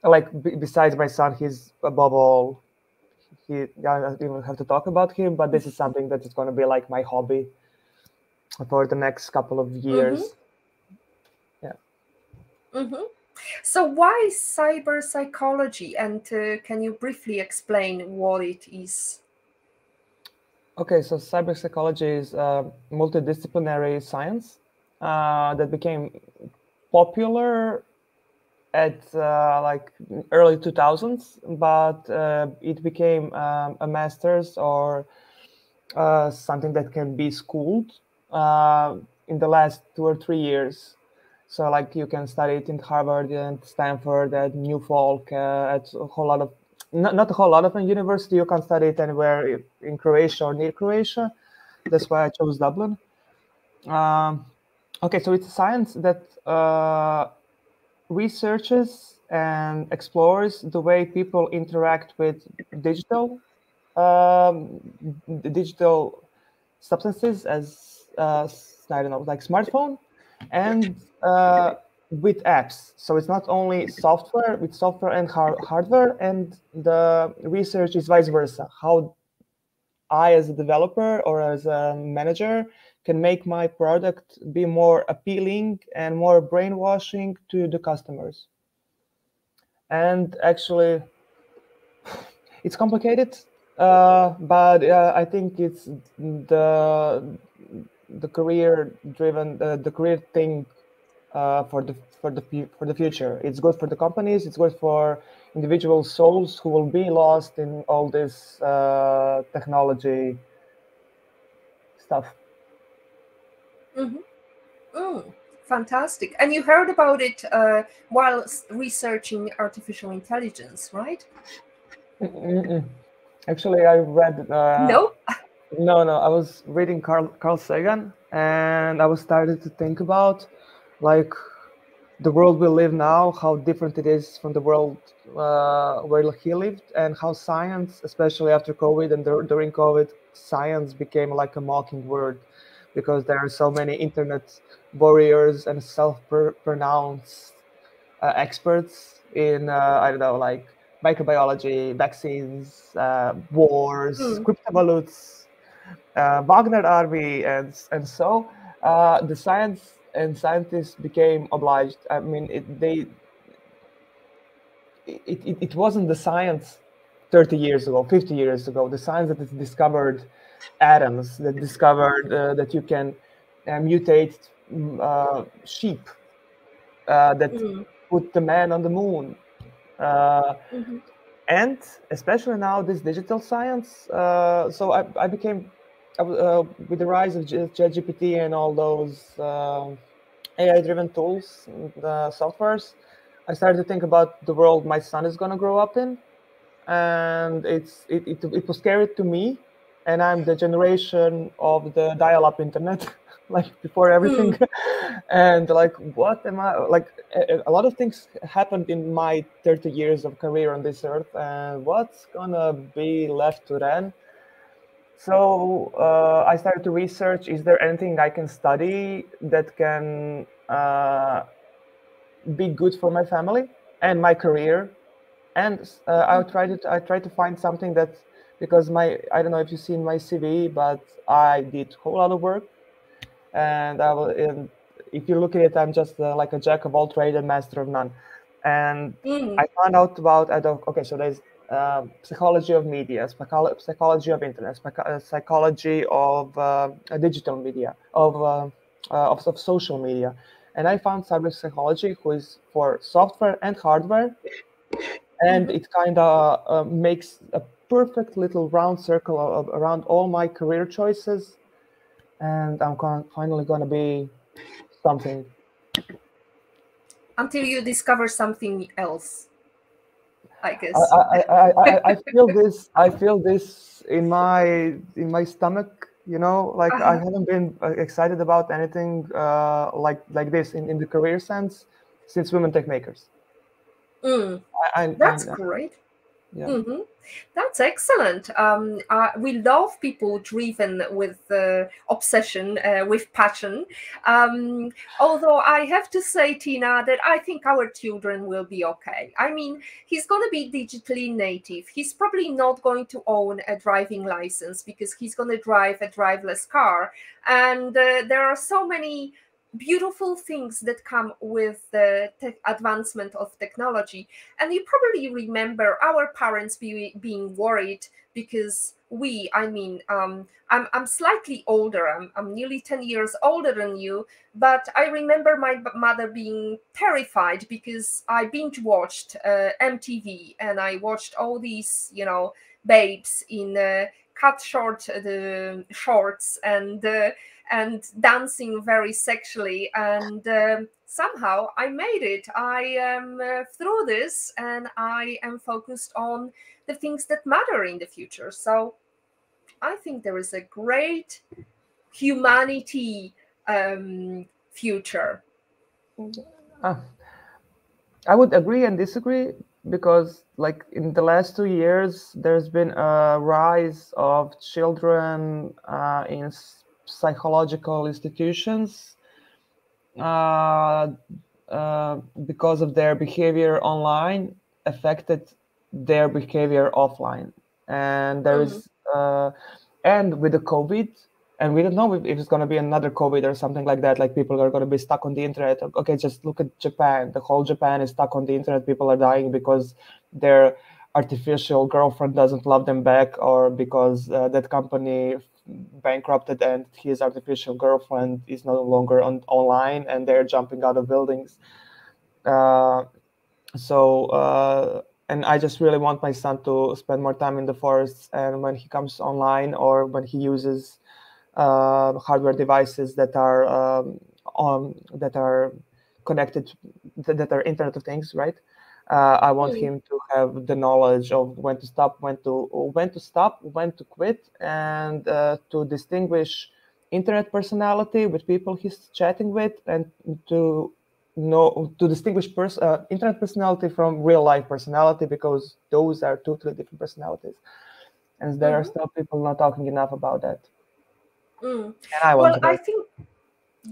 like 0.02 0.26
b- 0.42 0.56
besides 0.56 0.96
my 0.96 1.06
son 1.06 1.34
he's 1.34 1.72
above 1.82 2.12
all 2.12 2.60
he 3.46 3.62
i 3.62 4.00
don't 4.00 4.20
even 4.22 4.42
have 4.42 4.56
to 4.56 4.64
talk 4.64 4.86
about 4.86 5.12
him 5.12 5.36
but 5.36 5.52
this 5.52 5.66
is 5.66 5.76
something 5.76 6.08
that 6.08 6.24
is 6.24 6.34
going 6.34 6.46
to 6.46 6.52
be 6.52 6.64
like 6.64 6.90
my 6.90 7.02
hobby 7.02 7.46
for 8.68 8.86
the 8.86 8.94
next 8.94 9.30
couple 9.30 9.60
of 9.60 9.70
years 9.72 10.20
mm-hmm. 10.20 11.66
yeah 11.66 12.80
mm-hmm. 12.82 13.04
so 13.62 13.84
why 13.84 14.28
cyber 14.32 15.02
psychology 15.02 15.96
and 15.96 16.20
uh, 16.32 16.56
can 16.64 16.82
you 16.82 16.92
briefly 16.94 17.38
explain 17.38 18.10
what 18.10 18.44
it 18.44 18.66
is 18.70 19.20
Okay, 20.76 21.02
so 21.02 21.16
cyber 21.18 21.56
psychology 21.56 22.06
is 22.08 22.34
a 22.34 22.68
multidisciplinary 22.90 24.02
science 24.02 24.58
uh, 25.00 25.54
that 25.54 25.70
became 25.70 26.10
popular 26.90 27.84
at 28.72 28.98
uh, 29.14 29.62
like 29.62 29.92
early 30.32 30.56
2000s, 30.56 31.38
but 31.60 32.10
uh, 32.10 32.48
it 32.60 32.82
became 32.82 33.32
um, 33.34 33.76
a 33.80 33.86
master's 33.86 34.58
or 34.58 35.06
uh, 35.94 36.28
something 36.30 36.72
that 36.72 36.92
can 36.92 37.14
be 37.14 37.30
schooled 37.30 37.92
uh, 38.32 38.96
in 39.28 39.38
the 39.38 39.46
last 39.46 39.82
two 39.94 40.02
or 40.02 40.16
three 40.16 40.40
years. 40.40 40.96
So 41.46 41.70
like 41.70 41.94
you 41.94 42.08
can 42.08 42.26
study 42.26 42.54
it 42.54 42.68
in 42.68 42.80
Harvard 42.80 43.30
and 43.30 43.64
Stanford, 43.64 44.34
at 44.34 44.56
New 44.56 44.80
Folk, 44.80 45.30
uh, 45.30 45.76
at 45.76 45.86
a 45.94 46.06
whole 46.06 46.26
lot 46.26 46.40
of 46.40 46.52
not, 46.95 47.14
not 47.14 47.30
a 47.30 47.34
whole 47.34 47.51
lot 47.51 47.64
of 47.64 47.76
a 47.76 47.82
university. 47.82 48.36
You 48.36 48.47
can 48.47 48.62
study 48.62 48.86
it 48.86 49.01
anywhere 49.01 49.61
in 49.82 49.99
Croatia 49.99 50.45
or 50.45 50.55
near 50.55 50.72
Croatia. 50.72 51.32
That's 51.90 52.09
why 52.09 52.26
I 52.26 52.30
chose 52.30 52.59
Dublin. 52.59 52.97
Um, 53.86 54.47
okay, 55.03 55.18
so 55.18 55.32
it's 55.32 55.47
a 55.47 55.51
science 55.51 55.95
that 55.95 56.22
uh, 56.47 57.28
researches 58.09 59.18
and 59.30 59.92
explores 59.92 60.62
the 60.62 60.80
way 60.80 61.05
people 61.05 61.49
interact 61.49 62.14
with 62.16 62.42
digital 62.80 63.40
um, 63.97 64.80
digital 65.53 66.22
substances 66.80 67.47
as 67.47 68.07
uh, 68.18 68.49
I 68.90 69.03
don't 69.03 69.11
know, 69.11 69.20
like 69.20 69.40
smartphone, 69.45 69.99
and 70.51 70.97
uh, 71.22 71.74
with 72.11 72.42
apps. 72.44 72.92
So 72.96 73.16
it's 73.16 73.28
not 73.28 73.44
only 73.48 73.86
software, 73.88 74.57
with 74.57 74.74
software 74.74 75.12
and 75.12 75.28
hard- 75.30 75.59
hardware, 75.64 76.16
and 76.20 76.57
the 76.74 77.34
research 77.42 77.96
is 77.96 78.07
vice 78.07 78.28
versa. 78.28 78.68
How 78.80 79.14
I, 80.11 80.34
as 80.34 80.48
a 80.48 80.55
developer 80.55 81.20
or 81.20 81.40
as 81.40 81.66
a 81.66 81.94
manager, 81.96 82.66
can 83.05 83.20
make 83.20 83.46
my 83.46 83.66
product 83.66 84.38
be 84.52 84.64
more 84.64 85.05
appealing 85.09 85.80
and 85.94 86.16
more 86.16 86.40
brainwashing 86.40 87.36
to 87.50 87.68
the 87.68 87.78
customers. 87.78 88.46
And 89.90 90.36
actually, 90.42 91.02
it's 92.64 92.76
complicated, 92.76 93.36
uh, 93.78 94.30
but 94.40 94.84
uh, 94.84 95.12
I 95.14 95.24
think 95.24 95.59
it's 95.59 95.88
the 96.18 97.38
the 98.20 98.28
career 98.28 98.94
driven, 99.16 99.61
uh, 99.61 99.76
the 99.76 99.90
career 99.90 100.18
thing 100.32 100.66
uh, 101.35 101.64
for 101.64 101.82
the 101.82 101.95
for 102.20 102.30
the 102.30 102.43
for 102.78 102.87
the 102.87 102.95
future. 102.95 103.41
It's 103.45 103.61
good 103.61 103.78
for 103.78 103.87
the 103.87 103.97
companies. 103.97 104.47
It's 104.47 104.57
good 104.57 104.76
for 104.78 105.20
individual 105.55 106.05
souls 106.05 106.59
who 106.59 106.68
will 106.70 106.87
be 106.87 107.11
lost 107.11 107.59
in 107.59 107.82
all 107.89 108.09
this 108.09 108.61
uh, 108.62 109.43
technology 109.53 110.39
stuff. 111.99 112.35
Mm-hmm. 113.97 114.99
Mm, 114.99 115.32
fantastic! 115.64 116.35
And 116.39 116.53
you 116.55 116.62
heard 116.62 116.89
about 116.89 117.20
it 117.20 117.45
uh, 117.53 117.82
while 118.09 118.45
researching 118.70 119.51
artificial 119.59 120.11
intelligence, 120.11 120.91
right? 120.93 121.24
Mm-mm. 122.20 122.85
Actually, 123.49 123.85
I 123.85 123.97
read. 123.97 124.51
Uh, 124.51 124.87
no. 124.89 125.12
No, 125.78 126.05
no. 126.05 126.18
I 126.18 126.28
was 126.28 126.62
reading 126.66 127.01
Carl 127.03 127.28
Carl 127.41 127.57
Sagan, 127.57 128.12
and 128.30 129.03
I 129.03 129.07
was 129.07 129.20
started 129.20 129.62
to 129.62 129.68
think 129.70 130.01
about 130.01 130.47
like 131.11 131.32
the 132.20 132.30
world 132.30 132.59
we 132.59 132.68
live 132.68 132.92
now, 132.92 133.32
how 133.42 133.57
different 133.57 133.98
it 133.98 134.07
is 134.07 134.38
from 134.38 134.52
the 134.55 134.64
world 134.70 134.96
uh, 135.36 136.00
where 136.11 136.24
he 136.42 136.55
lived, 136.55 136.86
and 136.96 137.11
how 137.22 137.32
science, 137.32 138.00
especially 138.05 138.52
after 138.52 138.72
COVID 138.72 139.09
and 139.14 139.22
during 139.52 139.70
COVID, 139.70 140.09
science 140.32 140.94
became 141.05 141.30
like 141.42 141.57
a 141.57 141.61
mocking 141.61 142.07
word 142.07 142.40
because 142.94 143.24
there 143.24 143.38
are 143.44 143.48
so 143.48 143.70
many 143.70 143.94
internet 144.09 144.44
warriors 144.94 145.66
and 145.66 145.82
self-pronounced 145.82 147.52
uh, 148.22 148.32
experts 148.46 149.20
in 149.34 149.68
uh, 149.68 149.98
I 150.05 150.07
don't 150.11 150.20
know 150.20 150.38
like 150.48 150.64
microbiology, 151.09 151.94
vaccines, 152.05 152.66
uh, 152.96 153.34
wars, 153.50 154.18
mm. 154.20 154.42
cryptovalues, 154.44 155.44
uh, 156.16 156.40
Wagner 156.48 156.86
army, 156.86 157.44
and 157.44 157.70
and 157.94 158.09
so 158.18 158.28
uh, 158.82 159.20
the 159.30 159.36
science 159.36 159.82
and 160.14 160.36
scientists 160.36 160.94
became 160.94 161.48
obliged. 161.52 161.98
I 162.10 162.20
mean, 162.20 162.48
it, 162.50 162.80
they 162.80 163.06
it, 165.06 165.40
it, 165.44 165.56
it 165.60 165.74
wasn't 165.74 166.08
the 166.08 166.14
science 166.14 166.78
30 167.30 167.56
years 167.56 167.88
ago, 167.88 168.04
50 168.04 168.34
years 168.34 168.68
ago, 168.68 168.88
the 168.88 168.98
science 168.98 169.28
that 169.28 169.58
discovered 169.58 170.22
atoms, 170.80 171.38
that 171.38 171.56
discovered 171.56 172.32
uh, 172.32 172.54
that 172.54 172.72
you 172.72 172.80
can 172.80 173.14
uh, 173.66 173.72
mutate 173.72 174.38
mm, 174.72 175.00
uh, 175.00 175.44
sheep, 175.64 176.00
uh, 177.08 177.34
that 177.34 177.52
mm-hmm. 177.52 177.82
put 178.08 178.32
the 178.32 178.40
man 178.40 178.72
on 178.72 178.82
the 178.82 178.88
moon. 178.88 179.36
Uh, 179.98 180.54
mm-hmm. 180.72 180.98
And 181.48 181.78
especially 182.10 182.56
now, 182.56 182.80
this 182.80 183.00
digital 183.00 183.38
science. 183.38 184.08
Uh, 184.08 184.70
so 184.70 184.92
I, 184.92 185.04
I 185.16 185.26
became 185.26 185.70
uh, 186.18 186.62
with 186.88 186.98
the 186.98 187.06
rise 187.06 187.36
of 187.36 187.44
ChatGPT 187.46 188.44
and 188.44 188.54
all 188.54 188.72
those 188.72 189.38
uh, 189.38 189.90
AI-driven 190.58 191.08
tools, 191.10 191.66
the 191.96 192.32
softwares, 192.38 192.94
I 193.48 193.54
started 193.54 193.78
to 193.78 193.84
think 193.84 194.02
about 194.02 194.44
the 194.46 194.54
world 194.54 194.86
my 194.86 194.98
son 194.98 195.26
is 195.26 195.36
going 195.36 195.50
to 195.50 195.56
grow 195.56 195.78
up 195.78 195.96
in, 195.96 196.18
and 196.86 197.64
it's 197.66 198.06
it, 198.08 198.26
it, 198.26 198.44
it 198.44 198.68
was 198.68 198.78
scary 198.78 199.08
to 199.16 199.24
me, 199.24 199.58
and 200.06 200.22
I'm 200.22 200.44
the 200.44 200.56
generation 200.56 201.50
of 201.58 201.94
the 201.94 202.14
dial-up 202.14 202.60
internet. 202.60 203.06
like 203.50 203.66
before 203.82 204.10
everything 204.10 204.52
mm. 204.54 205.22
and 205.30 205.68
like 205.68 205.94
what 206.16 206.44
am 206.46 206.58
i 206.58 206.74
like 206.78 207.08
a, 207.36 207.60
a, 207.66 207.70
lot 207.70 207.84
of 207.84 207.94
things 207.94 208.28
happened 208.42 208.88
in 208.88 209.12
my 209.12 209.44
30 209.64 209.90
years 209.90 210.24
of 210.24 210.38
career 210.38 210.72
on 210.72 210.82
this 210.82 211.04
earth 211.04 211.26
and 211.34 211.84
what's 211.84 212.26
gonna 212.32 212.72
be 212.72 213.28
left 213.28 213.68
to 213.68 213.78
then 213.78 214.14
so 215.24 215.92
uh, 215.98 216.44
i 216.52 216.56
started 216.56 216.82
to 216.84 216.90
research 216.90 217.48
is 217.48 217.62
there 217.62 217.80
anything 217.82 218.18
i 218.18 218.30
can 218.30 218.46
study 218.48 219.24
that 219.40 219.76
can 219.76 220.46
uh, 220.68 221.42
be 222.56 222.68
good 222.68 222.94
for 222.94 223.10
my 223.10 223.24
family 223.24 223.64
and 224.02 224.20
my 224.20 224.34
career 224.34 224.90
and 225.56 225.90
uh, 226.06 226.24
i 226.28 226.42
tried 226.50 226.68
to 226.68 226.78
i 226.92 226.98
tried 226.98 227.22
to 227.22 227.30
find 227.30 227.58
something 227.58 227.94
that 227.94 228.12
because 228.60 228.90
my 228.90 229.18
i 229.32 229.42
don't 229.42 229.50
know 229.50 229.62
if 229.66 229.70
you've 229.70 229.80
seen 229.80 230.04
my 230.04 230.16
cv 230.16 230.72
but 230.72 231.00
i 231.28 231.60
did 231.60 231.92
a 231.92 231.98
whole 232.02 232.16
lot 232.16 232.30
of 232.30 232.40
work 232.40 232.64
and 233.54 234.02
I 234.02 234.12
will. 234.12 234.26
And 234.26 234.68
if 235.12 235.28
you 235.28 235.38
look 235.38 235.54
at 235.54 235.62
it, 235.62 235.76
I'm 235.76 235.92
just 235.92 236.18
uh, 236.20 236.36
like 236.36 236.52
a 236.52 236.58
jack 236.58 236.84
of 236.84 236.94
all 236.94 237.08
trades 237.08 237.36
and 237.36 237.46
master 237.46 237.80
of 237.80 237.88
none. 237.88 238.10
And 238.64 239.14
mm. 239.22 239.54
I 239.58 239.66
found 239.82 239.96
out 239.96 240.18
about 240.18 240.50
I 240.50 240.60
don't. 240.60 240.82
Okay, 240.88 241.04
so 241.04 241.16
there's 241.16 241.40
uh, 241.70 242.06
psychology 242.22 242.72
of 242.72 242.86
media, 242.86 243.28
psychology 243.28 244.30
of 244.30 244.42
internet, 244.42 244.78
uh, 244.84 245.18
psychology 245.18 246.04
of 246.10 246.56
uh, 246.58 246.90
digital 247.20 247.56
media, 247.56 247.96
of, 248.12 248.36
uh, 248.36 248.66
uh, 249.10 249.30
of, 249.30 249.46
of 249.46 249.58
social 249.58 249.98
media, 249.98 250.34
and 250.76 250.88
I 250.88 250.98
found 250.98 251.24
cyber 251.24 251.52
psychology, 251.52 252.16
who 252.22 252.32
is 252.32 252.58
for 252.72 252.98
software 253.02 253.58
and 253.62 253.76
hardware, 253.76 254.34
and 255.40 255.70
it 255.70 255.86
kind 255.90 256.18
of 256.18 256.90
makes 256.90 257.38
a 257.52 257.62
perfect 257.88 258.36
little 258.36 258.68
round 258.70 258.98
circle 258.98 259.38
of, 259.38 259.68
around 259.68 260.04
all 260.04 260.28
my 260.28 260.48
career 260.48 260.84
choices. 260.84 261.56
And 262.40 262.82
I'm 262.82 262.96
finally 263.34 263.64
going 263.64 263.80
to 263.80 263.86
be 263.86 264.28
something. 265.02 265.44
Until 267.38 267.64
you 267.64 267.80
discover 267.82 268.28
something 268.28 268.90
else, 268.96 269.48
I 270.64 270.74
guess. 270.74 270.94
I, 270.96 271.44
I, 271.48 271.70
I, 271.76 272.00
I, 272.12 272.14
feel 272.32 272.46
this. 272.46 272.88
I 272.96 273.10
feel 273.10 273.38
this 273.38 274.02
in 274.08 274.28
my 274.28 274.96
in 275.14 275.30
my 275.30 275.44
stomach. 275.44 276.08
You 276.26 276.38
know, 276.38 276.72
like 276.74 276.94
uh-huh. 276.94 277.04
I 277.04 277.14
haven't 277.18 277.46
been 277.46 277.76
uh, 277.82 277.90
excited 278.00 278.40
about 278.40 278.70
anything 278.70 279.28
uh, 279.34 279.90
like 279.94 280.22
like 280.32 280.50
this 280.50 280.72
in, 280.72 280.88
in 280.88 280.98
the 280.98 281.06
career 281.06 281.38
sense 281.38 281.84
since 282.26 282.50
Women 282.50 282.72
Techmakers. 282.72 283.28
Mm. 284.24 284.62
I, 284.96 285.08
That's 285.18 285.44
great. 285.44 285.92
Yeah. 286.55 286.66
Mm-hmm. 286.66 287.00
That's 287.55 287.80
excellent. 287.80 288.50
Um, 288.59 289.00
uh, 289.11 289.30
we 289.38 289.59
love 289.59 289.98
people 290.00 290.38
driven 290.40 291.02
with 291.11 291.50
uh, 291.50 291.84
obsession, 292.11 292.78
uh, 292.78 293.05
with 293.07 293.32
passion. 293.32 293.86
Um, 294.26 294.90
although 295.18 295.59
I 295.59 295.86
have 295.86 296.11
to 296.11 296.22
say, 296.22 296.55
Tina, 296.55 297.02
that 297.07 297.18
I 297.24 297.38
think 297.38 297.66
our 297.66 297.88
children 297.88 298.46
will 298.46 298.64
be 298.64 298.84
okay. 298.84 299.32
I 299.38 299.50
mean, 299.50 299.82
he's 300.07 300.26
going 300.26 300.42
to 300.42 300.50
be 300.50 300.70
digitally 300.70 301.34
native. 301.34 301.88
He's 301.88 302.12
probably 302.12 302.50
not 302.50 302.82
going 302.82 303.07
to 303.07 303.22
own 303.26 303.61
a 303.68 303.76
driving 303.76 304.24
license 304.24 304.82
because 304.82 305.14
he's 305.14 305.34
going 305.34 305.50
to 305.50 305.59
drive 305.59 306.02
a 306.02 306.09
driveless 306.09 306.68
car. 306.68 307.12
And 307.46 307.96
uh, 307.96 308.22
there 308.28 308.46
are 308.46 308.57
so 308.57 308.86
many 308.86 309.34
beautiful 309.76 310.36
things 310.36 310.80
that 310.80 311.04
come 311.04 311.32
with 311.40 311.90
the 311.90 312.32
advancement 312.66 313.34
of 313.34 313.58
technology. 313.58 314.28
And 314.60 314.72
you 314.72 314.84
probably 314.86 315.30
remember 315.30 315.98
our 316.02 316.28
parents 316.28 316.76
be, 316.76 317.14
being 317.20 317.54
worried 317.56 318.06
because 318.34 318.94
we, 319.10 319.48
I 319.54 319.66
mean, 319.68 320.00
um, 320.08 320.48
I'm, 320.70 320.88
I'm 320.92 321.06
slightly 321.06 321.62
older, 321.66 322.08
I'm, 322.08 322.32
I'm 322.36 322.54
nearly 322.54 322.80
10 322.80 323.02
years 323.02 323.36
older 323.42 323.72
than 323.72 323.96
you, 323.96 324.26
but 324.54 324.88
I 324.96 325.04
remember 325.06 325.56
my 325.56 325.76
mother 325.94 326.28
being 326.28 326.78
terrified 326.94 327.66
because 327.68 328.24
I 328.28 328.46
binge 328.46 328.80
watched 328.80 329.36
uh, 329.44 329.70
MTV 329.80 330.56
and 330.58 330.80
I 330.80 330.96
watched 330.96 331.34
all 331.36 331.58
these, 331.58 332.10
you 332.12 332.24
know, 332.24 332.54
babes 332.86 333.44
in 333.48 333.76
uh, 333.76 334.06
cut 334.34 334.60
short 334.60 335.08
uh, 335.08 335.76
shorts 335.90 336.58
and 336.64 337.04
uh, 337.04 337.30
and 337.70 338.02
dancing 338.20 338.82
very 338.82 339.12
sexually. 339.12 339.90
And 339.94 340.46
um, 340.48 340.88
somehow 341.06 341.68
I 341.78 341.88
made 341.88 342.22
it. 342.22 342.46
I 342.54 342.82
am 342.98 343.40
uh, 343.40 343.64
through 343.76 344.04
this 344.06 344.52
and 344.58 344.88
I 344.96 345.38
am 345.42 345.58
focused 345.58 346.12
on 346.16 346.52
the 346.86 346.94
things 346.94 347.26
that 347.26 347.46
matter 347.46 347.84
in 347.84 347.98
the 347.98 348.06
future. 348.06 348.50
So 348.50 348.94
I 349.80 349.96
think 349.96 350.22
there 350.22 350.38
is 350.38 350.52
a 350.52 350.60
great 350.60 351.40
humanity 352.12 353.34
um, 353.68 354.46
future. 354.72 355.42
Uh, 356.82 356.96
I 358.26 358.34
would 358.34 358.52
agree 358.54 358.84
and 358.84 358.96
disagree 358.96 359.52
because 359.90 360.44
like 360.56 360.84
in 360.92 361.12
the 361.12 361.22
last 361.22 361.56
two 361.56 361.66
years 361.66 362.32
there's 362.34 362.68
been 362.68 362.90
a 362.92 363.38
rise 363.38 364.14
of 364.16 364.58
children 364.60 365.74
uh, 365.86 366.24
in 366.28 366.50
psychological 367.07 368.07
institutions 368.07 369.16
uh, 370.18 371.09
uh, 371.68 372.16
because 372.46 372.80
of 372.80 372.94
their 372.94 373.14
behavior 373.14 373.80
online 373.80 374.55
affected 374.86 375.52
their 375.92 376.28
behavior 376.28 376.90
offline. 376.94 377.52
And 377.88 378.44
there 378.44 378.62
is 378.62 378.88
uh, 379.14 379.50
and 380.05 380.40
with 380.40 380.52
the 380.52 380.59
covid 380.59 381.09
and 381.61 381.74
we 381.74 381.82
don't 381.82 381.94
know 381.94 382.12
if, 382.14 382.24
if 382.24 382.38
it's 382.38 382.48
going 382.48 382.61
to 382.61 382.66
be 382.66 382.76
another 382.76 383.11
covid 383.11 383.44
or 383.44 383.55
something 383.55 383.84
like 383.84 384.00
that 384.00 384.18
like 384.18 384.34
people 384.34 384.61
are 384.61 384.70
going 384.70 384.80
to 384.80 384.86
be 384.86 384.98
stuck 384.98 385.24
on 385.24 385.34
the 385.34 385.44
internet. 385.44 385.82
Okay 385.82 386.16
just 386.16 386.44
look 386.44 386.61
at 386.61 386.78
japan. 386.78 387.32
The 387.32 387.40
whole 387.40 387.64
japan 387.64 388.00
is 388.00 388.11
stuck 388.11 388.34
on 388.34 388.46
the 388.46 388.55
internet. 388.55 388.86
People 388.86 389.11
are 389.11 389.16
dying 389.16 389.50
because 389.50 389.94
their 390.32 390.76
artificial 391.14 391.86
girlfriend 391.86 392.34
doesn't 392.34 392.66
love 392.66 392.86
them 392.86 393.02
back 393.02 393.38
or 393.38 393.70
because 393.70 394.30
uh, 394.30 394.48
that 394.48 394.68
company 394.68 395.36
bankrupted 395.66 396.62
and 396.62 396.86
his 396.94 397.22
artificial 397.22 397.74
girlfriend 397.74 398.42
is 398.46 398.64
no 398.64 398.82
longer 398.82 399.22
on 399.22 399.42
online 399.48 400.04
and 400.08 400.28
they're 400.28 400.44
jumping 400.44 400.84
out 400.84 400.96
of 400.96 401.08
buildings. 401.08 401.58
Uh, 402.44 403.04
so 403.76 404.26
uh, 404.26 405.02
and 405.28 405.44
i 405.44 405.58
just 405.58 405.80
really 405.80 405.98
want 405.98 406.22
my 406.22 406.32
son 406.32 406.62
to 406.62 406.94
spend 406.96 407.22
more 407.22 407.34
time 407.34 407.58
in 407.58 407.66
the 407.66 407.74
forests 407.74 408.28
and 408.32 408.60
when 408.62 408.74
he 408.74 408.88
comes 408.88 409.20
online 409.20 409.74
or 409.74 410.06
when 410.06 410.24
he 410.24 410.38
uses 410.38 410.98
uh, 411.56 412.12
hardware 412.18 412.52
devices 412.52 413.14
that 413.14 413.34
are 413.36 413.64
um, 413.66 414.18
on 414.54 414.94
that 415.14 415.36
are 415.36 415.72
connected 416.24 416.72
that 417.16 417.52
are 417.52 417.62
internet 417.62 417.96
of 417.96 418.02
things 418.02 418.34
right 418.34 418.56
uh, 419.11 419.38
I 419.42 419.52
want 419.52 419.74
mm. 419.74 419.80
him 419.80 420.02
to 420.09 420.18
have 420.34 420.66
the 420.66 420.74
knowledge 420.74 421.30
of 421.30 421.59
when 421.59 421.78
to 421.78 421.86
stop, 421.86 422.16
when 422.20 422.36
to 422.44 422.68
when 422.70 423.11
to 423.11 423.20
stop, 423.20 423.59
when 423.62 423.92
to 423.92 424.05
quit, 424.05 424.48
and 424.61 425.26
uh, 425.28 425.59
to 425.70 425.84
distinguish 425.84 426.70
internet 427.11 427.52
personality 427.52 428.26
with 428.26 428.46
people 428.46 428.74
he's 428.74 429.09
chatting 429.12 429.50
with, 429.50 429.72
and 429.86 430.11
to 430.48 430.92
know 431.36 431.92
to 431.98 432.09
distinguish 432.09 432.55
pers- 432.55 432.78
uh, 432.78 433.05
internet 433.11 433.38
personality 433.40 433.88
from 433.88 434.22
real 434.22 434.42
life 434.42 434.66
personality 434.68 435.26
because 435.26 435.76
those 435.90 436.22
are 436.22 436.38
totally 436.38 436.72
different 436.72 436.98
personalities, 436.98 437.55
and 438.40 438.59
there 438.59 438.70
mm-hmm. 438.70 438.80
are 438.80 438.84
still 438.84 439.09
people 439.09 439.42
not 439.42 439.59
talking 439.59 439.86
enough 439.86 440.12
about 440.12 440.40
that. 440.40 440.61
Mm. 441.62 441.94
I 442.22 442.34
well, 442.34 442.59
I 442.62 442.76
think 442.78 443.07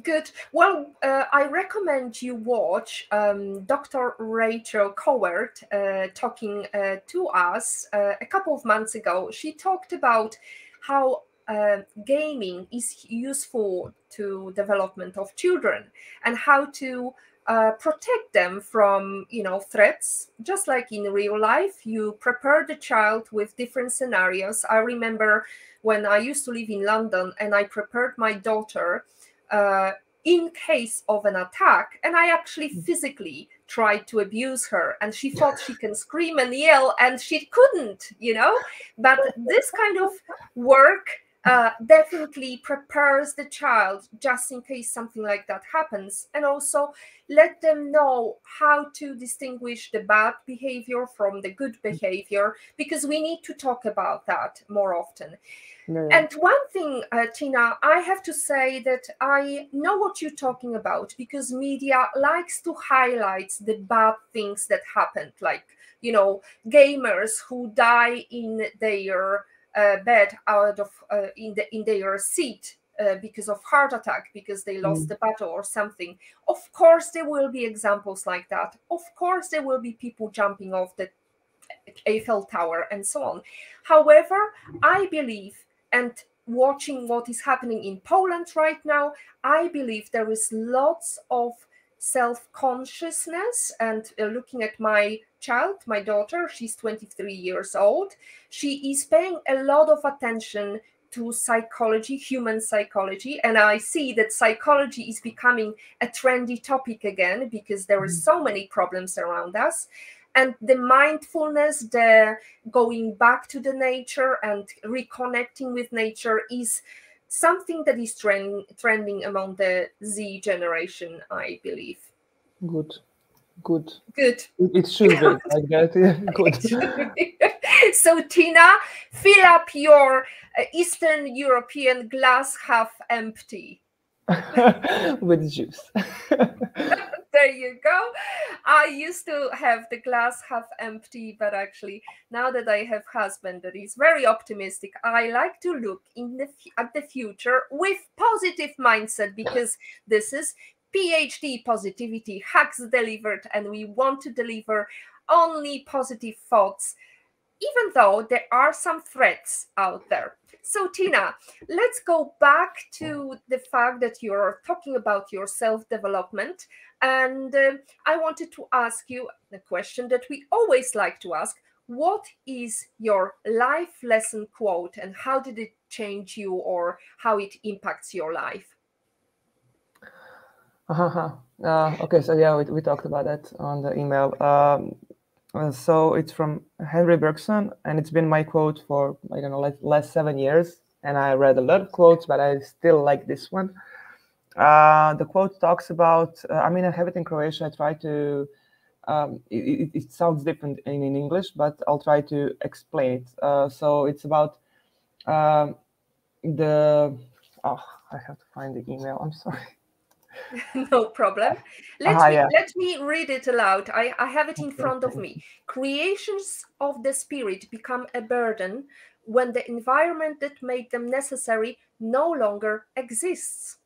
Good. 0.00 0.30
Well, 0.52 0.86
uh, 1.02 1.24
I 1.32 1.44
recommend 1.48 2.22
you 2.22 2.34
watch 2.34 3.06
um, 3.12 3.64
Dr. 3.64 4.14
Rachel 4.18 4.90
Cowart 4.94 5.62
uh, 5.70 6.08
talking 6.14 6.66
uh, 6.72 6.96
to 7.08 7.26
us 7.28 7.86
uh, 7.92 8.14
a 8.18 8.24
couple 8.24 8.54
of 8.54 8.64
months 8.64 8.94
ago. 8.94 9.30
She 9.30 9.52
talked 9.52 9.92
about 9.92 10.38
how 10.80 11.24
uh, 11.46 11.82
gaming 12.06 12.66
is 12.72 13.04
useful 13.06 13.92
to 14.12 14.54
development 14.56 15.18
of 15.18 15.36
children 15.36 15.84
and 16.24 16.38
how 16.38 16.66
to 16.66 17.12
uh, 17.46 17.72
protect 17.72 18.32
them 18.32 18.60
from 18.60 19.26
you 19.28 19.42
know 19.42 19.58
threats 19.58 20.30
just 20.42 20.68
like 20.68 20.92
in 20.92 21.02
real 21.02 21.38
life 21.38 21.84
you 21.84 22.16
prepare 22.20 22.64
the 22.64 22.76
child 22.76 23.26
with 23.32 23.56
different 23.56 23.90
scenarios 23.90 24.64
i 24.70 24.76
remember 24.76 25.44
when 25.80 26.06
i 26.06 26.18
used 26.18 26.44
to 26.44 26.52
live 26.52 26.70
in 26.70 26.86
london 26.86 27.32
and 27.40 27.52
i 27.52 27.64
prepared 27.64 28.14
my 28.16 28.32
daughter 28.32 29.04
uh, 29.52 29.92
in 30.24 30.50
case 30.50 31.02
of 31.08 31.24
an 31.24 31.36
attack. 31.36 31.98
And 32.04 32.16
I 32.16 32.32
actually 32.32 32.68
hmm. 32.68 32.80
physically 32.80 33.48
tried 33.66 34.06
to 34.08 34.20
abuse 34.20 34.66
her, 34.68 34.96
and 35.00 35.14
she 35.14 35.30
thought 35.30 35.58
she 35.58 35.74
can 35.74 35.94
scream 35.94 36.38
and 36.38 36.54
yell, 36.54 36.94
and 37.00 37.20
she 37.20 37.46
couldn't, 37.46 38.10
you 38.18 38.34
know. 38.34 38.56
But 38.98 39.18
this 39.36 39.70
kind 39.70 39.98
of 39.98 40.10
work 40.54 41.08
uh, 41.44 41.70
definitely 41.86 42.58
prepares 42.58 43.34
the 43.34 43.44
child 43.46 44.08
just 44.20 44.52
in 44.52 44.62
case 44.62 44.92
something 44.92 45.22
like 45.22 45.46
that 45.48 45.62
happens. 45.72 46.28
And 46.34 46.44
also 46.44 46.92
let 47.28 47.60
them 47.60 47.90
know 47.90 48.36
how 48.44 48.86
to 48.94 49.16
distinguish 49.16 49.90
the 49.90 50.00
bad 50.00 50.34
behavior 50.46 51.06
from 51.06 51.40
the 51.40 51.50
good 51.50 51.76
behavior 51.82 52.54
because 52.76 53.04
we 53.06 53.20
need 53.20 53.40
to 53.44 53.54
talk 53.54 53.84
about 53.84 54.26
that 54.26 54.62
more 54.68 54.94
often. 54.94 55.36
And 55.88 56.32
one 56.34 56.68
thing 56.72 57.02
uh, 57.10 57.26
tina 57.34 57.76
i 57.82 57.98
have 57.98 58.22
to 58.22 58.32
say 58.32 58.80
that 58.80 59.02
i 59.20 59.66
know 59.72 59.96
what 59.96 60.22
you're 60.22 60.30
talking 60.30 60.76
about 60.76 61.12
because 61.18 61.52
media 61.52 62.06
likes 62.16 62.62
to 62.62 62.72
highlight 62.74 63.52
the 63.60 63.78
bad 63.78 64.14
things 64.32 64.66
that 64.68 64.80
happened 64.94 65.32
like 65.40 65.66
you 66.00 66.12
know 66.12 66.40
gamers 66.68 67.40
who 67.48 67.70
die 67.74 68.24
in 68.30 68.64
their 68.80 69.44
bed 70.04 70.36
out 70.46 70.78
of 70.78 70.90
uh, 71.10 71.28
in 71.36 71.54
the 71.54 71.74
in 71.74 71.84
their 71.84 72.18
seat 72.18 72.76
uh, 73.00 73.16
because 73.16 73.48
of 73.48 73.62
heart 73.64 73.92
attack 73.92 74.30
because 74.34 74.64
they 74.64 74.78
lost 74.78 75.04
mm. 75.04 75.08
the 75.08 75.14
battle 75.16 75.48
or 75.48 75.64
something. 75.64 76.18
Of 76.48 76.58
course 76.72 77.10
there 77.10 77.28
will 77.28 77.50
be 77.50 77.64
examples 77.64 78.26
like 78.26 78.48
that. 78.50 78.76
Of 78.90 79.02
course 79.16 79.48
there 79.48 79.62
will 79.62 79.80
be 79.80 79.92
people 79.92 80.30
jumping 80.30 80.74
off 80.74 80.96
the 80.96 81.08
eiffel 82.06 82.44
tower 82.44 82.86
and 82.90 83.06
so 83.06 83.22
on. 83.22 83.42
However 83.84 84.52
i 84.82 85.06
believe 85.10 85.56
and 85.92 86.12
watching 86.46 87.08
what 87.08 87.28
is 87.28 87.40
happening 87.40 87.84
in 87.84 87.98
poland 88.00 88.46
right 88.56 88.84
now 88.84 89.12
i 89.44 89.68
believe 89.68 90.10
there 90.10 90.30
is 90.30 90.48
lots 90.52 91.18
of 91.30 91.52
self-consciousness 92.04 93.70
and 93.78 94.10
uh, 94.20 94.24
looking 94.24 94.64
at 94.64 94.78
my 94.80 95.16
child 95.38 95.76
my 95.86 96.00
daughter 96.00 96.50
she's 96.52 96.74
23 96.74 97.32
years 97.32 97.76
old 97.76 98.14
she 98.50 98.90
is 98.90 99.04
paying 99.04 99.38
a 99.48 99.62
lot 99.62 99.88
of 99.88 100.00
attention 100.04 100.80
to 101.12 101.30
psychology 101.30 102.16
human 102.16 102.60
psychology 102.60 103.38
and 103.44 103.56
i 103.56 103.78
see 103.78 104.12
that 104.12 104.32
psychology 104.32 105.02
is 105.02 105.20
becoming 105.20 105.72
a 106.00 106.08
trendy 106.08 106.60
topic 106.60 107.04
again 107.04 107.48
because 107.48 107.86
there 107.86 108.02
are 108.02 108.08
mm-hmm. 108.08 108.30
so 108.30 108.42
many 108.42 108.66
problems 108.66 109.16
around 109.16 109.54
us 109.54 109.86
and 110.34 110.56
the 110.60 110.76
mindfulness 110.76 111.82
the 111.92 112.36
going 112.72 113.14
back 113.14 113.46
to 113.46 113.60
the 113.60 113.72
nature 113.72 114.38
and 114.42 114.68
reconnecting 114.84 115.72
with 115.72 115.92
nature 115.92 116.42
is 116.50 116.82
something 117.32 117.82
that 117.86 117.98
is 117.98 118.14
trend, 118.14 118.64
trending 118.78 119.24
among 119.24 119.56
the 119.56 119.88
Z 120.04 120.40
generation, 120.40 121.20
I 121.30 121.60
believe. 121.62 121.98
Good. 122.66 122.92
Good. 123.62 123.92
Good. 124.14 124.44
It, 124.58 124.86
should 124.88 125.10
be 125.10 125.16
like 125.16 125.38
that. 125.68 125.92
Yeah. 125.94 126.14
Good. 126.34 127.94
so, 127.94 128.22
Tina, 128.22 128.66
fill 129.12 129.44
up 129.46 129.68
your 129.74 130.26
uh, 130.58 130.64
Eastern 130.74 131.34
European 131.34 132.08
glass 132.08 132.56
half 132.56 132.92
empty. 133.08 133.80
With 135.20 135.50
juice. 135.50 135.80
there 136.30 137.50
you 137.50 137.78
go. 137.82 138.10
I 138.64 138.86
used 138.86 139.26
to 139.26 139.50
have 139.52 139.86
the 139.90 139.98
glass 140.00 140.42
half 140.48 140.66
empty, 140.78 141.36
but 141.38 141.54
actually 141.54 142.02
now 142.30 142.50
that 142.50 142.68
I 142.68 142.84
have 142.84 143.04
husband 143.12 143.62
that 143.62 143.76
is 143.76 143.94
very 143.94 144.26
optimistic, 144.26 144.92
I 145.04 145.30
like 145.30 145.60
to 145.62 145.72
look 145.72 146.02
in 146.16 146.36
the 146.36 146.48
at 146.78 146.94
the 146.94 147.02
future 147.02 147.62
with 147.70 147.98
positive 148.16 148.70
mindset 148.78 149.34
because 149.34 149.76
this 150.06 150.32
is 150.32 150.54
PHD 150.94 151.64
positivity 151.64 152.44
hacks 152.52 152.80
delivered, 152.90 153.46
and 153.54 153.70
we 153.70 153.86
want 153.86 154.20
to 154.22 154.30
deliver 154.30 154.88
only 155.28 155.80
positive 155.80 156.36
thoughts, 156.48 156.94
even 157.60 157.92
though 157.94 158.26
there 158.28 158.44
are 158.52 158.72
some 158.72 159.02
threats 159.02 159.68
out 159.76 160.08
there. 160.10 160.36
So, 160.62 160.88
Tina, 160.88 161.34
let's 161.68 162.00
go 162.06 162.34
back 162.40 162.76
to 162.92 163.34
the 163.48 163.58
fact 163.58 164.00
that 164.00 164.22
you're 164.22 164.60
talking 164.64 164.94
about 164.96 165.32
your 165.32 165.46
self 165.48 165.88
development. 165.88 166.68
And 167.02 167.54
uh, 167.54 167.72
I 168.06 168.16
wanted 168.16 168.52
to 168.52 168.66
ask 168.72 169.10
you 169.10 169.28
the 169.50 169.58
question 169.58 170.08
that 170.08 170.24
we 170.30 170.44
always 170.52 170.94
like 170.94 171.18
to 171.20 171.34
ask 171.34 171.56
What 171.86 172.24
is 172.46 172.86
your 173.00 173.34
life 173.44 174.02
lesson 174.04 174.46
quote, 174.56 174.98
and 174.98 175.16
how 175.16 175.40
did 175.40 175.58
it 175.58 175.74
change 175.88 176.36
you 176.36 176.54
or 176.54 176.98
how 177.18 177.38
it 177.38 177.56
impacts 177.64 178.14
your 178.14 178.32
life? 178.32 178.76
Uh-huh. 180.88 181.32
Uh, 181.62 181.94
okay, 182.00 182.20
so 182.20 182.32
yeah, 182.36 182.56
we, 182.56 182.64
we 182.64 182.80
talked 182.80 183.06
about 183.06 183.24
that 183.24 183.52
on 183.60 183.82
the 183.82 183.96
email. 183.96 184.34
Um, 184.42 184.96
uh, 185.54 185.70
so 185.70 186.14
it's 186.14 186.32
from 186.32 186.62
Henri 186.80 187.16
Bergson, 187.16 187.70
and 187.84 187.98
it's 187.98 188.10
been 188.10 188.28
my 188.28 188.42
quote 188.42 188.82
for 188.86 189.18
I 189.32 189.40
don't 189.40 189.50
know 189.50 189.60
like 189.60 189.76
last 189.80 190.12
seven 190.12 190.38
years. 190.38 190.80
And 191.04 191.18
I 191.18 191.34
read 191.34 191.58
a 191.58 191.60
lot 191.60 191.80
of 191.80 191.90
quotes, 191.90 192.26
but 192.26 192.38
I 192.38 192.60
still 192.60 193.02
like 193.02 193.26
this 193.26 193.50
one. 193.50 193.74
Uh, 194.56 195.14
the 195.14 195.24
quote 195.24 195.60
talks 195.60 195.90
about. 195.90 196.38
Uh, 196.48 196.54
I 196.54 196.70
mean, 196.70 196.84
I 196.84 196.90
have 196.90 197.08
it 197.08 197.16
in 197.16 197.24
Croatian. 197.24 197.66
I 197.66 197.70
try 197.70 197.94
to. 197.94 198.48
Um, 199.08 199.40
it, 199.50 199.90
it, 199.94 200.12
sounds 200.12 200.44
different 200.44 200.78
in, 200.86 201.02
in 201.02 201.16
English, 201.16 201.50
but 201.56 201.76
I'll 201.88 201.98
try 201.98 202.20
to 202.20 202.54
explain 202.60 203.12
it. 203.12 203.26
Uh, 203.42 203.68
so 203.68 204.06
it's 204.06 204.24
about 204.24 204.58
um, 205.26 205.74
the. 206.44 207.18
Oh, 207.64 207.82
I 208.12 208.18
have 208.26 208.38
to 208.38 208.44
find 208.54 208.76
the 208.76 208.84
email. 208.92 209.18
I'm 209.20 209.32
sorry. 209.32 209.58
no 210.74 211.06
problem. 211.06 211.56
Let, 212.00 212.16
uh, 212.16 212.28
me, 212.28 212.34
yeah. 212.34 212.48
let 212.52 212.72
me 212.76 212.98
read 212.98 213.30
it 213.30 213.46
aloud. 213.46 213.90
I, 213.90 214.14
I 214.18 214.26
have 214.26 214.48
it 214.48 214.58
in 214.58 214.70
front 214.70 215.04
of 215.04 215.16
me. 215.16 215.44
Creations 215.66 216.64
of 216.80 217.02
the 217.02 217.12
spirit 217.12 217.70
become 217.70 218.06
a 218.14 218.20
burden 218.20 218.84
when 219.24 219.52
the 219.52 219.68
environment 219.68 220.40
that 220.40 220.62
made 220.62 220.90
them 220.90 221.08
necessary 221.08 221.78
no 222.00 222.30
longer 222.30 222.86
exists. 222.96 223.78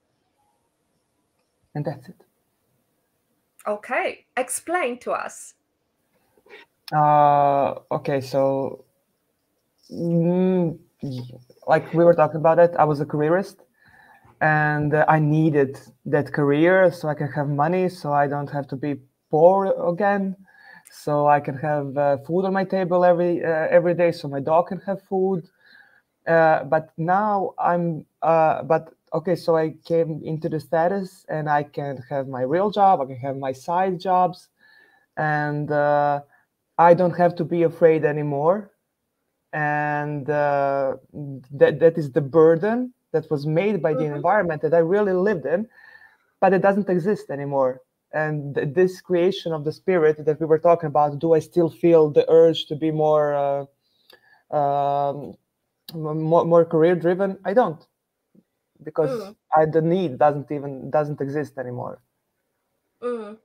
And 1.75 1.85
that's 1.85 2.09
it. 2.09 2.17
Okay, 3.67 4.27
explain 4.37 4.99
to 5.01 5.13
us. 5.13 5.55
Uh, 6.95 7.75
okay, 7.91 8.21
so 8.21 8.85
mm, 9.93 10.79
like 11.67 11.93
we 11.93 12.05
were 12.05 12.15
talking 12.15 12.37
about 12.37 12.59
it, 12.59 12.73
I 12.79 12.85
was 12.85 13.01
a 13.01 13.05
careerist 13.05 13.66
and 14.41 14.95
uh, 14.95 15.05
I 15.09 15.19
needed 15.19 15.79
that 16.07 16.33
career 16.33 16.91
so 16.93 17.09
I 17.09 17.15
can 17.15 17.31
have 17.33 17.49
money, 17.49 17.89
so 17.89 18.13
I 18.13 18.27
don't 18.27 18.51
have 18.51 18.67
to 18.69 18.77
be 18.77 18.97
poor 19.31 19.67
again, 19.93 20.37
so 20.91 21.27
I 21.27 21.41
can 21.41 21.57
have 21.57 21.97
uh, 21.97 22.19
food 22.19 22.45
on 22.45 22.53
my 22.53 22.65
table 22.65 23.05
every 23.05 23.45
uh, 23.45 23.69
every 23.71 23.95
day, 23.95 24.13
so 24.13 24.29
my 24.29 24.41
dog 24.41 24.69
can 24.69 24.81
have 24.81 25.03
food. 25.03 25.49
Uh, 26.27 26.65
but 26.65 26.91
now 26.97 27.55
I'm, 27.59 28.05
uh, 28.23 28.63
but 28.65 28.93
okay, 29.13 29.37
so 29.37 29.57
I 29.57 29.75
came 29.85 30.21
into 30.25 30.49
the 30.49 30.61
status, 30.61 31.25
and 31.29 31.49
I 31.49 31.63
can 31.63 32.03
have 32.11 32.29
my 32.29 32.43
real 32.43 32.71
job, 32.71 33.01
I 33.01 33.07
can 33.07 33.17
have 33.17 33.37
my 33.37 33.53
side 33.53 34.01
jobs, 34.01 34.49
and 35.17 35.71
uh, 35.71 36.21
I 36.79 36.95
don't 36.95 37.17
have 37.17 37.37
to 37.37 37.45
be 37.45 37.63
afraid 37.63 38.05
anymore. 38.05 38.71
And 39.53 40.27
that 40.27 41.79
that 41.81 41.95
is 41.97 42.13
the 42.13 42.21
burden 42.21 42.93
that 43.17 43.31
was 43.35 43.43
made 43.61 43.77
by 43.87 43.93
the 43.93 44.05
mm-hmm. 44.05 44.21
environment 44.21 44.61
that 44.63 44.75
I 44.81 44.83
really 44.95 45.17
lived 45.29 45.47
in, 45.55 45.61
but 46.43 46.53
it 46.57 46.63
doesn't 46.67 46.89
exist 46.97 47.31
anymore. 47.37 47.73
And 48.13 48.55
th- 48.55 48.75
this 48.81 49.01
creation 49.01 49.51
of 49.57 49.65
the 49.67 49.73
spirit 49.73 50.17
that 50.27 50.39
we 50.41 50.47
were 50.47 50.63
talking 50.69 50.89
about, 50.93 51.19
do 51.25 51.29
I 51.39 51.41
still 51.51 51.71
feel 51.83 52.03
the 52.11 52.25
urge 52.41 52.61
to 52.71 52.77
be 52.85 52.91
more 52.91 53.27
uh, 53.45 53.63
um, 54.59 55.17
more, 55.95 56.45
more 56.53 56.65
career 56.65 56.95
driven? 56.95 57.31
I 57.45 57.53
don't, 57.61 57.83
because 58.89 59.15
mm. 59.21 59.37
I, 59.59 59.67
the 59.77 59.83
need 59.83 60.19
doesn't 60.25 60.49
even 60.57 60.73
doesn't 60.91 61.21
exist 61.27 61.53
anymore. 61.59 61.97
Mm. 63.03 63.37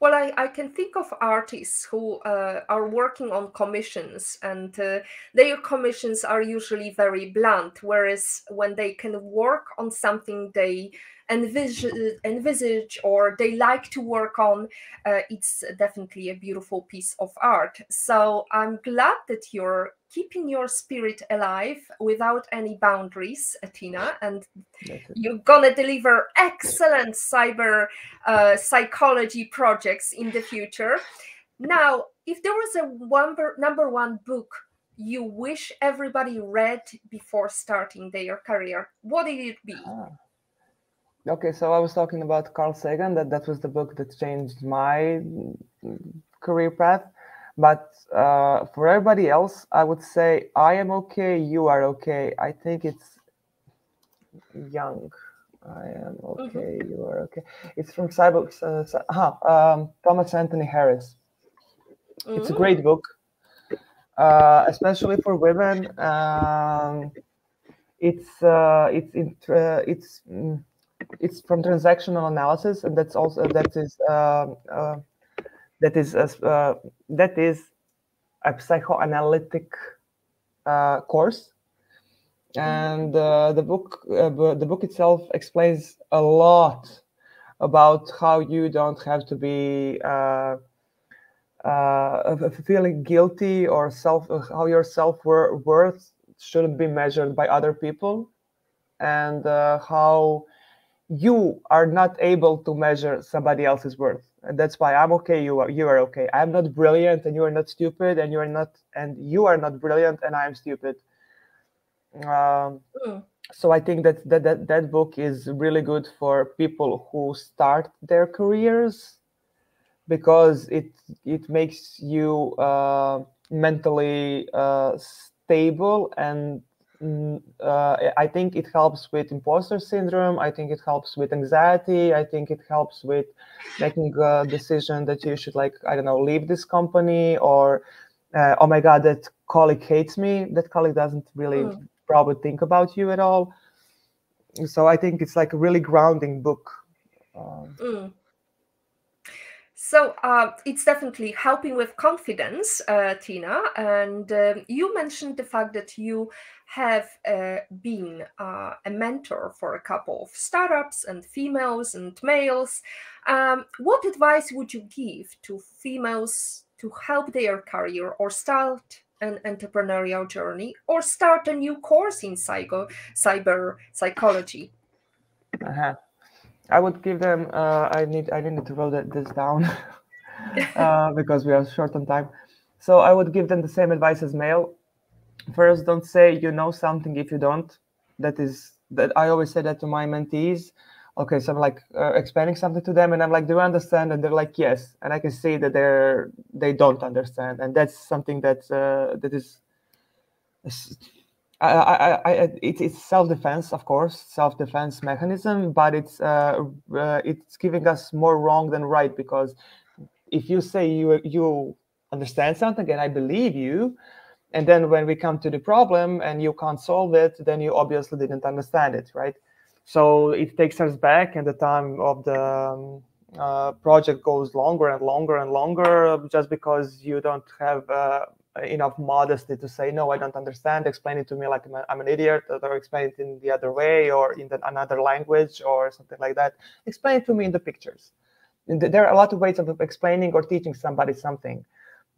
Well, 0.00 0.14
I, 0.14 0.32
I 0.36 0.48
can 0.48 0.70
think 0.70 0.96
of 0.96 1.12
artists 1.20 1.84
who 1.84 2.18
uh, 2.20 2.60
are 2.68 2.88
working 2.88 3.30
on 3.30 3.52
commissions, 3.52 4.38
and 4.42 4.78
uh, 4.78 5.00
their 5.34 5.56
commissions 5.56 6.24
are 6.24 6.42
usually 6.42 6.90
very 6.90 7.30
blunt. 7.30 7.82
Whereas 7.82 8.42
when 8.50 8.74
they 8.74 8.94
can 8.94 9.20
work 9.22 9.66
on 9.78 9.90
something 9.90 10.50
they 10.54 10.92
envisage, 11.28 11.92
envisage 12.24 12.98
or 13.02 13.34
they 13.38 13.56
like 13.56 13.90
to 13.90 14.00
work 14.00 14.38
on, 14.38 14.68
uh, 15.04 15.20
it's 15.30 15.64
definitely 15.78 16.28
a 16.30 16.34
beautiful 16.34 16.82
piece 16.82 17.16
of 17.18 17.30
art. 17.42 17.78
So 17.90 18.44
I'm 18.52 18.78
glad 18.84 19.16
that 19.28 19.52
you're 19.52 19.92
keeping 20.16 20.48
your 20.48 20.66
spirit 20.66 21.20
alive 21.28 21.82
without 22.00 22.44
any 22.50 22.78
boundaries, 22.80 23.54
Tina, 23.74 24.16
and 24.22 24.46
you're 25.14 25.44
gonna 25.44 25.74
deliver 25.74 26.28
excellent 26.36 27.14
cyber 27.14 27.86
uh, 28.26 28.56
psychology 28.56 29.44
projects 29.44 30.14
in 30.14 30.30
the 30.30 30.40
future. 30.40 30.96
Now, 31.58 31.90
if 32.24 32.42
there 32.42 32.56
was 32.62 32.72
a 32.76 32.86
number, 33.04 33.56
number 33.58 33.90
one 33.90 34.18
book 34.26 34.50
you 34.96 35.22
wish 35.22 35.70
everybody 35.82 36.40
read 36.40 36.82
before 37.10 37.50
starting 37.50 38.10
their 38.10 38.38
career, 38.46 38.88
what 39.02 39.26
did 39.26 39.40
it 39.50 39.58
be? 39.66 39.76
Ah. 39.86 40.08
Okay, 41.28 41.52
so 41.52 41.72
I 41.72 41.80
was 41.80 41.92
talking 41.92 42.22
about 42.22 42.54
Carl 42.54 42.72
Sagan, 42.72 43.14
that 43.16 43.28
that 43.30 43.48
was 43.48 43.60
the 43.60 43.68
book 43.68 43.96
that 43.96 44.16
changed 44.16 44.62
my 44.62 45.20
career 46.40 46.70
path. 46.70 47.04
But 47.58 47.90
uh, 48.14 48.66
for 48.74 48.86
everybody 48.86 49.30
else, 49.30 49.66
I 49.72 49.82
would 49.82 50.02
say 50.02 50.48
I 50.54 50.74
am 50.74 50.90
okay, 50.90 51.38
you 51.38 51.66
are 51.68 51.84
okay. 51.84 52.34
I 52.38 52.52
think 52.52 52.84
it's 52.84 53.16
Young. 54.70 55.10
I 55.64 55.86
am 56.06 56.18
okay. 56.22 56.78
Mm-hmm. 56.78 56.90
You 56.90 57.04
are 57.06 57.20
okay. 57.20 57.42
It's 57.76 57.92
from 57.92 58.08
Cyber. 58.08 58.46
Uh, 58.62 58.84
uh, 59.12 59.74
um, 59.74 59.90
Thomas 60.04 60.34
Anthony 60.34 60.64
Harris. 60.64 61.16
Mm-hmm. 62.24 62.40
It's 62.40 62.50
a 62.50 62.52
mm. 62.52 62.56
great 62.56 62.82
book, 62.82 63.06
uh, 64.18 64.64
especially 64.68 65.16
for 65.16 65.36
women. 65.36 65.88
Um, 65.98 67.10
it's 67.98 68.42
uh, 68.42 68.88
it's 68.92 69.14
it, 69.14 69.36
uh, 69.48 69.82
it's 69.86 70.22
mm, 70.30 70.62
it's 71.20 71.40
from 71.40 71.62
transactional 71.62 72.28
analysis, 72.28 72.84
and 72.84 72.96
that's 72.96 73.16
also 73.16 73.46
that 73.48 73.76
is 73.76 73.98
um, 74.08 74.56
uh, 74.72 74.96
that 75.80 75.96
is 75.96 76.14
uh, 76.14 76.74
that 77.08 77.38
is 77.38 77.64
a 78.44 78.58
psychoanalytic 78.60 79.70
uh, 80.64 81.00
course. 81.02 81.52
And 82.56 83.14
uh, 83.14 83.52
the 83.52 83.62
book 83.62 84.06
uh, 84.10 84.30
the 84.54 84.66
book 84.66 84.82
itself 84.82 85.28
explains 85.34 85.98
a 86.10 86.20
lot 86.20 86.88
about 87.60 88.10
how 88.18 88.40
you 88.40 88.70
don't 88.70 89.02
have 89.02 89.26
to 89.26 89.36
be 89.36 90.00
uh, 90.04 90.56
uh 91.64 92.50
feeling 92.66 93.02
guilty 93.02 93.66
or 93.66 93.90
self 93.90 94.28
how 94.48 94.66
your 94.66 94.84
self 94.84 95.22
worth 95.24 96.12
shouldn't 96.38 96.78
be 96.78 96.86
measured 96.86 97.36
by 97.36 97.46
other 97.48 97.74
people. 97.74 98.30
And 99.00 99.44
how 99.44 100.46
you 101.08 101.60
are 101.70 101.86
not 101.86 102.16
able 102.20 102.58
to 102.58 102.74
measure 102.74 103.22
somebody 103.22 103.64
else's 103.64 103.96
worth. 103.96 104.26
And 104.42 104.58
that's 104.58 104.78
why 104.78 104.94
i'm 104.94 105.12
okay 105.12 105.42
you 105.42 105.60
are 105.60 105.70
you 105.70 105.88
are 105.88 105.98
okay. 106.00 106.28
I'm 106.32 106.52
not 106.52 106.74
brilliant 106.74 107.24
and 107.24 107.34
you 107.34 107.44
are 107.44 107.50
not 107.50 107.68
stupid 107.68 108.18
and 108.18 108.32
you 108.32 108.38
are 108.38 108.46
not 108.46 108.76
and 108.94 109.16
you 109.18 109.46
are 109.46 109.56
not 109.56 109.80
brilliant 109.80 110.20
and 110.22 110.34
i'm 110.34 110.54
stupid. 110.54 110.96
Um, 112.14 112.80
mm. 113.06 113.22
So 113.52 113.70
I 113.70 113.78
think 113.78 114.02
that, 114.02 114.28
that 114.28 114.42
that 114.42 114.66
that 114.66 114.90
book 114.90 115.18
is 115.18 115.48
really 115.52 115.82
good 115.82 116.08
for 116.18 116.46
people 116.58 117.08
who 117.12 117.34
start 117.34 117.90
their 118.02 118.26
careers 118.26 119.18
because 120.08 120.68
it 120.68 120.90
it 121.24 121.48
makes 121.48 122.00
you 122.00 122.54
uh, 122.58 123.22
mentally 123.50 124.48
uh, 124.52 124.98
stable 124.98 126.12
and 126.16 126.62
uh, 127.60 127.96
I 128.16 128.26
think 128.26 128.56
it 128.56 128.66
helps 128.72 129.10
with 129.12 129.32
imposter 129.32 129.78
syndrome. 129.78 130.38
I 130.38 130.50
think 130.50 130.70
it 130.70 130.80
helps 130.84 131.16
with 131.16 131.32
anxiety. 131.32 132.14
I 132.14 132.24
think 132.24 132.50
it 132.50 132.60
helps 132.68 133.04
with 133.04 133.26
making 133.80 134.14
a 134.22 134.44
decision 134.46 135.04
that 135.06 135.24
you 135.24 135.36
should 135.36 135.54
like 135.54 135.74
I 135.88 135.96
don't 135.96 136.04
know 136.04 136.20
leave 136.20 136.48
this 136.48 136.64
company 136.64 137.36
or 137.38 137.82
uh, 138.34 138.56
oh 138.60 138.66
my 138.66 138.80
god 138.80 139.02
that 139.04 139.28
colleague 139.48 139.82
hates 139.82 140.16
me. 140.16 140.46
That 140.52 140.70
colleague 140.70 140.94
doesn't 140.94 141.26
really 141.34 141.64
mm 141.64 141.86
probably 142.06 142.36
think 142.42 142.62
about 142.62 142.96
you 142.96 143.10
at 143.10 143.18
all. 143.18 143.52
So 144.64 144.86
I 144.86 144.96
think 144.96 145.20
it's 145.20 145.36
like 145.36 145.52
a 145.52 145.56
really 145.56 145.80
grounding 145.80 146.42
book. 146.42 146.70
Um, 147.34 147.76
mm. 147.78 148.12
So 149.74 150.14
uh, 150.22 150.52
it's 150.64 150.84
definitely 150.84 151.32
helping 151.32 151.76
with 151.76 151.94
confidence, 151.96 152.80
uh, 152.88 153.14
Tina. 153.20 153.60
And 153.76 154.32
um, 154.32 154.64
you 154.68 154.94
mentioned 154.94 155.36
the 155.36 155.44
fact 155.44 155.74
that 155.74 155.98
you 155.98 156.30
have 156.66 157.08
uh, 157.26 157.58
been 157.82 158.24
uh, 158.38 158.74
a 158.84 158.90
mentor 158.90 159.54
for 159.58 159.74
a 159.74 159.80
couple 159.80 160.22
of 160.22 160.30
startups 160.30 161.04
and 161.04 161.24
females 161.24 161.94
and 161.94 162.18
males. 162.22 162.82
Um, 163.26 163.64
what 163.78 164.04
advice 164.04 164.52
would 164.52 164.74
you 164.74 164.80
give 164.80 165.36
to 165.42 165.58
females 165.78 166.64
to 166.78 166.90
help 167.06 167.32
their 167.32 167.62
career 167.62 168.10
or 168.18 168.30
start 168.30 169.00
an 169.20 169.40
entrepreneurial 169.46 170.28
journey 170.28 170.74
or 170.86 171.00
start 171.00 171.48
a 171.48 171.52
new 171.54 171.76
course 171.76 172.22
in 172.22 172.36
psycho, 172.36 172.88
cyber 173.14 173.76
psychology? 173.92 174.70
Uh-huh. 175.64 175.94
I 176.68 176.80
would 176.80 177.02
give 177.02 177.20
them. 177.20 177.48
Uh, 177.52 177.88
I 177.92 178.04
need. 178.04 178.30
I 178.32 178.40
need 178.40 178.66
to 178.66 178.74
write 178.74 179.10
this 179.10 179.28
down 179.30 179.64
uh, 180.76 181.12
because 181.16 181.46
we 181.46 181.52
are 181.52 181.64
short 181.64 181.94
on 181.94 182.06
time. 182.06 182.28
So 182.80 182.98
I 182.98 183.12
would 183.12 183.32
give 183.32 183.48
them 183.48 183.62
the 183.62 183.68
same 183.68 183.92
advice 183.92 184.22
as 184.22 184.34
male. 184.34 184.74
First, 185.54 185.86
don't 185.86 186.04
say 186.04 186.38
you 186.38 186.50
know 186.52 186.70
something 186.70 187.16
if 187.16 187.30
you 187.30 187.38
don't. 187.38 187.76
That 188.18 188.38
is 188.38 188.72
that 188.90 189.12
I 189.16 189.28
always 189.28 189.50
say 189.52 189.62
that 189.62 189.80
to 189.80 189.86
my 189.86 190.06
mentees. 190.06 190.72
Okay 191.18 191.40
so 191.40 191.52
i'm 191.52 191.58
like 191.58 191.80
uh, 191.96 192.12
explaining 192.12 192.56
something 192.56 192.82
to 192.84 192.92
them 192.92 193.14
and 193.14 193.22
i'm 193.22 193.30
like 193.30 193.46
do 193.46 193.54
you 193.54 193.60
understand? 193.60 194.12
And 194.12 194.22
they're 194.22 194.30
like 194.30 194.58
yes. 194.58 194.96
And 195.02 195.12
i 195.12 195.18
can 195.18 195.30
see 195.30 195.56
that 195.56 195.72
they're 195.72 196.30
they 196.52 196.72
don't 196.74 197.02
understand. 197.02 197.60
And 197.60 197.74
that's 197.74 197.96
something 197.98 198.40
that 198.42 198.70
uh, 198.70 199.16
that 199.16 199.32
is 199.32 199.58
I, 201.60 201.68
I, 201.72 202.12
I, 202.12 202.30
it, 202.62 202.80
it's 202.80 203.02
self-defense, 203.02 203.72
of 203.72 203.84
course, 203.86 204.24
self-defense 204.28 205.02
mechanism, 205.02 205.72
but 205.72 205.94
it's 205.94 206.20
uh, 206.20 206.64
uh, 206.94 207.22
it's 207.24 207.56
giving 207.56 207.86
us 207.86 208.12
more 208.12 208.38
wrong 208.38 208.70
than 208.70 208.84
right 208.84 209.16
because 209.16 209.54
if 210.30 210.50
you 210.50 210.60
say 210.60 210.90
you 210.90 211.20
you 211.24 211.76
understand 212.12 212.56
something 212.58 212.90
and 212.90 213.00
I 213.00 213.08
believe 213.08 213.54
you, 213.56 213.96
and 214.56 214.66
then 214.66 214.88
when 214.88 215.04
we 215.06 215.14
come 215.14 215.38
to 215.40 215.50
the 215.50 215.58
problem 215.58 216.22
and 216.22 216.42
you 216.42 216.54
can't 216.54 216.80
solve 216.80 217.12
it, 217.12 217.34
then 217.44 217.60
you 217.60 217.76
obviously 217.76 218.18
didn't 218.18 218.44
understand 218.44 218.94
it, 218.94 219.10
right? 219.14 219.36
So 219.84 220.30
it 220.30 220.56
takes 220.56 220.80
us 220.80 220.96
back, 220.96 221.36
and 221.36 221.46
the 221.46 221.52
time 221.52 222.00
of 222.00 222.24
the 222.24 222.42
um, 222.42 223.02
uh, 223.38 223.72
project 223.72 224.22
goes 224.22 224.54
longer 224.54 224.88
and 224.88 225.02
longer 225.02 225.36
and 225.36 225.50
longer 225.52 226.18
just 226.32 226.48
because 226.48 227.04
you 227.04 227.20
don't 227.20 227.44
have 227.58 227.88
uh, 227.90 228.24
enough 228.64 228.98
modesty 228.98 229.54
to 229.54 229.68
say 229.68 229.90
no 229.90 230.10
i 230.10 230.16
don't 230.16 230.34
understand. 230.34 230.86
Explain 230.86 231.18
it 231.18 231.28
to 231.28 231.34
me 231.36 231.46
like 231.46 231.64
i'm, 231.90 232.00
an 232.00 232.08
idiot 232.08 232.44
or 232.48 232.76
explain 232.76 233.08
it 233.10 233.18
in 233.18 233.38
the 233.42 233.50
other 233.50 233.70
way 233.70 234.10
or 234.10 234.32
in 234.40 234.48
the, 234.48 234.58
another 234.66 235.02
language 235.02 235.60
or 235.70 235.92
something 235.92 236.18
like 236.18 236.34
that. 236.36 236.54
Explain 236.86 237.16
it 237.20 237.26
to 237.26 237.34
me 237.34 237.44
in 237.44 237.52
the 237.52 237.58
pictures. 237.58 238.12
There 238.66 239.06
are 239.06 239.12
a 239.12 239.16
lot 239.16 239.34
of 239.34 239.38
ways 239.38 239.58
of 239.58 239.80
explaining 239.82 240.32
or 240.32 240.40
teaching 240.40 240.72
somebody 240.72 241.12
something 241.12 241.62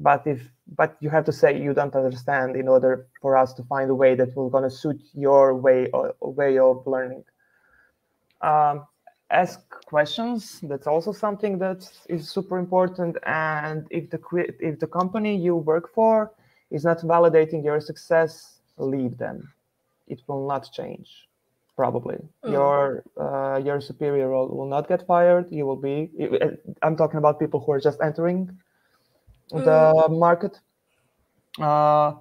but 0.01 0.27
if 0.27 0.41
but 0.77 0.97
you 1.01 1.11
have 1.11 1.25
to 1.25 1.33
say 1.33 1.61
you 1.61 1.73
don't 1.73 1.95
understand 1.95 2.57
in 2.57 2.69
order 2.69 3.07
for 3.21 3.37
us 3.37 3.53
to 3.55 3.63
find 3.65 3.91
a 3.91 3.95
way 3.95 4.15
that 4.15 4.35
will 4.37 4.51
going 4.51 4.65
to 4.65 4.71
suit 4.71 5.01
your 5.15 5.55
way 5.55 5.89
or 5.93 6.15
way 6.21 6.59
of 6.59 6.87
learning 6.87 7.25
um, 8.41 8.87
ask 9.31 9.61
questions. 9.87 10.61
That's 10.63 10.87
also 10.87 11.13
something 11.13 11.59
that 11.59 11.89
is 12.09 12.29
super 12.29 12.59
important. 12.59 13.17
And 13.27 13.87
if 13.91 14.11
the 14.11 14.21
if 14.61 14.79
the 14.79 14.87
company 14.87 15.37
you 15.37 15.57
work 15.57 15.93
for 15.95 16.33
is 16.71 16.85
not 16.85 16.99
validating 16.99 17.65
your 17.65 17.81
success, 17.81 18.61
leave 18.77 19.19
them. 19.19 19.53
It 20.07 20.23
will 20.27 20.47
not 20.47 20.73
change. 20.73 21.09
Probably 21.77 22.17
mm. 22.45 22.53
your 22.53 23.05
uh, 23.17 23.61
your 23.65 23.81
superior 23.81 24.31
will, 24.31 24.49
will 24.49 24.69
not 24.69 24.89
get 24.89 25.07
fired. 25.07 25.47
You 25.51 25.67
will 25.67 25.77
be. 25.77 26.11
I'm 26.83 26.97
talking 26.97 27.19
about 27.19 27.39
people 27.39 27.61
who 27.61 27.73
are 27.73 27.81
just 27.81 28.01
entering 28.01 28.51
mm. 29.53 29.65
the 29.65 30.09
market. 30.09 30.59
Uh, 31.59 32.15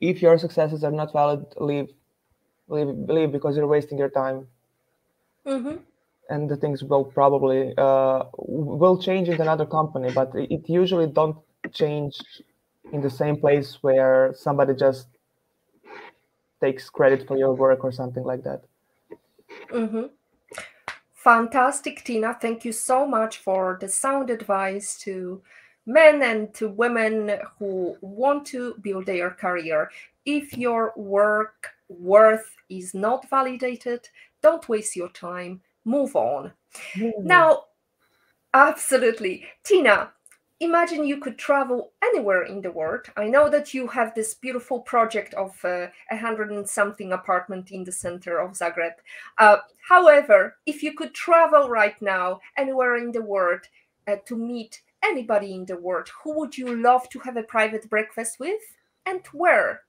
if 0.00 0.20
your 0.20 0.38
successes 0.38 0.84
are 0.84 0.90
not 0.90 1.12
valid, 1.12 1.44
leave, 1.58 1.88
leave, 2.68 2.88
leave 2.88 3.32
because 3.32 3.56
you're 3.56 3.66
wasting 3.66 3.98
your 3.98 4.10
time 4.10 4.46
Mm-hmm. 5.46 5.76
And 6.30 6.48
the 6.48 6.56
things 6.56 6.82
will 6.82 7.04
probably 7.04 7.74
uh, 7.76 8.24
will 8.36 9.00
change 9.00 9.28
in 9.28 9.40
another 9.40 9.66
company, 9.66 10.10
but 10.14 10.30
it 10.34 10.68
usually 10.68 11.06
don't 11.06 11.36
change 11.72 12.20
in 12.92 13.00
the 13.00 13.10
same 13.10 13.36
place 13.36 13.78
where 13.82 14.32
somebody 14.34 14.74
just 14.74 15.08
takes 16.60 16.88
credit 16.88 17.26
for 17.26 17.36
your 17.36 17.54
work 17.54 17.84
or 17.84 17.92
something 17.92 18.22
like 18.22 18.44
that. 18.44 18.62
Mm-hmm. 19.70 20.04
Fantastic, 21.12 22.04
Tina. 22.04 22.36
Thank 22.40 22.64
you 22.64 22.72
so 22.72 23.06
much 23.06 23.38
for 23.38 23.78
the 23.80 23.88
sound 23.88 24.30
advice 24.30 24.98
to 25.00 25.42
men 25.86 26.22
and 26.22 26.52
to 26.54 26.68
women 26.68 27.38
who 27.58 27.96
want 28.00 28.46
to 28.46 28.74
build 28.82 29.06
their 29.06 29.30
career. 29.30 29.90
If 30.24 30.56
your 30.56 30.92
work 30.96 31.68
worth 31.88 32.54
is 32.68 32.94
not 32.94 33.28
validated, 33.28 34.08
don't 34.42 34.68
waste 34.68 34.96
your 34.96 35.10
time. 35.10 35.60
Move 35.84 36.14
on. 36.14 36.52
Mm. 36.94 37.24
Now, 37.24 37.64
absolutely. 38.54 39.44
Tina, 39.64 40.12
imagine 40.60 41.04
you 41.04 41.18
could 41.18 41.38
travel 41.38 41.92
anywhere 42.02 42.44
in 42.44 42.62
the 42.62 42.70
world. 42.70 43.06
I 43.16 43.26
know 43.26 43.48
that 43.50 43.74
you 43.74 43.88
have 43.88 44.14
this 44.14 44.34
beautiful 44.34 44.80
project 44.80 45.34
of 45.34 45.58
uh, 45.64 45.88
a 46.10 46.16
hundred 46.16 46.52
and 46.52 46.68
something 46.68 47.12
apartment 47.12 47.72
in 47.72 47.82
the 47.82 47.92
center 47.92 48.38
of 48.38 48.52
Zagreb. 48.52 48.92
Uh, 49.38 49.56
however, 49.88 50.56
if 50.66 50.82
you 50.82 50.94
could 50.94 51.14
travel 51.14 51.68
right 51.68 52.00
now 52.00 52.40
anywhere 52.56 52.96
in 52.96 53.10
the 53.10 53.22
world 53.22 53.62
uh, 54.06 54.16
to 54.26 54.36
meet 54.36 54.82
anybody 55.02 55.54
in 55.54 55.64
the 55.66 55.76
world, 55.76 56.08
who 56.22 56.38
would 56.38 56.56
you 56.56 56.76
love 56.80 57.08
to 57.10 57.18
have 57.20 57.36
a 57.36 57.42
private 57.42 57.88
breakfast 57.88 58.38
with 58.38 58.60
and 59.06 59.20
where? 59.32 59.82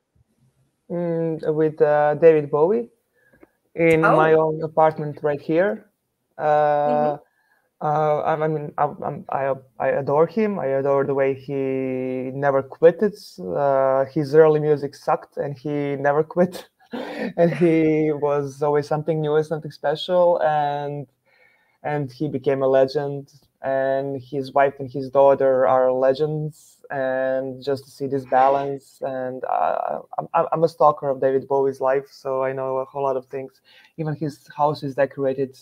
Mm, 0.89 1.55
with 1.55 1.81
uh, 1.81 2.15
David 2.15 2.51
Bowie 2.51 2.89
in 3.75 4.05
oh. 4.05 4.15
my 4.15 4.33
own 4.33 4.61
apartment 4.63 5.19
right 5.21 5.41
here. 5.41 5.85
Uh, 6.37 6.43
mm-hmm. 6.43 7.85
uh, 7.85 8.21
I, 8.23 8.47
mean, 8.47 8.73
I, 8.77 8.89
I, 9.29 9.53
I 9.79 9.87
adore 9.89 10.27
him. 10.27 10.59
I 10.59 10.67
adore 10.67 11.05
the 11.05 11.13
way 11.13 11.33
he 11.33 12.31
never 12.33 12.61
quit 12.61 13.01
it. 13.01 13.17
Uh, 13.39 14.05
his 14.05 14.35
early 14.35 14.59
music 14.59 14.95
sucked, 14.95 15.37
and 15.37 15.57
he 15.57 15.95
never 15.95 16.23
quit. 16.35 16.67
and 16.91 17.51
he 17.55 18.11
was 18.11 18.61
always 18.61 18.87
something 18.87 19.19
new 19.19 19.35
and 19.35 19.45
something 19.45 19.71
special, 19.71 20.39
and 20.43 21.07
and 21.81 22.11
he 22.11 22.27
became 22.27 22.61
a 22.61 22.67
legend. 22.67 23.31
And 23.63 24.21
his 24.21 24.53
wife 24.53 24.73
and 24.79 24.91
his 24.91 25.09
daughter 25.09 25.65
are 25.65 25.91
legends, 25.91 26.83
and 26.89 27.63
just 27.63 27.85
to 27.85 27.91
see 27.91 28.07
this 28.07 28.25
balance, 28.25 28.99
and 29.01 29.41
uh, 29.45 29.99
I'm, 30.17 30.45
I'm 30.51 30.63
a 30.65 30.67
stalker 30.67 31.09
of 31.09 31.21
David 31.21 31.47
Bowie's 31.47 31.79
life, 31.79 32.07
so 32.11 32.43
I 32.43 32.51
know 32.51 32.79
a 32.79 32.85
whole 32.85 33.03
lot 33.03 33.15
of 33.15 33.25
things. 33.27 33.61
Even 33.97 34.15
his 34.15 34.45
house 34.55 34.83
is 34.83 34.95
decorated 34.95 35.57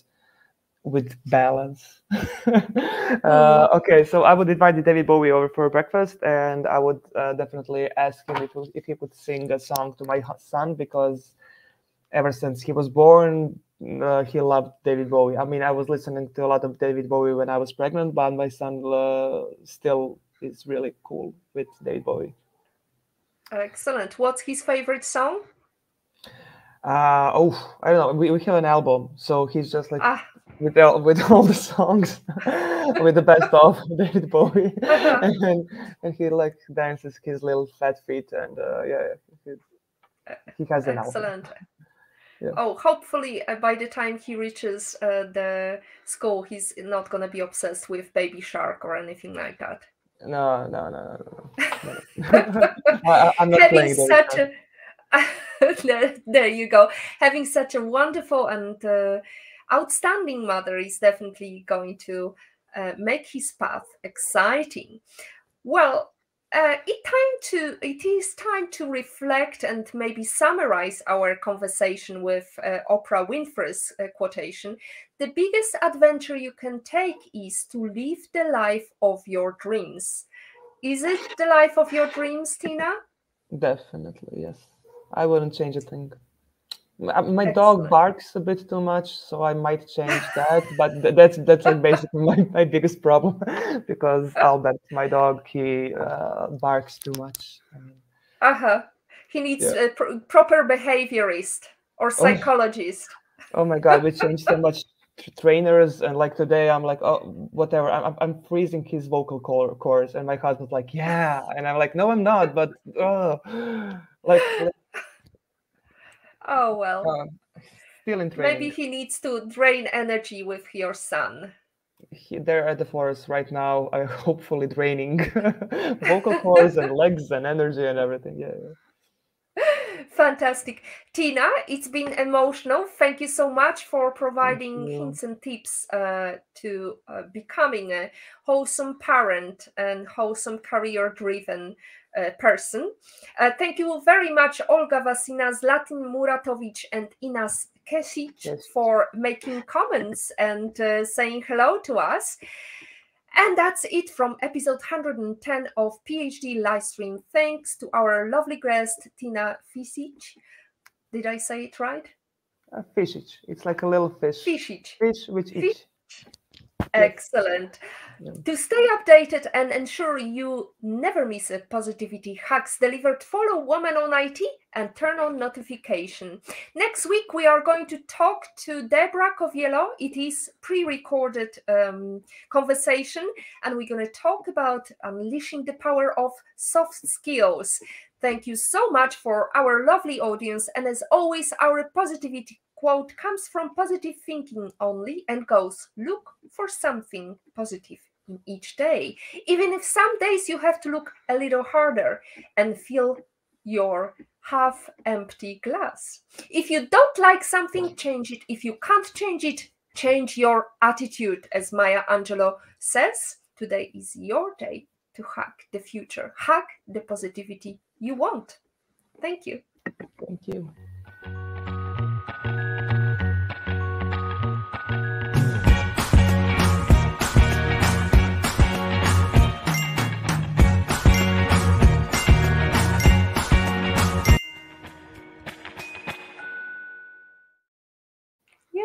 with 0.83 1.15
balance. 1.27 2.01
uh, 3.23 3.67
okay, 3.73 4.03
so 4.03 4.23
I 4.23 4.33
would 4.33 4.49
invite 4.49 4.83
David 4.83 5.05
Bowie 5.05 5.31
over 5.31 5.49
for 5.49 5.69
breakfast, 5.69 6.17
and 6.23 6.67
I 6.67 6.79
would 6.79 7.01
uh, 7.15 7.33
definitely 7.33 7.89
ask 7.97 8.27
him 8.27 8.37
if, 8.37 8.51
if 8.73 8.85
he 8.85 8.95
could 8.95 9.13
sing 9.13 9.51
a 9.51 9.59
song 9.59 9.93
to 9.99 10.05
my 10.05 10.21
son 10.37 10.75
because 10.75 11.35
ever 12.11 12.31
since 12.31 12.61
he 12.61 12.71
was 12.71 12.89
born, 12.89 13.59
uh, 14.01 14.23
he 14.23 14.41
loved 14.41 14.73
David 14.83 15.09
Bowie. 15.09 15.37
I 15.37 15.45
mean, 15.45 15.61
I 15.61 15.71
was 15.71 15.89
listening 15.89 16.29
to 16.35 16.45
a 16.45 16.47
lot 16.47 16.63
of 16.63 16.77
David 16.79 17.09
Bowie 17.09 17.33
when 17.33 17.49
I 17.49 17.57
was 17.57 17.71
pregnant, 17.71 18.13
but 18.13 18.31
my 18.31 18.47
son 18.47 18.83
uh, 18.85 19.43
still 19.63 20.19
is 20.41 20.65
really 20.67 20.93
cool 21.03 21.33
with 21.53 21.67
David 21.83 22.05
Bowie. 22.05 22.35
Excellent. 23.51 24.17
What's 24.17 24.41
his 24.41 24.61
favorite 24.61 25.03
song? 25.03 25.41
Uh, 26.83 27.31
oh, 27.33 27.75
I 27.83 27.91
don't 27.91 27.99
know. 27.99 28.19
We, 28.19 28.31
we 28.31 28.43
have 28.43 28.55
an 28.55 28.65
album, 28.65 29.09
so 29.15 29.45
he's 29.45 29.71
just 29.71 29.91
like 29.91 30.01
ah 30.03 30.25
with 30.61 30.77
all, 30.77 31.01
with 31.01 31.19
all 31.29 31.43
the 31.43 31.53
songs 31.53 32.21
with 33.01 33.15
the 33.15 33.21
best 33.21 33.53
of 33.53 33.79
David 33.97 34.29
Bowie, 34.29 34.73
uh-huh. 34.81 35.19
and 35.23 35.69
and 36.03 36.13
he 36.15 36.29
like 36.29 36.55
dances 36.73 37.19
his 37.23 37.43
little 37.43 37.67
fat 37.79 37.97
feet, 38.05 38.31
and 38.31 38.57
uh, 38.57 38.83
yeah, 38.83 39.07
he, 39.43 39.51
he 40.57 40.65
has 40.69 40.87
an 40.87 40.97
excellent. 40.97 41.47
Yeah. 42.41 42.51
Oh, 42.57 42.73
hopefully 42.75 43.47
uh, 43.47 43.55
by 43.55 43.75
the 43.75 43.87
time 43.87 44.17
he 44.17 44.35
reaches 44.35 44.95
uh, 45.01 45.29
the 45.31 45.79
school, 46.05 46.41
he's 46.41 46.73
not 46.77 47.09
gonna 47.09 47.27
be 47.27 47.41
obsessed 47.41 47.87
with 47.87 48.13
Baby 48.13 48.41
Shark 48.41 48.83
or 48.83 48.97
anything 48.97 49.35
like 49.35 49.59
that. 49.59 49.83
No, 50.25 50.67
no, 50.67 50.89
no, 50.89 51.17
no, 51.17 51.99
no. 52.17 52.69
I, 53.05 53.33
am 53.39 53.49
not 53.49 53.61
Having 53.61 53.77
playing 53.77 53.95
such 53.95 54.37
a 54.37 54.51
there, 55.83 56.15
there 56.25 56.47
you 56.47 56.67
go. 56.67 56.89
Having 57.19 57.45
such 57.45 57.75
a 57.75 57.81
wonderful 57.81 58.47
and 58.47 58.83
uh, 58.85 59.19
outstanding 59.71 60.45
mother 60.45 60.77
is 60.77 60.99
definitely 60.99 61.63
going 61.67 61.97
to 61.99 62.35
uh, 62.75 62.93
make 62.97 63.27
his 63.27 63.53
path 63.59 63.85
exciting. 64.03 64.99
Well, 65.63 66.13
uh, 66.53 66.75
it 66.85 67.03
time 67.05 67.39
to 67.41 67.77
it 67.81 68.05
is 68.05 68.35
time 68.35 68.69
to 68.71 68.89
reflect 68.89 69.63
and 69.63 69.89
maybe 69.93 70.23
summarize 70.23 71.01
our 71.07 71.35
conversation 71.35 72.21
with 72.21 72.47
uh, 72.63 72.79
Oprah 72.89 73.27
Winfrey's 73.27 73.93
uh, 73.99 74.07
quotation. 74.15 74.77
The 75.19 75.27
biggest 75.27 75.75
adventure 75.81 76.35
you 76.35 76.51
can 76.51 76.81
take 76.81 77.29
is 77.33 77.63
to 77.71 77.87
live 77.87 78.27
the 78.33 78.49
life 78.51 78.89
of 79.01 79.21
your 79.27 79.57
dreams. 79.61 80.25
Is 80.83 81.03
it 81.03 81.19
the 81.37 81.45
life 81.45 81.77
of 81.77 81.93
your 81.93 82.07
dreams, 82.07 82.57
Tina? 82.57 82.91
Definitely, 83.57 84.41
yes. 84.41 84.57
I 85.13 85.25
wouldn't 85.25 85.53
change 85.53 85.77
a 85.77 85.81
thing. 85.81 86.11
Uh, 87.01 87.21
my 87.23 87.47
Excellent. 87.47 87.55
dog 87.55 87.89
barks 87.89 88.35
a 88.35 88.39
bit 88.39 88.69
too 88.69 88.79
much, 88.79 89.17
so 89.17 89.41
I 89.43 89.53
might 89.53 89.87
change 89.87 90.21
that. 90.35 90.63
but 90.77 91.15
that's 91.15 91.37
that's 91.37 91.65
like 91.65 91.81
basically 91.81 92.23
my, 92.31 92.47
my 92.51 92.63
biggest 92.63 93.01
problem 93.01 93.41
because 93.87 94.35
Albert, 94.35 94.81
my 94.91 95.07
dog, 95.07 95.47
he 95.47 95.95
uh, 95.95 96.47
barks 96.61 96.99
too 96.99 97.13
much. 97.17 97.59
Uh 98.41 98.53
huh. 98.53 98.81
He 99.29 99.41
needs 99.41 99.63
yeah. 99.63 99.85
a 99.85 99.89
pr- 99.89 100.19
proper 100.27 100.67
behaviorist 100.69 101.61
or 101.97 102.07
oh. 102.07 102.09
psychologist. 102.21 103.09
Oh, 103.53 103.61
oh 103.61 103.65
my 103.65 103.79
god, 103.79 104.03
we 104.03 104.11
changed 104.11 104.45
so 104.45 104.57
much 104.57 104.83
trainers 105.39 106.01
and 106.01 106.17
like 106.17 106.35
today 106.35 106.69
i'm 106.69 106.83
like 106.83 106.99
oh 107.03 107.19
whatever 107.51 107.91
i'm, 107.91 108.15
I'm 108.19 108.41
freezing 108.41 108.83
his 108.83 109.05
vocal 109.05 109.39
cords 109.39 110.15
and 110.15 110.25
my 110.25 110.35
husband's 110.35 110.71
like 110.71 110.95
yeah 110.95 111.43
and 111.55 111.67
i'm 111.67 111.77
like 111.77 111.93
no 111.93 112.09
i'm 112.09 112.23
not 112.23 112.55
but 112.55 112.71
oh 112.97 113.39
like 114.23 114.41
Oh 116.47 116.75
well. 116.77 117.09
Uh, 117.09 117.61
still 118.01 118.21
in 118.21 118.29
training. 118.29 118.59
Maybe 118.59 118.69
he 118.69 118.87
needs 118.89 119.19
to 119.21 119.45
drain 119.47 119.87
energy 119.87 120.43
with 120.43 120.63
your 120.73 120.93
son. 120.93 121.53
He, 122.11 122.39
they're 122.39 122.67
at 122.67 122.77
the 122.77 122.85
forest 122.85 123.29
right 123.29 123.49
now, 123.51 123.87
uh, 123.93 124.07
hopefully 124.07 124.67
draining 124.67 125.17
vocal 126.01 126.39
cords 126.39 126.77
and 126.77 126.91
legs 126.91 127.31
and 127.31 127.45
energy 127.45 127.85
and 127.85 127.99
everything. 127.99 128.37
Yeah. 128.39 128.47
yeah. 128.47 128.73
Fantastic. 130.09 130.83
Tina, 131.13 131.47
it's 131.67 131.87
been 131.87 132.13
emotional. 132.13 132.85
Thank 132.85 133.21
you 133.21 133.27
so 133.27 133.49
much 133.49 133.85
for 133.85 134.11
providing 134.11 134.87
hints 134.87 135.23
and 135.23 135.41
tips 135.41 135.87
uh, 135.91 136.37
to 136.55 136.97
uh, 137.07 137.23
becoming 137.33 137.91
a 137.91 138.11
wholesome 138.43 138.99
parent 138.99 139.67
and 139.77 140.07
wholesome 140.07 140.59
career 140.59 141.13
driven 141.15 141.75
uh, 142.17 142.31
person. 142.39 142.91
Uh, 143.39 143.51
thank 143.57 143.79
you 143.79 144.01
very 144.03 144.31
much, 144.31 144.61
Olga 144.69 145.01
Vasina, 145.01 145.51
Zlatin 145.53 146.03
Muratowicz, 146.13 146.85
and 146.91 147.09
Inas 147.23 147.67
Kesic 147.89 148.45
yes. 148.45 148.67
for 148.67 149.07
making 149.13 149.61
comments 149.63 150.31
and 150.37 150.79
uh, 150.79 151.05
saying 151.05 151.43
hello 151.47 151.79
to 151.79 151.95
us. 151.95 152.37
And 153.35 153.57
that's 153.57 153.85
it 153.85 154.09
from 154.09 154.35
episode 154.41 154.79
110 154.79 155.69
of 155.77 155.93
PHD 156.09 156.57
Livestream. 156.57 157.19
Thanks 157.31 157.77
to 157.77 157.89
our 157.93 158.29
lovely 158.29 158.59
guest, 158.59 159.07
Tina 159.17 159.57
Fisic. 159.73 160.35
Did 161.13 161.25
I 161.25 161.37
say 161.37 161.65
it 161.65 161.79
right? 161.79 162.05
Uh, 162.75 162.81
Fisic. 162.95 163.29
It's 163.47 163.65
like 163.65 163.83
a 163.83 163.87
little 163.87 164.09
fish. 164.09 164.43
Fisic. 164.45 164.87
Fish 164.99 165.27
with 165.29 165.55
each. 165.55 165.85
Excellent. 166.93 167.79
Yeah. 168.19 168.31
To 168.45 168.55
stay 168.55 168.87
updated 168.95 169.47
and 169.53 169.71
ensure 169.71 170.17
you 170.17 170.73
never 170.81 171.25
miss 171.25 171.49
a 171.49 171.59
positivity 171.59 172.35
hacks 172.35 172.77
delivered, 172.77 173.23
follow 173.23 173.63
Woman 173.63 173.95
on 173.97 174.11
IT 174.13 174.39
and 174.73 174.95
turn 174.95 175.19
on 175.19 175.39
notification. 175.39 176.39
Next 176.75 177.07
week 177.07 177.33
we 177.33 177.47
are 177.47 177.61
going 177.61 177.87
to 177.87 177.97
talk 178.07 178.45
to 178.57 178.87
Deborah 178.87 179.31
Coviello. 179.39 179.87
It 179.99 180.17
is 180.17 180.51
pre-recorded 180.61 181.49
um, 181.67 182.21
conversation, 182.49 183.27
and 183.63 183.75
we're 183.75 183.89
going 183.89 184.05
to 184.05 184.11
talk 184.11 184.47
about 184.47 184.89
unleashing 185.03 185.65
the 185.65 185.73
power 185.73 186.17
of 186.19 186.31
soft 186.55 187.07
skills. 187.07 187.79
Thank 188.21 188.45
you 188.45 188.55
so 188.55 188.91
much 188.91 189.15
for 189.15 189.49
our 189.57 189.83
lovely 189.83 190.19
audience, 190.19 190.69
and 190.75 190.85
as 190.85 191.01
always, 191.11 191.51
our 191.59 191.89
positivity 191.95 192.61
quote 192.81 193.15
comes 193.15 193.47
from 193.47 193.75
positive 193.75 194.15
thinking 194.25 194.71
only 194.79 195.23
and 195.29 195.45
goes 195.45 195.89
look 195.97 196.31
for 196.49 196.67
something 196.67 197.37
positive 197.55 197.99
in 198.27 198.39
each 198.47 198.75
day. 198.75 199.15
Even 199.45 199.71
if 199.71 199.83
some 199.83 200.17
days 200.17 200.49
you 200.49 200.57
have 200.57 200.81
to 200.81 200.89
look 200.89 201.11
a 201.29 201.37
little 201.37 201.61
harder 201.61 202.21
and 202.57 202.75
fill 202.75 203.17
your 203.63 204.15
half 204.41 204.89
empty 205.05 205.59
glass. 205.63 206.23
If 206.49 206.71
you 206.71 206.87
don't 206.87 207.19
like 207.19 207.43
something 207.43 207.95
change 207.95 208.31
it. 208.31 208.43
If 208.49 208.63
you 208.63 208.77
can't 208.81 209.13
change 209.13 209.43
it 209.43 209.69
change 209.93 210.37
your 210.37 210.67
attitude 210.81 211.47
as 211.51 211.71
maya 211.71 212.01
angelou 212.09 212.55
says. 212.79 213.37
Today 213.57 213.91
is 213.93 214.15
your 214.15 214.55
day 214.57 214.87
to 215.15 215.23
hack 215.35 215.67
the 215.71 215.79
future. 215.79 216.33
Hack 216.35 216.67
the 216.87 217.01
positivity 217.01 217.79
you 217.99 218.15
want. 218.15 218.57
Thank 219.21 219.45
you. 219.45 219.61
Thank 220.17 220.47
you 220.47 220.73